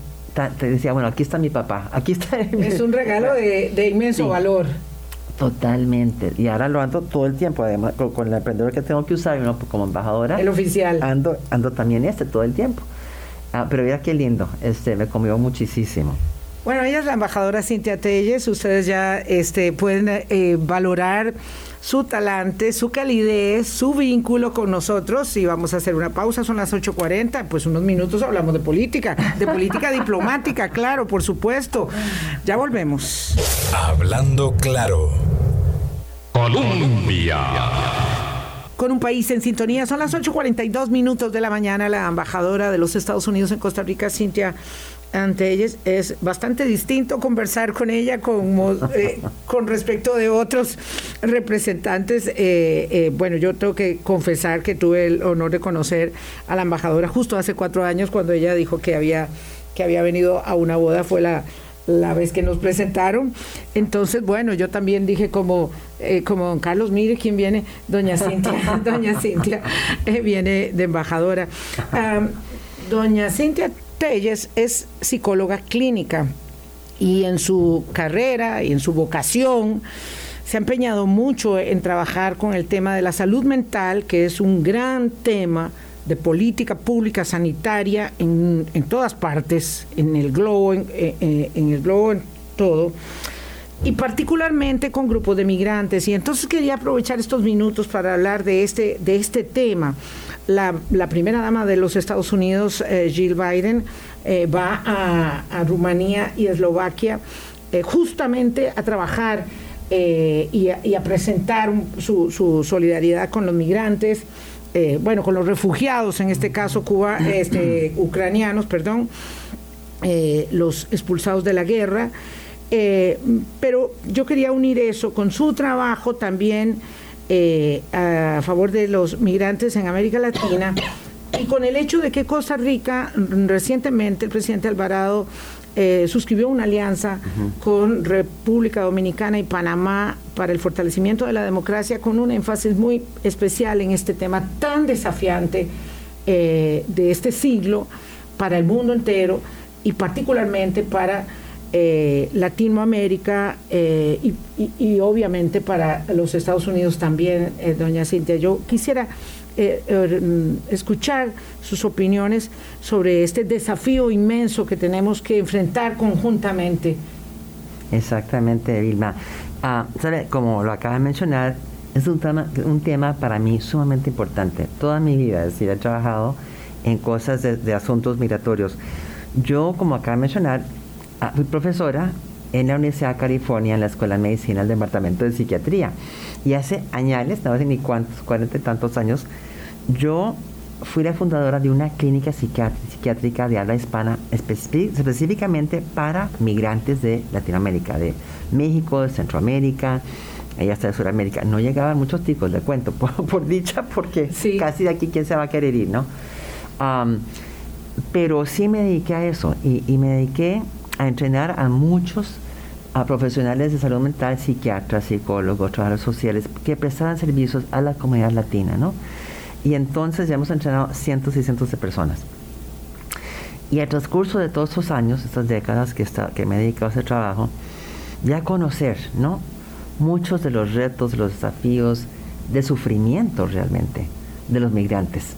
te 0.58 0.70
decía, 0.70 0.92
bueno, 0.92 1.08
aquí 1.08 1.22
está 1.22 1.38
mi 1.38 1.50
papá, 1.50 1.88
aquí 1.92 2.12
está. 2.12 2.38
Es 2.38 2.80
un 2.80 2.92
regalo 2.92 3.34
de, 3.34 3.72
de 3.74 3.88
inmenso 3.88 4.28
valor. 4.28 4.66
Totalmente. 5.40 6.34
Y 6.36 6.48
ahora 6.48 6.68
lo 6.68 6.82
ando 6.82 7.00
todo 7.00 7.24
el 7.24 7.34
tiempo, 7.34 7.62
además, 7.62 7.94
con, 7.94 8.28
el 8.28 8.34
emprendedor 8.34 8.72
que 8.72 8.82
tengo 8.82 9.06
que 9.06 9.14
usar 9.14 9.38
¿no? 9.38 9.58
como 9.58 9.84
embajadora. 9.84 10.38
El 10.38 10.48
oficial. 10.48 11.02
Ando, 11.02 11.38
ando 11.48 11.72
también 11.72 12.04
este 12.04 12.26
todo 12.26 12.42
el 12.42 12.52
tiempo. 12.52 12.82
Ah, 13.54 13.66
pero 13.70 13.82
mira 13.82 14.02
qué 14.02 14.12
lindo, 14.12 14.50
este, 14.60 14.96
me 14.96 15.06
comió 15.06 15.38
muchísimo. 15.38 16.14
Bueno, 16.64 16.84
ella 16.84 16.98
es 16.98 17.06
la 17.06 17.14
embajadora 17.14 17.62
Cintia 17.62 17.98
Telles, 17.98 18.46
ustedes 18.46 18.84
ya 18.84 19.18
este, 19.18 19.72
pueden 19.72 20.08
eh, 20.08 20.56
valorar 20.60 21.32
su 21.80 22.04
talante, 22.04 22.74
su 22.74 22.90
calidez, 22.90 23.66
su 23.66 23.94
vínculo 23.94 24.52
con 24.52 24.70
nosotros. 24.70 25.34
Y 25.38 25.46
vamos 25.46 25.72
a 25.72 25.78
hacer 25.78 25.94
una 25.94 26.10
pausa, 26.10 26.44
son 26.44 26.58
las 26.58 26.74
8.40, 26.74 27.46
pues 27.48 27.64
unos 27.64 27.82
minutos 27.82 28.22
hablamos 28.22 28.52
de 28.52 28.60
política, 28.60 29.16
de 29.38 29.46
política 29.46 29.90
diplomática, 29.92 30.68
claro, 30.68 31.06
por 31.06 31.22
supuesto. 31.22 31.88
Ya 32.44 32.56
volvemos. 32.56 33.34
Hablando 33.74 34.54
claro. 34.60 35.10
Colombia. 36.32 37.38
Con 38.76 38.92
un 38.92 39.00
país 39.00 39.30
en 39.30 39.42
sintonía, 39.42 39.84
son 39.86 39.98
las 39.98 40.14
8.42 40.14 40.88
minutos 40.88 41.32
de 41.32 41.40
la 41.40 41.50
mañana. 41.50 41.88
La 41.88 42.06
embajadora 42.06 42.70
de 42.70 42.78
los 42.78 42.96
Estados 42.96 43.28
Unidos 43.28 43.50
en 43.50 43.58
Costa 43.58 43.82
Rica, 43.82 44.08
Cintia 44.08 44.54
ante 45.12 45.50
ellas 45.50 45.76
es 45.84 46.14
bastante 46.20 46.64
distinto 46.64 47.18
conversar 47.18 47.72
con 47.72 47.90
ella 47.90 48.20
como, 48.20 48.72
eh, 48.94 49.20
con 49.46 49.66
respecto 49.66 50.14
de 50.16 50.28
otros 50.28 50.78
representantes. 51.20 52.28
Eh, 52.28 52.34
eh, 52.36 53.12
bueno, 53.12 53.36
yo 53.36 53.54
tengo 53.54 53.74
que 53.74 53.98
confesar 54.02 54.62
que 54.62 54.74
tuve 54.74 55.06
el 55.06 55.22
honor 55.22 55.50
de 55.50 55.60
conocer 55.60 56.12
a 56.46 56.54
la 56.54 56.62
embajadora 56.62 57.08
justo 57.08 57.36
hace 57.36 57.54
cuatro 57.54 57.84
años 57.84 58.10
cuando 58.10 58.32
ella 58.32 58.54
dijo 58.54 58.78
que 58.78 58.94
había, 58.94 59.28
que 59.74 59.82
había 59.82 60.02
venido 60.02 60.44
a 60.44 60.54
una 60.54 60.76
boda, 60.76 61.02
fue 61.02 61.20
la, 61.20 61.42
la 61.88 62.14
vez 62.14 62.32
que 62.32 62.42
nos 62.42 62.58
presentaron. 62.58 63.34
Entonces, 63.74 64.22
bueno, 64.22 64.54
yo 64.54 64.70
también 64.70 65.06
dije 65.06 65.28
como, 65.28 65.72
como 66.24 66.46
don 66.46 66.60
Carlos, 66.60 66.92
mire 66.92 67.16
quién 67.16 67.36
viene, 67.36 67.64
doña 67.88 68.16
Cintia, 68.16 68.80
doña 68.84 69.20
Cintia 69.20 69.60
viene 70.22 70.70
de 70.72 70.84
embajadora. 70.84 71.48
doña 72.88 73.28
Cintia 73.30 73.72
Telles 74.00 74.48
es 74.56 74.86
psicóloga 75.02 75.58
clínica 75.58 76.26
y 76.98 77.24
en 77.24 77.38
su 77.38 77.84
carrera 77.92 78.64
y 78.64 78.72
en 78.72 78.80
su 78.80 78.94
vocación 78.94 79.82
se 80.46 80.56
ha 80.56 80.58
empeñado 80.58 81.06
mucho 81.06 81.58
en 81.58 81.82
trabajar 81.82 82.38
con 82.38 82.54
el 82.54 82.64
tema 82.64 82.96
de 82.96 83.02
la 83.02 83.12
salud 83.12 83.44
mental, 83.44 84.04
que 84.04 84.24
es 84.24 84.40
un 84.40 84.62
gran 84.62 85.10
tema 85.10 85.70
de 86.06 86.16
política 86.16 86.78
pública 86.78 87.26
sanitaria 87.26 88.14
en, 88.18 88.64
todas 88.88 89.12
partes, 89.12 89.86
en 89.98 90.16
el 90.16 90.32
globo, 90.32 90.72
en, 90.72 90.86
en 90.90 91.72
el 91.74 91.82
globo 91.82 92.12
en 92.12 92.22
todo 92.56 92.92
y 93.82 93.92
particularmente 93.92 94.90
con 94.90 95.08
grupos 95.08 95.36
de 95.36 95.44
migrantes. 95.44 96.06
Y 96.08 96.14
entonces 96.14 96.46
quería 96.46 96.74
aprovechar 96.74 97.18
estos 97.18 97.42
minutos 97.42 97.88
para 97.88 98.14
hablar 98.14 98.44
de 98.44 98.62
este, 98.62 98.98
de 99.00 99.16
este 99.16 99.44
tema. 99.44 99.94
La, 100.46 100.74
primera 101.08 101.40
dama 101.40 101.64
de 101.64 101.76
los 101.76 101.96
Estados 101.96 102.32
Unidos, 102.32 102.82
eh, 102.86 103.10
Jill 103.12 103.34
Biden, 103.34 103.84
eh, 104.24 104.46
va 104.46 104.82
a, 104.84 105.64
Rumanía 105.64 106.32
y 106.36 106.46
Eslovaquia 106.46 107.20
eh, 107.72 107.82
justamente 107.82 108.72
a 108.74 108.82
trabajar 108.82 109.46
y 109.90 110.68
a, 110.68 111.02
presentar 111.02 111.72
su, 111.98 112.64
solidaridad 112.64 113.28
con 113.28 113.44
los 113.44 113.54
migrantes. 113.54 114.22
bueno, 115.00 115.24
con 115.24 115.34
los 115.34 115.46
refugiados, 115.46 116.20
en 116.20 116.30
este 116.30 116.52
caso 116.52 116.84
Cuba, 116.84 117.18
este, 117.18 117.92
ucranianos, 117.96 118.66
perdón, 118.66 119.08
los 120.52 120.86
expulsados 120.92 121.42
de 121.42 121.54
la 121.54 121.64
guerra, 121.64 122.10
eh, 122.70 123.18
pero 123.58 123.92
yo 124.06 124.24
quería 124.24 124.52
unir 124.52 124.78
eso 124.78 125.12
con 125.12 125.32
su 125.32 125.54
trabajo 125.54 126.14
también 126.14 126.80
eh, 127.28 127.82
a 127.92 128.40
favor 128.42 128.70
de 128.70 128.86
los 128.86 129.20
migrantes 129.20 129.74
en 129.74 129.88
América 129.88 130.20
Latina 130.20 130.74
y 131.40 131.46
con 131.46 131.64
el 131.64 131.74
hecho 131.74 131.98
de 131.98 132.12
que 132.12 132.24
Costa 132.26 132.56
Rica, 132.56 133.12
recientemente 133.16 134.26
el 134.26 134.30
presidente 134.30 134.68
Alvarado 134.68 135.26
eh, 135.74 136.06
suscribió 136.08 136.48
una 136.48 136.64
alianza 136.64 137.20
con 137.62 138.04
República 138.04 138.82
Dominicana 138.82 139.38
y 139.38 139.42
Panamá 139.42 140.16
para 140.34 140.52
el 140.52 140.60
fortalecimiento 140.60 141.26
de 141.26 141.32
la 141.32 141.44
democracia 141.44 142.00
con 142.00 142.20
un 142.20 142.30
énfasis 142.30 142.76
muy 142.76 143.02
especial 143.24 143.80
en 143.80 143.90
este 143.90 144.14
tema 144.14 144.48
tan 144.60 144.86
desafiante 144.86 145.68
de 146.26 147.10
este 147.10 147.32
siglo 147.32 147.88
para 148.36 148.56
el 148.56 148.64
mundo 148.64 148.92
entero 148.92 149.40
y 149.82 149.92
particularmente 149.92 150.82
para 150.84 151.26
eh, 151.72 152.28
Latinoamérica 152.32 153.56
eh, 153.70 154.34
y, 154.78 155.00
obviamente 155.00 155.60
para 155.60 156.04
los 156.14 156.34
Estados 156.34 156.66
Unidos 156.66 156.98
también, 156.98 157.52
eh, 157.60 157.76
doña 157.78 158.04
Cintia. 158.04 158.36
Yo 158.36 158.60
quisiera 158.66 159.08
escuchar 160.70 161.32
sus 161.60 161.84
opiniones 161.84 162.50
sobre 162.80 163.24
este 163.24 163.44
desafío 163.44 164.10
inmenso 164.10 164.64
que 164.64 164.76
tenemos 164.76 165.20
que 165.20 165.38
enfrentar 165.38 165.98
conjuntamente. 165.98 166.96
Exactamente, 167.92 168.80
Vilma. 168.80 169.14
Ah, 169.62 169.86
¿sabe? 170.00 170.28
Como 170.30 170.64
lo 170.64 170.72
acaba 170.72 170.94
de 170.94 171.00
mencionar, 171.00 171.56
es 171.94 172.06
un 172.06 172.20
tema, 172.20 172.46
un 172.64 172.80
tema 172.80 173.14
para 173.14 173.38
mí 173.38 173.60
sumamente 173.60 174.10
importante. 174.10 174.66
Toda 174.78 174.98
mi 175.00 175.16
vida, 175.16 175.44
es 175.44 175.52
decir, 175.52 175.68
he 175.68 175.76
trabajado 175.76 176.36
en 176.84 176.98
cosas 176.98 177.42
de, 177.42 177.74
asuntos 177.74 178.18
migratorios. 178.18 178.76
Yo, 179.42 179.74
como 179.76 179.94
acaba 179.94 180.16
de 180.16 180.20
mencionar, 180.22 180.62
ah, 181.20 181.32
fui 181.34 181.44
profesora 181.44 182.12
en 182.52 182.66
la 182.68 182.76
Universidad 182.76 183.14
de 183.14 183.20
California, 183.20 183.74
en 183.74 183.80
la 183.80 183.86
Escuela 183.86 184.16
de 184.16 184.22
Medicina, 184.22 184.62
el 184.62 184.68
Departamento 184.68 185.24
de 185.24 185.32
Psiquiatría. 185.32 185.92
Y 186.44 186.54
hace 186.54 186.82
años, 186.92 187.38
no 187.44 187.56
sé 187.56 187.64
ni 187.64 187.78
cuántos, 187.78 188.20
cuarenta 188.22 188.56
y 188.56 188.60
tantos 188.60 188.96
años, 188.96 189.26
yo 189.88 190.34
fui 190.82 191.04
la 191.04 191.12
fundadora 191.12 191.60
de 191.60 191.70
una 191.70 191.90
clínica 191.90 192.32
psiquiátrica 192.32 193.48
de 193.48 193.58
habla 193.58 193.74
hispana 193.74 194.18
específicamente 194.30 195.82
para 195.94 196.30
migrantes 196.38 197.02
de 197.02 197.22
Latinoamérica, 197.32 197.98
de 197.98 198.14
México, 198.50 199.02
de 199.02 199.10
Centroamérica, 199.10 200.00
y 200.58 200.70
hasta 200.70 200.88
de 200.88 200.92
Sudamérica. 200.92 201.44
No 201.44 201.60
llegaban 201.60 201.96
muchos 201.96 202.22
tipos, 202.22 202.50
le 202.50 202.60
cuento, 202.60 202.92
por, 202.92 203.46
dicha, 203.46 203.82
porque 203.82 204.30
casi 204.58 204.84
de 204.84 204.90
aquí 204.90 205.08
quién 205.08 205.24
se 205.24 205.36
va 205.36 205.44
a 205.44 205.48
querer 205.48 205.74
ir, 205.74 205.88
¿no? 205.88 206.04
pero 208.12 208.46
sí 208.46 208.66
me 208.66 208.82
dediqué 208.82 209.14
a 209.14 209.26
eso 209.26 209.54
y, 209.62 209.84
y, 209.86 209.98
me 209.98 210.08
dediqué 210.08 210.62
a 211.00 211.08
entrenar 211.08 211.58
a 211.58 211.70
muchos 211.70 212.34
a 212.92 213.06
profesionales 213.06 213.72
de 213.72 213.78
salud 213.78 214.00
mental, 214.00 214.38
psiquiatras, 214.38 215.04
psicólogos, 215.04 215.72
trabajadores 215.72 216.04
sociales, 216.04 216.44
que 216.62 216.76
prestaban 216.76 217.16
servicios 217.16 217.64
a 217.70 217.80
la 217.80 217.94
comunidad 217.94 218.32
latina, 218.32 218.76
¿no? 218.76 218.92
Y 219.64 219.74
entonces 219.74 220.28
ya 220.28 220.34
hemos 220.34 220.50
entrenado 220.50 220.92
cientos 220.92 221.36
y 221.36 221.42
cientos 221.42 221.70
de 221.70 221.78
personas. 221.78 222.20
Y 223.70 223.80
al 223.80 223.88
transcurso 223.88 224.38
de 224.38 224.50
todos 224.50 224.70
estos 224.70 224.90
años, 224.90 225.24
estas 225.24 225.48
décadas 225.48 225.94
que, 225.94 226.02
está, 226.02 226.28
que 226.34 226.44
me 226.44 226.56
he 226.56 226.58
dedicado 226.58 226.86
a 226.86 226.90
ese 226.90 227.02
trabajo, 227.02 227.48
ya 228.22 228.42
conocer, 228.42 228.98
¿no? 229.14 229.40
Muchos 230.00 230.42
de 230.42 230.50
los 230.50 230.74
retos, 230.74 231.16
los 231.16 231.32
desafíos, 231.32 232.04
de 232.52 232.62
sufrimiento 232.62 233.46
realmente 233.46 234.06
de 234.48 234.60
los 234.60 234.72
migrantes 234.72 235.36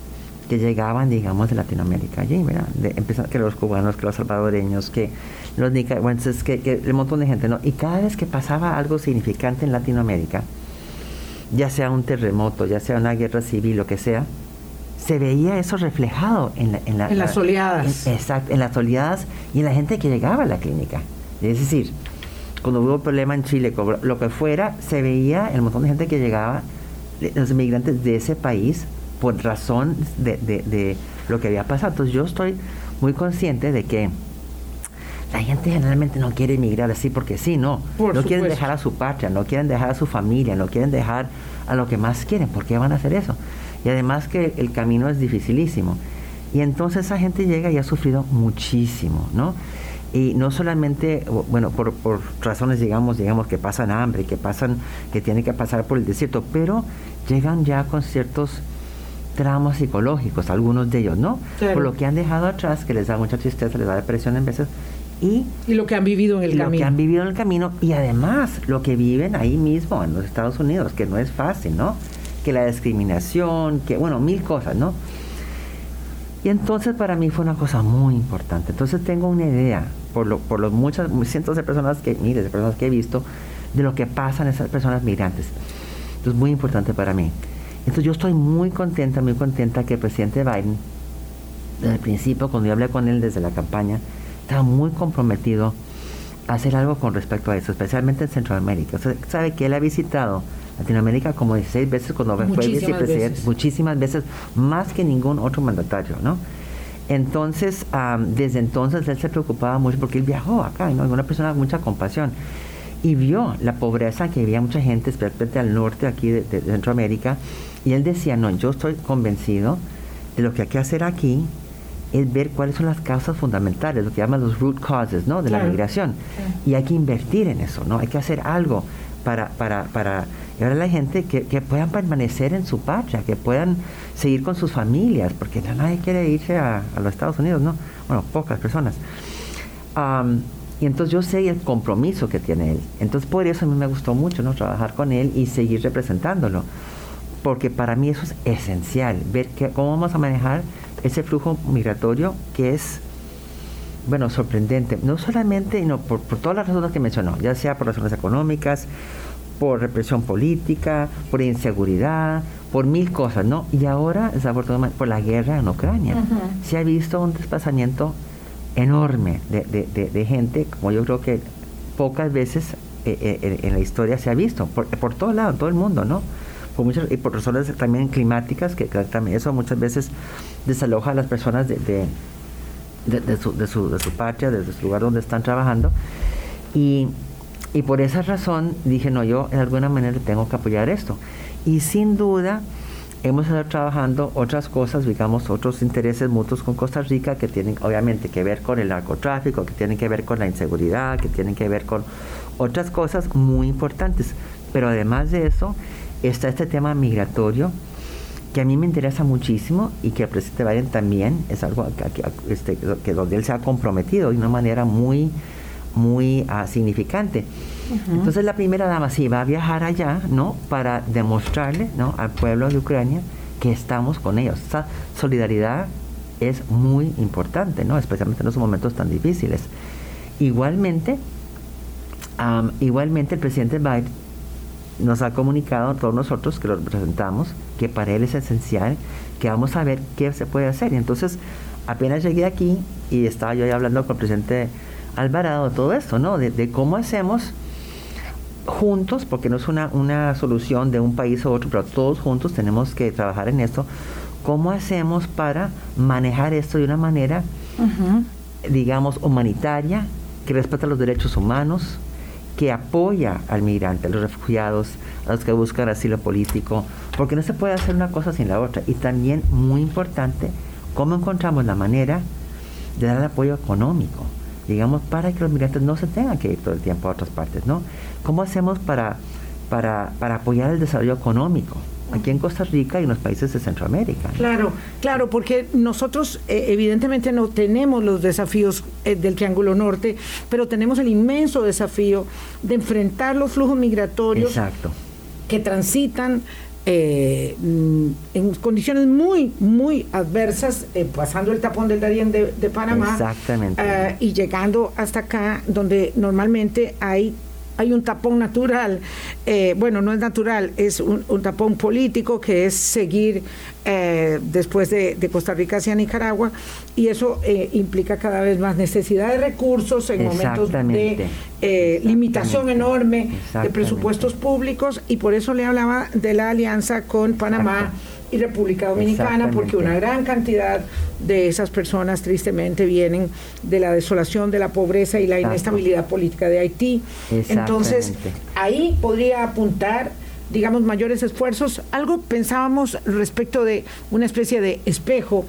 que 0.49 0.59
llegaban, 0.59 1.09
digamos, 1.09 1.49
de 1.49 1.57
Latinoamérica 1.57 2.23
allí, 2.23 2.43
¿verdad? 2.43 2.67
De, 2.75 2.93
que 3.31 3.39
los 3.39 3.55
cubanos, 3.55 3.97
que 3.97 4.07
los 4.07 4.17
salvadoreños, 4.17 4.91
que 4.91 5.11
los 5.57 5.73
nicaragüenses, 5.73 6.43
que, 6.43 6.61
que 6.61 6.81
un 6.89 6.97
montón 6.97 7.21
de 7.21 7.27
gente, 7.27 7.49
¿no? 7.49 7.59
Y 7.63 7.73
cada 7.73 8.01
vez 8.01 8.17
que 8.17 8.27
pasaba 8.27 8.79
algo 8.79 8.99
significante 8.99 9.67
en 9.67 9.73
Latinoamérica, 9.73 10.43
ya 11.55 11.69
sea 11.69 11.91
un 11.91 12.03
terremoto, 12.03 12.67
ya 12.67 12.81
sea 12.81 12.97
una 12.97 13.13
guerra 13.15 13.43
civil, 13.43 13.77
lo 13.77 13.87
que 13.87 13.99
sea, 13.99 14.25
se 14.99 15.19
veía 15.19 15.59
eso 15.59 15.77
reflejado 15.77 16.53
en, 16.57 16.79
en, 16.87 16.99
las 16.99 17.37
oleadas. 17.37 18.07
exacto, 18.07 18.53
en 18.53 18.61
las 18.61 18.77
oleadas 18.77 19.27
y 19.53 19.59
en 19.59 19.65
la 19.65 19.73
gente 19.73 19.99
que 19.99 20.09
llegaba 20.09 20.45
a 20.45 20.47
la 20.47 20.59
clínica. 20.59 21.03
Es 21.43 21.59
decir, 21.59 21.91
cuando 22.63 22.81
hubo 22.81 23.01
problema 23.01 23.35
en 23.35 23.43
Chile, 23.43 23.75
lo 24.03 24.19
que 24.19 24.29
fuera, 24.29 24.77
se 24.81 25.03
veía 25.03 25.49
el 25.53 25.61
montón 25.63 25.83
de 25.83 25.89
gente 25.89 26.07
que 26.07 26.21
llegaba, 26.21 26.63
los 27.35 27.51
inmigrantes 27.51 28.05
de 28.05 28.17
ese 28.17 28.37
país, 28.37 28.87
por 29.21 29.43
razón 29.43 29.97
de, 30.19 30.37
de 30.37 30.97
lo 31.29 31.41
que 31.41 31.49
había 31.49 31.65
pasado. 31.65 31.93
Entonces 31.93 32.15
yo 32.15 32.25
estoy 32.25 32.55
muy 33.01 33.13
consciente 33.13 33.73
de 33.73 33.85
que 33.85 34.09
la 35.33 35.43
gente 35.43 35.71
generalmente 35.71 36.19
no 36.19 36.33
quiere 36.33 36.55
emigrar 36.55 36.91
así 36.91 37.09
porque 37.09 37.39
sí, 37.39 37.57
no. 37.57 37.81
no 37.99 38.23
quieren 38.23 38.49
dejar 38.49 38.71
a 38.71 38.79
su 38.79 38.95
patria, 38.95 39.31
no 39.31 39.45
quieren 39.45 39.67
dejar 39.67 39.91
a 39.91 39.95
su 39.95 40.07
familia, 40.07 40.57
no 40.57 40.67
quieren 40.67 40.91
dejar 40.91 41.29
a 41.67 41.75
lo 41.75 41.87
que 41.87 41.97
más 41.97 42.25
quieren. 42.27 42.49
¿Por 42.49 42.67
qué 42.67 42.77
van 42.77 42.93
a 42.93 42.97
hacer 42.97 43.15
eso? 43.15 43.35
Y 43.85 43.89
además 43.89 44.29
que 44.29 44.53
el 44.57 44.73
camino 44.73 45.09
es 45.09 45.19
dificilísimo. 45.19 45.97
Y 46.53 46.61
entonces 46.61 47.07
esa 47.07 47.19
gente 47.19 47.47
llega 47.47 47.71
y 47.71 47.79
ha 47.79 47.83
sufrido 47.83 48.25
muchísimo, 48.31 49.29
¿no? 49.33 49.55
Y 50.13 50.35
no 50.35 50.51
solamente, 50.51 51.25
bueno, 51.49 51.71
por, 51.71 51.95
por 51.95 52.21
razones, 52.43 52.79
digamos, 52.79 53.17
digamos, 53.17 53.47
que 53.47 53.57
pasan 53.57 53.91
hambre, 53.91 54.25
que 54.25 54.37
pasan, 54.37 54.77
que 55.11 55.23
tienen 55.23 55.43
que 55.43 55.55
pasar 55.55 55.85
por 55.85 55.97
el 55.97 56.05
desierto, 56.05 56.45
pero 56.53 56.85
llegan 57.27 57.65
ya 57.65 57.85
con 57.85 58.03
ciertos 58.03 58.61
traumas 59.35 59.79
psicológicos, 59.79 60.51
algunos 60.51 60.91
de 60.91 60.99
ellos, 60.99 61.17
¿no? 61.17 61.39
Por 61.59 61.83
lo 61.83 61.95
que 61.95 62.05
han 62.05 62.15
dejado 62.15 62.47
atrás, 62.47 62.85
que 62.85 62.93
les 62.93 63.07
da 63.07 63.17
mucha 63.17 63.39
tristeza, 63.39 63.79
les 63.79 63.87
da 63.87 63.97
depresión 63.97 64.37
en 64.37 64.45
veces, 64.45 64.69
y, 65.23 65.47
lo 65.69 65.87
que 65.87 65.95
han 65.95 66.03
vivido 66.03 66.39
en 66.39 66.45
el 66.45 66.59
camino. 66.59 66.71
Lo 66.71 66.79
que 66.79 66.85
han 66.85 66.97
vivido 66.97 67.23
en 67.23 67.29
el 67.29 67.35
camino 67.35 67.73
y 67.81 67.93
además 67.93 68.61
lo 68.67 68.83
que 68.83 68.97
viven 68.97 69.37
ahí 69.37 69.57
mismo 69.57 70.03
en 70.03 70.15
los 70.15 70.25
Estados 70.25 70.59
Unidos, 70.59 70.93
que 70.93 71.07
no 71.07 71.17
es 71.17 71.31
fácil, 71.31 71.77
¿no? 71.77 71.97
Que 72.45 72.53
la 72.53 72.67
discriminación, 72.67 73.81
que 73.81 73.97
bueno, 73.97 74.19
mil 74.19 74.43
cosas, 74.43 74.75
¿no? 74.75 74.93
Y 76.43 76.49
entonces 76.49 76.97
para 76.97 77.15
mí 77.15 77.31
fue 77.31 77.45
una 77.45 77.55
cosa 77.55 77.83
muy 77.83 78.17
importante. 78.17 78.73
Entonces 78.73 79.05
tengo 79.05 79.29
una 79.29 79.47
idea, 79.47 79.87
por, 80.13 80.27
lo, 80.27 80.39
por 80.39 80.59
los 80.59 80.73
muchas, 80.73 81.09
cientos 81.25 81.55
de 81.55 81.63
personas 81.63 81.99
que, 81.99 82.17
miles 82.17 82.43
de 82.43 82.51
personas 82.51 82.75
que 82.75 82.87
he 82.87 82.91
visto, 82.91 83.23
de 83.75 83.85
lo 83.85 83.95
que 83.95 84.07
pasan 84.07 84.49
esas 84.49 84.69
personas 84.69 85.05
migrantes. 85.05 85.47
Entonces 86.17 86.39
muy 86.39 86.51
importante 86.51 86.95
para 86.95 87.15
mí. 87.15 87.31
Entonces 87.83 88.03
yo 88.03 88.11
estoy 88.11 88.33
muy 88.33 88.71
contenta, 88.71 89.21
muy 89.21 89.35
contenta 89.35 89.85
que 89.85 89.95
el 89.95 90.01
presidente 90.01 90.43
Biden, 90.43 90.77
desde 91.81 91.95
el 91.95 92.01
principio, 92.01 92.49
cuando 92.49 92.67
yo 92.67 92.73
hablé 92.73 92.89
con 92.89 93.07
él 93.07 93.21
desde 93.21 93.41
la 93.41 93.51
campaña, 93.51 94.01
está 94.53 94.63
muy 94.63 94.91
comprometido 94.91 95.73
a 96.47 96.55
hacer 96.55 96.77
algo 96.77 96.97
con 96.97 97.15
respecto 97.15 97.51
a 97.51 97.57
eso, 97.57 97.73
especialmente 97.73 98.25
en 98.25 98.31
Centroamérica. 98.31 98.99
sabe 99.29 99.53
que 99.53 99.67
él 99.67 99.75
ha 99.75 99.81
visitado 99.81 100.43
Latinoamérica 100.79 101.33
como 101.33 101.55
16 101.55 101.89
veces 101.89 102.13
cuando 102.13 102.37
fue 102.37 102.67
vicepresidente, 102.67 103.41
muchísimas 103.45 103.99
veces, 103.99 104.25
más 104.55 104.93
que 104.93 105.05
ningún 105.05 105.39
otro 105.39 105.63
mandatario, 105.63 106.17
¿no? 106.23 106.37
Entonces, 107.09 107.87
desde 108.37 108.59
entonces 108.59 109.07
él 109.09 109.19
se 109.19 109.29
preocupaba 109.29 109.79
mucho 109.79 109.99
porque 109.99 110.19
él 110.19 110.25
viajó 110.25 110.63
acá, 110.63 110.91
¿no? 110.91 111.05
Una 111.05 111.23
persona 111.23 111.51
con 111.51 111.59
mucha 111.59 111.79
compasión 111.79 112.33
y 113.03 113.15
vio 113.15 113.55
la 113.61 113.75
pobreza 113.75 114.29
que 114.29 114.43
había 114.43 114.61
mucha 114.61 114.81
gente, 114.81 115.11
especialmente 115.11 115.59
al 115.59 115.75
norte 115.75 116.07
aquí 116.07 116.31
de, 116.31 116.43
de 116.43 116.61
Centroamérica, 116.61 117.37
y 117.85 117.93
él 117.93 118.05
decía, 118.05 118.37
no, 118.37 118.51
yo 118.51 118.71
estoy 118.71 118.95
convencido 118.95 119.79
de 120.37 120.43
lo 120.43 120.55
que 120.55 120.63
hay 120.63 120.69
que 120.69 120.79
hacer 120.79 121.03
aquí 121.03 121.45
es 122.13 122.33
ver 122.33 122.51
cuáles 122.51 122.77
son 122.77 122.87
las 122.87 123.01
causas 123.01 123.37
fundamentales, 123.37 124.05
lo 124.05 124.11
que 124.11 124.19
llaman 124.19 124.41
los 124.41 124.61
root 124.61 124.81
causes, 124.81 125.27
¿no? 125.27 125.43
De 125.43 125.51
la 125.51 125.63
migración. 125.63 126.15
Y 126.67 126.75
hay 126.75 126.85
que 126.85 126.95
invertir 126.95 127.49
en 127.49 127.61
eso, 127.61 127.85
¿no? 127.87 127.99
Hay 127.99 128.07
que 128.07 128.19
hacer 128.19 128.41
algo 128.41 128.85
para, 129.25 129.49
para, 129.51 129.85
para 129.85 130.27
llevar 130.59 130.73
a 130.73 130.77
la 130.77 130.89
gente 130.89 131.25
que, 131.25 131.61
puedan 131.61 131.91
permanecer 131.91 132.53
en 132.53 132.67
su 132.67 132.81
patria, 132.81 133.23
que 133.23 133.37
puedan 133.37 133.77
seguir 134.15 134.43
con 134.43 134.55
sus 134.55 134.73
familias, 134.73 135.33
porque 135.33 135.63
nadie 135.63 135.99
quiere 135.99 136.29
irse 136.29 136.59
a, 136.59 136.83
los 136.97 137.13
Estados 137.13 137.39
Unidos, 137.39 137.63
¿no? 137.63 137.75
Bueno, 138.09 138.25
pocas 138.33 138.59
personas. 138.59 138.95
y 140.81 140.87
entonces 140.87 141.13
yo 141.13 141.23
sé 141.23 141.49
el 141.49 141.61
compromiso 141.61 142.29
que 142.29 142.39
tiene 142.39 142.73
él. 142.73 142.81
Entonces 143.01 143.29
por 143.29 143.47
eso 143.47 143.65
a 143.65 143.69
mí 143.69 143.75
me 143.75 143.87
gustó 143.87 144.15
mucho, 144.15 144.43
¿no? 144.43 144.53
Trabajar 144.55 144.95
con 144.95 145.13
él 145.13 145.33
y 145.35 145.47
seguir 145.47 145.83
representándolo. 145.83 146.65
Porque 147.43 147.71
para 147.71 147.97
mí 147.97 148.11
eso 148.11 148.23
es 148.23 148.35
esencial, 148.45 149.17
ver 149.33 149.49
que, 149.49 149.71
cómo 149.71 149.91
vamos 149.91 150.15
a 150.15 150.19
manejar 150.19 150.63
ese 151.03 151.23
flujo 151.23 151.59
migratorio 151.69 152.35
que 152.55 152.75
es, 152.75 153.01
bueno, 154.07 154.31
sorprendente. 154.31 154.99
No 155.03 155.19
solamente 155.19 155.83
no, 155.83 155.99
por, 155.99 156.21
todas 156.21 156.57
las 156.57 156.69
razones 156.69 156.93
que 156.93 157.01
mencionó, 157.01 157.39
ya 157.39 157.55
sea 157.55 157.77
por 157.77 157.87
razones 157.89 158.13
económicas, 158.13 158.87
por 159.59 159.81
represión 159.81 160.23
política, 160.23 161.09
por 161.31 161.43
inseguridad, 161.43 162.43
por 162.73 162.87
mil 162.87 163.13
cosas, 163.13 163.45
¿no? 163.45 163.67
Y 163.73 163.87
ahora, 163.87 164.31
desafortunadamente, 164.33 164.97
por 164.97 165.09
la 165.09 165.21
guerra 165.21 165.59
en 165.59 165.69
Ucrania, 165.69 166.17
se 166.65 166.79
ha 166.79 166.83
visto 166.83 167.21
un 167.21 167.33
desplazamiento 167.33 168.15
enorme 168.75 169.41
de, 169.51 170.25
gente, 170.27 170.67
como 170.67 170.91
yo 170.93 171.05
creo 171.05 171.21
que 171.21 171.41
pocas 171.97 172.33
veces 172.33 172.75
eh, 173.05 173.19
eh, 173.21 173.61
en 173.63 173.73
la 173.75 173.79
historia 173.79 174.19
se 174.19 174.31
ha 174.31 174.35
visto, 174.35 174.67
por, 174.67 174.87
por 174.87 175.15
todo 175.15 175.33
lado, 175.33 175.51
en 175.51 175.59
todo 175.59 175.69
el 175.69 175.75
mundo, 175.75 176.05
¿no? 176.05 176.23
Por 176.77 176.85
muchas, 176.85 177.11
y 177.11 177.17
por 177.17 177.35
razones 177.35 177.75
también 177.77 178.09
climáticas, 178.09 178.75
que, 178.75 178.87
también 178.87 179.37
eso 179.37 179.53
muchas 179.53 179.79
veces 179.79 180.11
desaloja 180.67 181.11
a 181.11 181.15
las 181.15 181.27
personas 181.27 181.69
de, 181.69 181.77
de, 183.07 183.37
su, 183.37 183.53
de, 183.57 183.67
su, 183.67 183.91
de 183.91 183.99
su 183.99 184.11
patria, 184.11 184.51
desde 184.51 184.73
su 184.73 184.83
lugar 184.83 185.03
donde 185.03 185.21
están 185.21 185.43
trabajando. 185.43 185.91
Y, 186.75 187.09
y 187.75 187.83
por 187.83 188.01
esa 188.01 188.23
razón 188.23 188.75
dije, 188.85 189.11
no, 189.11 189.25
yo 189.25 189.49
de 189.51 189.59
alguna 189.59 189.89
manera 189.89 190.19
tengo 190.25 190.49
que 190.49 190.57
apoyar 190.57 190.89
esto. 190.89 191.19
Y 191.65 191.81
sin 191.81 192.17
duda 192.17 192.61
hemos 193.23 193.47
estado 193.47 193.65
trabajando 193.65 194.33
otras 194.35 194.69
cosas, 194.69 195.07
digamos, 195.07 195.49
otros 195.49 195.81
intereses 195.83 196.29
mutuos 196.29 196.63
con 196.63 196.75
Costa 196.75 197.03
Rica 197.03 197.37
que 197.37 197.49
tienen 197.49 197.77
obviamente 197.81 198.29
que 198.29 198.43
ver 198.43 198.63
con 198.63 198.79
el 198.79 198.89
narcotráfico, 198.89 199.65
que 199.65 199.73
tienen 199.73 199.97
que 199.97 200.09
ver 200.09 200.25
con 200.25 200.41
la 200.41 200.47
inseguridad, 200.47 201.19
que 201.21 201.29
tienen 201.29 201.55
que 201.55 201.69
ver 201.69 201.85
con 201.85 202.05
otras 202.59 202.91
cosas 202.91 203.35
muy 203.35 203.69
importantes. 203.69 204.35
Pero 204.73 204.89
además 204.89 205.31
de 205.31 205.47
eso, 205.47 205.75
está 206.23 206.49
este 206.49 206.67
tema 206.67 206.95
migratorio 206.95 207.73
que 208.53 208.61
a 208.61 208.65
mí 208.65 208.77
me 208.77 208.87
interesa 208.87 209.25
muchísimo 209.25 209.91
y 210.03 210.11
que 210.11 210.25
el 210.25 210.29
presidente 210.29 210.65
Biden 210.65 210.87
también 210.87 211.45
es 211.49 211.65
algo 211.65 211.87
que, 212.15 212.53
este, 212.53 212.77
que 213.03 213.15
donde 213.15 213.37
él 213.37 213.45
se 213.45 213.53
ha 213.53 213.59
comprometido 213.59 214.31
de 214.31 214.37
una 214.37 214.49
manera 214.49 214.85
muy, 214.85 215.31
muy 215.95 216.45
ah, 216.49 216.67
significante. 216.67 217.45
Entonces 218.11 218.45
la 218.45 218.55
primera 218.55 218.87
dama 218.87 219.11
sí 219.11 219.29
va 219.29 219.43
a 219.43 219.45
viajar 219.45 219.85
allá, 219.85 220.21
¿no? 220.31 220.57
Para 220.69 221.01
demostrarle, 221.01 221.89
¿no? 221.97 222.15
Al 222.19 222.31
pueblo 222.31 222.69
de 222.69 222.79
Ucrania 222.79 223.21
que 223.61 223.73
estamos 223.73 224.19
con 224.19 224.39
ellos. 224.39 224.59
Esa 224.67 224.87
solidaridad 225.19 225.87
es 226.41 226.69
muy 226.71 227.13
importante, 227.19 227.85
¿no? 227.85 227.99
Especialmente 227.99 228.43
en 228.43 228.49
esos 228.49 228.61
momentos 228.61 228.95
tan 228.95 229.11
difíciles. 229.11 229.63
Igualmente, 230.41 231.19
igualmente 232.81 233.35
el 233.35 233.41
presidente 233.41 233.79
Biden 233.79 234.22
nos 234.99 235.23
ha 235.23 235.33
comunicado 235.33 235.91
a 235.91 235.95
todos 235.95 236.15
nosotros 236.15 236.59
que 236.59 236.69
lo 236.69 236.77
representamos 236.77 237.49
que 237.79 237.89
para 237.89 238.13
él 238.13 238.23
es 238.23 238.35
esencial 238.35 238.97
que 239.43 239.51
vamos 239.51 239.75
a 239.75 239.83
ver 239.83 239.99
qué 240.17 240.33
se 240.33 240.47
puede 240.47 240.69
hacer. 240.69 240.93
Y 240.93 240.97
entonces, 240.97 241.37
apenas 241.89 242.23
llegué 242.23 242.45
aquí 242.45 242.79
y 243.11 243.27
estaba 243.27 243.55
yo 243.55 243.73
hablando 243.75 244.07
con 244.07 244.15
el 244.15 244.19
presidente 244.19 244.69
Alvarado 245.17 245.69
de 245.69 245.75
todo 245.75 245.93
esto, 245.93 246.19
¿no? 246.19 246.39
De, 246.39 246.71
cómo 246.71 246.97
hacemos 246.97 247.53
juntos, 248.67 249.25
porque 249.25 249.51
no 249.51 249.57
es 249.57 249.69
una, 249.69 249.91
una 249.93 250.35
solución 250.37 250.91
de 250.91 251.01
un 251.01 251.17
país 251.17 251.45
u 251.45 251.51
otro, 251.51 251.69
pero 251.69 251.83
todos 251.83 252.21
juntos 252.21 252.53
tenemos 252.53 252.95
que 252.95 253.11
trabajar 253.13 253.49
en 253.49 253.61
esto, 253.61 253.85
cómo 254.43 254.71
hacemos 254.71 255.27
para 255.27 255.71
manejar 255.97 256.55
esto 256.55 256.79
de 256.79 256.85
una 256.85 256.97
manera, 256.97 257.43
digamos, 258.71 259.19
humanitaria, 259.21 260.07
que 260.47 260.55
respeta 260.55 260.87
los 260.87 260.99
derechos 260.99 261.37
humanos, 261.37 261.99
que 262.57 262.73
apoya 262.73 263.41
al 263.49 263.63
migrante, 263.63 264.07
a 264.07 264.11
los 264.11 264.23
refugiados, 264.23 264.95
a 265.27 265.33
los 265.33 265.45
que 265.45 265.53
buscan 265.53 265.89
asilo 265.89 266.19
político, 266.19 266.85
porque 267.17 267.37
no 267.37 267.43
se 267.43 267.55
puede 267.55 267.75
hacer 267.75 267.95
una 267.95 268.09
cosa 268.09 268.33
sin 268.33 268.49
la 268.49 268.61
otra. 268.61 268.83
Y 268.87 268.95
también, 268.95 269.43
muy 269.51 269.81
importante, 269.81 270.51
cómo 270.95 271.15
encontramos 271.15 271.65
la 271.65 271.75
manera 271.75 272.21
de 272.99 273.07
dar 273.07 273.25
apoyo 273.25 273.55
económico, 273.55 274.25
digamos, 274.69 275.03
para 275.03 275.33
que 275.33 275.41
los 275.41 275.51
migrantes 275.51 275.83
no 275.83 275.97
se 275.97 276.07
tengan 276.07 276.39
que 276.39 276.53
ir 276.53 276.59
todo 276.59 276.75
el 276.75 276.81
tiempo 276.81 277.09
a 277.09 277.13
otras 277.13 277.31
partes, 277.31 277.67
¿no? 277.67 277.83
¿Cómo 278.23 278.43
hacemos 278.43 278.79
para, 278.79 279.17
para, 279.71 280.13
para 280.19 280.37
apoyar 280.37 280.71
el 280.71 280.81
desarrollo 280.81 281.15
económico? 281.15 281.77
Aquí 282.13 282.31
en 282.31 282.39
Costa 282.39 282.65
Rica 282.65 283.01
y 283.01 283.05
en 283.05 283.09
los 283.09 283.19
países 283.19 283.53
de 283.53 283.59
Centroamérica. 283.59 284.31
Claro, 284.37 284.73
claro, 285.01 285.31
porque 285.31 285.67
nosotros 285.73 286.41
eh, 286.49 286.67
evidentemente 286.69 287.33
no 287.33 287.49
tenemos 287.49 288.05
los 288.05 288.23
desafíos 288.23 288.85
eh, 289.05 289.15
del 289.15 289.35
Triángulo 289.35 289.75
Norte, 289.75 290.17
pero 290.49 290.69
tenemos 290.69 290.99
el 290.99 291.09
inmenso 291.09 291.63
desafío 291.63 292.27
de 292.63 292.75
enfrentar 292.75 293.37
los 293.37 293.53
flujos 293.53 293.77
migratorios 293.77 294.51
Exacto. 294.51 294.91
que 295.49 295.59
transitan 295.59 296.43
eh, 296.85 297.57
mm, 297.61 298.09
en 298.35 298.55
condiciones 298.57 299.07
muy, 299.07 299.53
muy 299.61 300.07
adversas, 300.13 300.87
pasando 301.15 301.53
el 301.53 301.61
tapón 301.61 301.89
del 301.89 302.01
Darién 302.01 302.33
de, 302.33 302.53
de 302.53 302.71
Panamá 302.71 303.13
Exactamente. 303.13 304.17
y 304.19 304.33
llegando 304.33 304.93
hasta 304.97 305.21
acá, 305.21 305.63
donde 305.69 306.13
normalmente 306.17 306.97
hay 307.01 307.35
hay 307.77 307.93
un 307.93 308.03
tapón 308.03 308.39
natural, 308.39 309.01
eh, 309.47 309.75
bueno, 309.77 310.03
no 310.03 310.13
es 310.13 310.19
natural, 310.19 310.73
es 310.77 311.01
un, 311.01 311.25
tapón 311.43 311.77
político 311.77 312.41
que 312.41 312.67
es 312.67 312.75
seguir 312.75 313.43
eh, 313.85 314.39
después 314.43 314.91
de, 314.91 315.17
Costa 315.33 315.55
Rica 315.55 315.79
hacia 315.79 315.95
Nicaragua 315.95 316.53
y 316.95 317.09
eso 317.09 317.41
eh, 317.43 317.71
implica 317.73 318.19
cada 318.19 318.43
vez 318.43 318.59
más 318.59 318.77
necesidad 318.77 319.29
de 319.29 319.39
recursos 319.39 320.11
en 320.11 320.25
momentos 320.25 320.71
de 320.71 322.01
limitación 322.05 322.69
enorme 322.69 323.31
de 323.61 323.71
presupuestos 323.71 324.35
públicos 324.35 325.01
y 325.09 325.17
por 325.17 325.35
eso 325.35 325.55
le 325.55 325.65
hablaba 325.65 326.09
de 326.13 326.35
la 326.35 326.51
alianza 326.51 327.03
con 327.03 327.35
Panamá 327.35 327.93
y 328.33 328.39
República 328.39 328.89
Dominicana, 328.89 329.51
porque 329.51 329.77
una 329.77 329.95
gran 329.95 330.25
cantidad 330.25 330.81
de 331.21 331.49
esas 331.49 331.71
personas 331.71 332.23
tristemente 332.23 332.87
vienen 332.87 333.29
de 333.63 333.79
la 333.79 333.93
desolación, 333.93 334.51
de 334.51 334.59
la 334.59 334.71
pobreza 334.71 335.21
y 335.21 335.27
la 335.27 335.39
inestabilidad 335.39 336.07
política 336.07 336.49
de 336.49 336.59
Haití. 336.59 337.03
Entonces, 337.49 338.15
ahí 338.57 338.99
podría 339.01 339.45
apuntar 339.45 340.11
digamos, 340.51 340.83
mayores 340.83 341.23
esfuerzos. 341.23 341.81
Algo 341.93 342.21
pensábamos 342.21 342.99
respecto 343.07 343.65
de 343.65 343.85
una 344.11 344.27
especie 344.27 344.61
de 344.61 344.81
espejo 344.85 345.47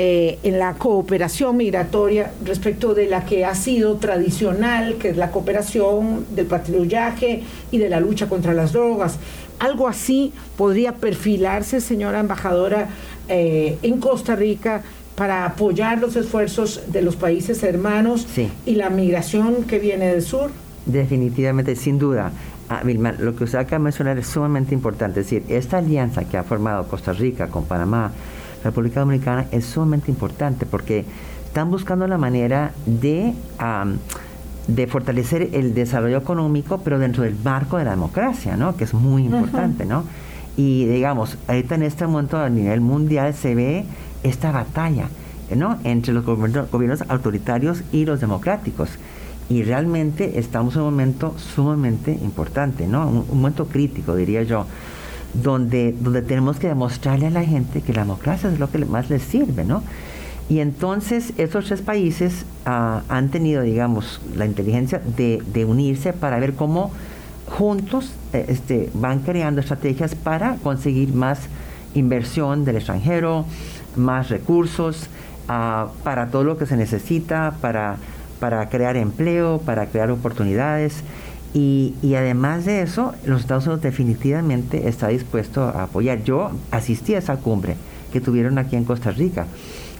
eh, 0.00 0.38
en 0.44 0.60
la 0.60 0.74
cooperación 0.74 1.56
migratoria 1.56 2.30
respecto 2.44 2.94
de 2.94 3.08
la 3.08 3.24
que 3.24 3.44
ha 3.44 3.56
sido 3.56 3.96
tradicional, 3.96 4.94
que 4.94 5.08
es 5.08 5.16
la 5.16 5.32
cooperación 5.32 6.24
del 6.36 6.46
patrullaje 6.46 7.42
y 7.72 7.78
de 7.78 7.88
la 7.88 7.98
lucha 7.98 8.28
contra 8.28 8.54
las 8.54 8.72
drogas. 8.72 9.18
Algo 9.58 9.88
así 9.88 10.32
podría 10.56 10.94
perfilarse, 10.96 11.80
señora 11.80 12.20
embajadora, 12.20 12.88
eh, 13.28 13.78
en 13.82 14.00
Costa 14.00 14.36
Rica 14.36 14.82
para 15.14 15.44
apoyar 15.44 15.98
los 15.98 16.14
esfuerzos 16.14 16.82
de 16.92 17.02
los 17.02 17.16
países 17.16 17.64
hermanos 17.64 18.26
y 18.64 18.76
la 18.76 18.88
migración 18.88 19.64
que 19.64 19.80
viene 19.80 20.06
del 20.06 20.22
sur. 20.22 20.50
Definitivamente, 20.86 21.74
sin 21.74 21.98
duda. 21.98 22.30
Ah, 22.68 22.82
Vilma, 22.84 23.12
lo 23.12 23.34
que 23.34 23.44
usted 23.44 23.58
acaba 23.58 23.78
de 23.78 23.84
mencionar 23.84 24.18
es 24.18 24.28
sumamente 24.28 24.74
importante. 24.74 25.20
Es 25.20 25.26
decir, 25.26 25.42
esta 25.48 25.78
alianza 25.78 26.24
que 26.24 26.36
ha 26.36 26.44
formado 26.44 26.86
Costa 26.86 27.12
Rica 27.12 27.48
con 27.48 27.64
Panamá, 27.64 28.12
República 28.62 29.00
Dominicana 29.00 29.46
es 29.50 29.64
sumamente 29.64 30.10
importante 30.10 30.66
porque 30.66 31.04
están 31.46 31.70
buscando 31.70 32.06
la 32.06 32.18
manera 32.18 32.72
de, 32.86 33.32
de 34.68 34.86
fortalecer 34.86 35.50
el 35.54 35.74
desarrollo 35.74 36.18
económico, 36.18 36.78
pero 36.84 36.98
dentro 36.98 37.24
del 37.24 37.34
marco 37.42 37.78
de 37.78 37.84
la 37.84 37.92
democracia, 37.92 38.56
¿no? 38.56 38.76
que 38.76 38.84
es 38.84 38.94
muy 38.94 39.24
importante. 39.24 39.84
¿no? 39.84 40.04
Y 40.56 40.84
digamos, 40.84 41.38
ahorita 41.48 41.74
en 41.74 41.82
este 41.82 42.06
momento 42.06 42.38
a 42.38 42.48
nivel 42.48 42.80
mundial 42.80 43.34
se 43.34 43.54
ve 43.54 43.84
esta 44.22 44.52
batalla 44.52 45.08
¿no? 45.56 45.78
entre 45.84 46.12
los 46.12 46.24
gobiernos, 46.24 47.04
autoritarios 47.08 47.82
y 47.92 48.04
los 48.04 48.20
democráticos. 48.20 48.90
Y 49.48 49.62
realmente 49.62 50.38
estamos 50.38 50.76
en 50.76 50.82
un 50.82 50.90
momento 50.90 51.34
sumamente 51.38 52.12
importante, 52.12 52.86
¿no? 52.86 53.08
un 53.08 53.26
momento 53.28 53.66
crítico, 53.66 54.14
diría 54.14 54.42
yo 54.42 54.66
donde, 55.32 55.94
donde 55.98 56.22
tenemos 56.22 56.58
que 56.58 56.68
demostrarle 56.68 57.26
a 57.26 57.30
la 57.30 57.44
gente 57.44 57.80
que 57.80 57.92
la 57.92 58.02
democracia 58.02 58.50
es 58.50 58.58
lo 58.58 58.70
que 58.70 58.78
más 58.84 59.10
les 59.10 59.22
sirve, 59.22 59.64
¿no? 59.64 59.82
Y 60.48 60.60
entonces 60.60 61.34
esos 61.36 61.66
tres 61.66 61.82
países 61.82 62.46
ah, 62.64 63.02
han 63.08 63.28
tenido, 63.28 63.62
digamos, 63.62 64.20
la 64.34 64.46
inteligencia 64.46 65.00
de, 65.16 65.64
unirse 65.66 66.12
para 66.12 66.38
ver 66.38 66.54
cómo 66.54 66.90
juntos 67.46 68.12
eh, 68.32 68.46
este, 68.48 68.90
van 68.94 69.20
creando 69.20 69.60
estrategias 69.60 70.14
para 70.14 70.56
conseguir 70.56 71.12
más 71.12 71.40
inversión 71.94 72.64
del 72.64 72.76
extranjero, 72.76 73.44
más 73.96 74.30
recursos, 74.30 75.08
ah, 75.48 75.88
para 76.02 76.28
todo 76.28 76.44
lo 76.44 76.56
que 76.56 76.64
se 76.64 76.76
necesita, 76.76 77.54
para, 77.60 77.96
para 78.40 78.68
crear 78.70 78.96
empleo, 78.96 79.60
para 79.64 79.86
crear 79.86 80.10
oportunidades. 80.10 81.02
Y, 81.54 81.94
además 82.14 82.66
de 82.66 82.82
eso, 82.82 83.14
los 83.24 83.40
Estados 83.40 83.66
Unidos 83.66 83.82
definitivamente 83.82 84.88
está 84.88 85.08
dispuesto 85.08 85.62
a 85.62 85.84
apoyar. 85.84 86.22
Yo 86.22 86.50
asistí 86.70 87.14
a 87.14 87.18
esa 87.18 87.36
cumbre 87.36 87.76
que 88.12 88.20
tuvieron 88.20 88.58
aquí 88.58 88.76
en 88.76 88.84
Costa 88.84 89.10
Rica. 89.10 89.46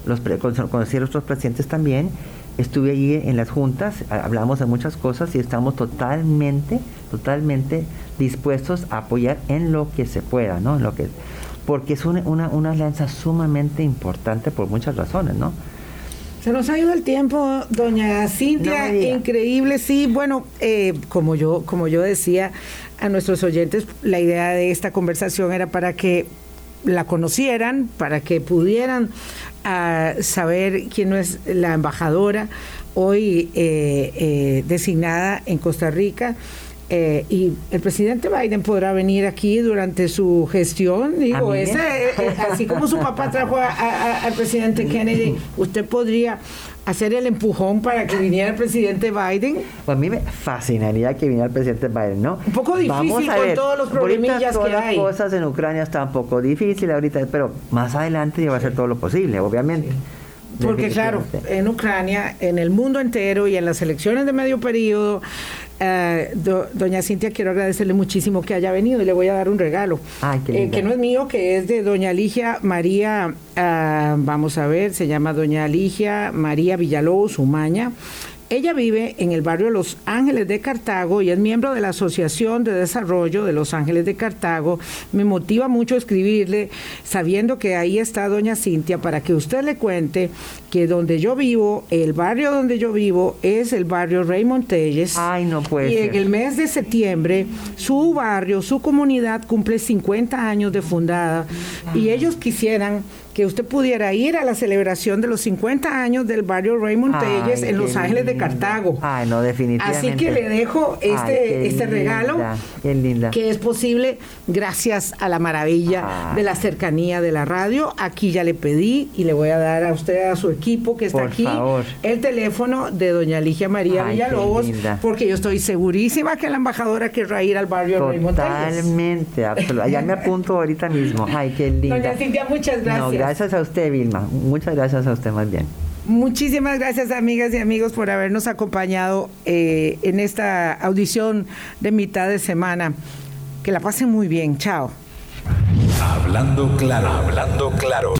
Los 0.05 0.21
conocí 0.69 0.97
a 0.97 1.03
otros 1.03 1.23
presidentes 1.23 1.67
también. 1.67 2.09
Estuve 2.57 2.91
allí 2.91 3.13
en 3.13 3.37
las 3.37 3.49
juntas, 3.49 4.03
hablamos 4.09 4.59
de 4.59 4.65
muchas 4.65 4.97
cosas 4.97 5.33
y 5.33 5.39
estamos 5.39 5.75
totalmente, 5.75 6.79
totalmente 7.09 7.85
dispuestos 8.17 8.85
a 8.89 8.97
apoyar 8.97 9.37
en 9.47 9.71
lo 9.71 9.89
que 9.95 10.05
se 10.05 10.21
pueda, 10.21 10.59
¿no? 10.59 10.75
En 10.75 10.83
lo 10.83 10.93
que, 10.93 11.07
porque 11.65 11.93
es 11.93 12.03
una, 12.05 12.21
una, 12.25 12.49
una 12.49 12.71
alianza 12.71 13.07
sumamente 13.07 13.81
importante 13.81 14.51
por 14.51 14.67
muchas 14.67 14.97
razones, 14.97 15.35
¿no? 15.35 15.53
Se 16.43 16.51
nos 16.53 16.69
ha 16.69 16.77
ido 16.77 16.93
el 16.93 17.03
tiempo, 17.03 17.65
doña 17.69 18.27
Cintia, 18.29 18.93
increíble, 18.93 19.77
sí. 19.77 20.07
Bueno, 20.07 20.45
eh, 20.61 20.93
como 21.09 21.35
yo, 21.35 21.63
como 21.65 21.89
yo 21.89 22.01
decía 22.01 22.51
a 22.99 23.09
nuestros 23.09 23.43
oyentes, 23.43 23.85
la 24.03 24.19
idea 24.19 24.49
de 24.49 24.71
esta 24.71 24.91
conversación 24.91 25.51
era 25.51 25.67
para 25.67 25.93
que 25.93 26.27
la 26.85 27.03
conocieran, 27.03 27.89
para 27.97 28.21
que 28.21 28.39
pudieran 28.39 29.09
ah, 29.63 30.13
saber 30.21 30.83
quién 30.93 31.13
es 31.13 31.39
la 31.45 31.73
embajadora 31.73 32.47
hoy 32.95 33.49
eh, 33.53 34.11
eh, 34.15 34.63
designada 34.67 35.41
en 35.45 35.57
Costa 35.57 35.89
Rica. 35.89 36.35
Eh, 36.91 37.23
y 37.29 37.53
el 37.69 37.81
presidente 37.81 38.29
Biden 38.29 38.63
podrá 38.63 38.93
venir 38.93 39.27
aquí 39.27 39.59
durante 39.59 40.07
su 40.07 40.49
gestión, 40.51 41.19
digo, 41.19 41.53
ese, 41.53 41.77
eh, 41.77 42.09
eh, 42.17 42.35
así 42.51 42.65
como 42.65 42.87
su 42.87 42.97
papá 42.97 43.29
trajo 43.29 43.57
al 43.57 44.33
presidente 44.33 44.87
Kennedy, 44.91 45.35
usted 45.55 45.85
podría 45.85 46.39
hacer 46.85 47.13
el 47.13 47.27
empujón 47.27 47.81
para 47.81 48.07
que 48.07 48.17
viniera 48.17 48.49
el 48.49 48.55
presidente 48.55 49.11
Biden. 49.11 49.63
Pues 49.85 49.97
a 49.97 49.99
mí 49.99 50.09
me 50.09 50.19
fascinaría 50.19 51.13
que 51.15 51.27
viniera 51.27 51.47
el 51.47 51.51
presidente 51.51 51.87
Biden, 51.87 52.21
¿no? 52.21 52.39
Un 52.45 52.53
poco 52.53 52.77
difícil 52.77 53.27
con 53.27 53.53
todos 53.55 53.77
los 53.77 53.89
problemillas 53.89 54.57
que 54.57 54.75
hay. 54.75 54.95
las 54.95 55.05
cosas 55.05 55.33
en 55.33 55.43
Ucrania 55.43 55.83
está 55.83 56.03
un 56.03 56.11
poco 56.11 56.41
difícil 56.41 56.91
ahorita, 56.91 57.27
pero 57.31 57.51
más 57.71 57.95
adelante 57.95 58.43
ya 58.43 58.49
va 58.49 58.55
a 58.55 58.59
hacer 58.59 58.73
todo 58.73 58.87
lo 58.87 58.97
posible, 58.97 59.39
obviamente. 59.39 59.89
Porque 60.61 60.89
claro, 60.89 61.23
en 61.47 61.67
Ucrania, 61.67 62.35
en 62.39 62.59
el 62.59 62.69
mundo 62.69 62.99
entero 62.99 63.47
y 63.47 63.55
en 63.55 63.65
las 63.65 63.81
elecciones 63.81 64.25
de 64.25 64.33
medio 64.33 64.59
periodo, 64.59 65.21
eh, 65.79 66.33
doña 66.73 67.01
Cintia, 67.01 67.31
quiero 67.31 67.51
agradecerle 67.51 67.93
muchísimo 67.93 68.41
que 68.41 68.53
haya 68.53 68.71
venido 68.71 69.01
y 69.01 69.05
le 69.05 69.13
voy 69.13 69.27
a 69.27 69.33
dar 69.33 69.49
un 69.49 69.57
regalo. 69.57 69.99
Eh, 70.47 70.69
que 70.71 70.81
no 70.83 70.91
es 70.91 70.97
mío, 70.97 71.27
que 71.27 71.57
es 71.57 71.67
de 71.67 71.83
doña 71.83 72.13
Ligia 72.13 72.59
María, 72.61 73.33
ah, 73.55 74.15
vamos 74.17 74.57
a 74.57 74.67
ver, 74.67 74.93
se 74.93 75.07
llama 75.07 75.33
doña 75.33 75.67
Ligia 75.67 76.31
María 76.33 76.77
Villalobos 76.77 77.39
Umaña. 77.39 77.91
Ella 78.51 78.73
vive 78.73 79.13
en 79.19 79.31
el 79.31 79.43
barrio 79.43 79.69
Los 79.69 79.97
Ángeles 80.07 80.47
de 80.47 80.59
Cartago 80.59 81.21
y 81.21 81.29
es 81.29 81.37
miembro 81.37 81.75
de 81.75 81.81
la 81.81 81.89
Asociación 81.89 82.63
de 82.63 82.71
Desarrollo 82.73 83.45
de 83.45 83.53
Los 83.53 83.75
Ángeles 83.75 84.05
de 84.05 84.15
Cartago. 84.15 84.79
Me 85.11 85.23
motiva 85.23 85.67
mucho 85.67 85.95
escribirle 85.95 86.71
sabiendo 87.03 87.59
que 87.59 87.75
ahí 87.75 87.99
está 87.99 88.27
doña 88.27 88.55
Cintia 88.55 88.97
para 88.97 89.21
que 89.21 89.35
usted 89.35 89.61
le 89.61 89.75
cuente 89.75 90.31
que 90.71 90.87
donde 90.87 91.19
yo 91.19 91.35
vivo, 91.35 91.85
el 91.91 92.13
barrio 92.13 92.51
donde 92.51 92.79
yo 92.79 92.91
vivo 92.91 93.37
es 93.43 93.71
el 93.71 93.85
barrio 93.85 94.23
Raymond 94.23 94.65
Telles. 94.65 95.15
Ay, 95.15 95.45
no 95.45 95.61
puede 95.61 95.91
Y 95.91 95.95
ser. 95.97 96.09
en 96.09 96.15
el 96.15 96.29
mes 96.29 96.57
de 96.57 96.67
septiembre 96.67 97.45
su 97.75 98.15
barrio, 98.15 98.63
su 98.63 98.81
comunidad 98.81 99.45
cumple 99.45 99.77
50 99.77 100.49
años 100.49 100.71
de 100.71 100.81
fundada 100.81 101.45
y 101.93 102.09
ellos 102.09 102.35
quisieran 102.35 103.03
que 103.39 103.45
usted 103.45 103.63
pudiera 103.63 104.13
ir 104.13 104.35
a 104.35 104.43
la 104.43 104.53
celebración 104.53 105.21
de 105.21 105.29
los 105.29 105.39
50 105.39 106.03
años 106.03 106.27
del 106.27 106.41
barrio 106.41 106.77
Raymond 106.77 107.15
Ay, 107.15 107.41
Telles 107.45 107.63
en 107.63 107.77
Los 107.77 107.95
Ángeles 107.95 108.25
de. 108.25 108.35
Cartago. 108.35 108.99
Ay, 109.01 109.29
no, 109.29 109.41
definitivamente. 109.41 109.97
Así 110.09 110.17
que 110.17 110.29
le 110.31 110.49
dejo 110.49 110.97
este, 111.01 111.15
Ay, 111.61 111.67
este 111.67 111.85
regalo 111.87 112.33
linda, 112.33 112.57
Qué 112.81 112.95
linda. 112.95 113.31
que 113.31 113.49
es 113.49 113.57
posible 113.57 114.17
gracias 114.47 115.13
a 115.19 115.29
la 115.29 115.39
maravilla 115.39 116.31
Ay. 116.31 116.35
de 116.35 116.43
la 116.43 116.55
cercanía 116.55 117.21
de 117.21 117.31
la 117.31 117.45
radio. 117.45 117.93
Aquí 117.97 118.31
ya 118.31 118.43
le 118.43 118.53
pedí 118.55 119.09
y 119.15 119.23
le 119.23 119.31
voy 119.31 119.49
a 119.51 119.57
dar 119.57 119.85
a 119.85 119.93
usted, 119.93 120.29
a 120.29 120.35
su 120.35 120.49
equipo 120.49 120.97
que 120.97 121.05
está 121.05 121.19
Por 121.19 121.27
aquí, 121.29 121.45
favor. 121.45 121.85
el 122.03 122.19
teléfono 122.19 122.91
de 122.91 123.11
doña 123.11 123.39
Ligia 123.39 123.69
María 123.69 124.03
Villalobos, 124.03 124.65
porque 125.01 125.29
yo 125.29 125.35
estoy 125.35 125.59
segurísima 125.59 126.35
que 126.35 126.49
la 126.49 126.57
embajadora 126.57 127.07
querrá 127.07 127.41
ir 127.41 127.57
al 127.57 127.67
barrio 127.67 128.05
Raymond 128.05 128.35
Telles. 128.35 128.75
Totalmente, 128.81 129.45
absolutamente. 129.45 129.91
Ya 129.93 130.01
me 130.01 130.11
apunto 130.11 130.55
ahorita 130.55 130.89
mismo. 130.89 131.25
Ay, 131.33 131.53
qué 131.55 131.69
linda. 131.71 131.95
Doña 131.99 132.17
Cintia, 132.17 132.45
muchas 132.49 132.83
gracias. 132.83 132.99
No, 133.13 133.28
gracias 133.29 133.53
a 133.53 133.61
usted, 133.61 133.91
Vilma. 133.91 134.21
Muchas 134.31 134.75
gracias 134.75 135.05
a 135.05 135.13
usted 135.13 135.31
más 135.31 135.49
bien. 135.49 135.67
Muchísimas 136.05 136.79
gracias, 136.79 137.11
amigas 137.11 137.53
y 137.53 137.57
amigos, 137.57 137.93
por 137.93 138.09
habernos 138.09 138.47
acompañado 138.47 139.29
eh, 139.45 139.99
en 140.01 140.19
esta 140.19 140.73
audición 140.73 141.45
de 141.81 141.91
mitad 141.91 142.27
de 142.27 142.39
semana. 142.39 142.93
Que 143.61 143.71
la 143.71 143.79
pasen 143.79 144.09
muy 144.09 144.27
bien. 144.27 144.57
Chao. 144.57 144.89
Hablando 146.01 146.75
claro, 146.77 147.09
hablando 147.09 147.71
claro. 147.71 148.13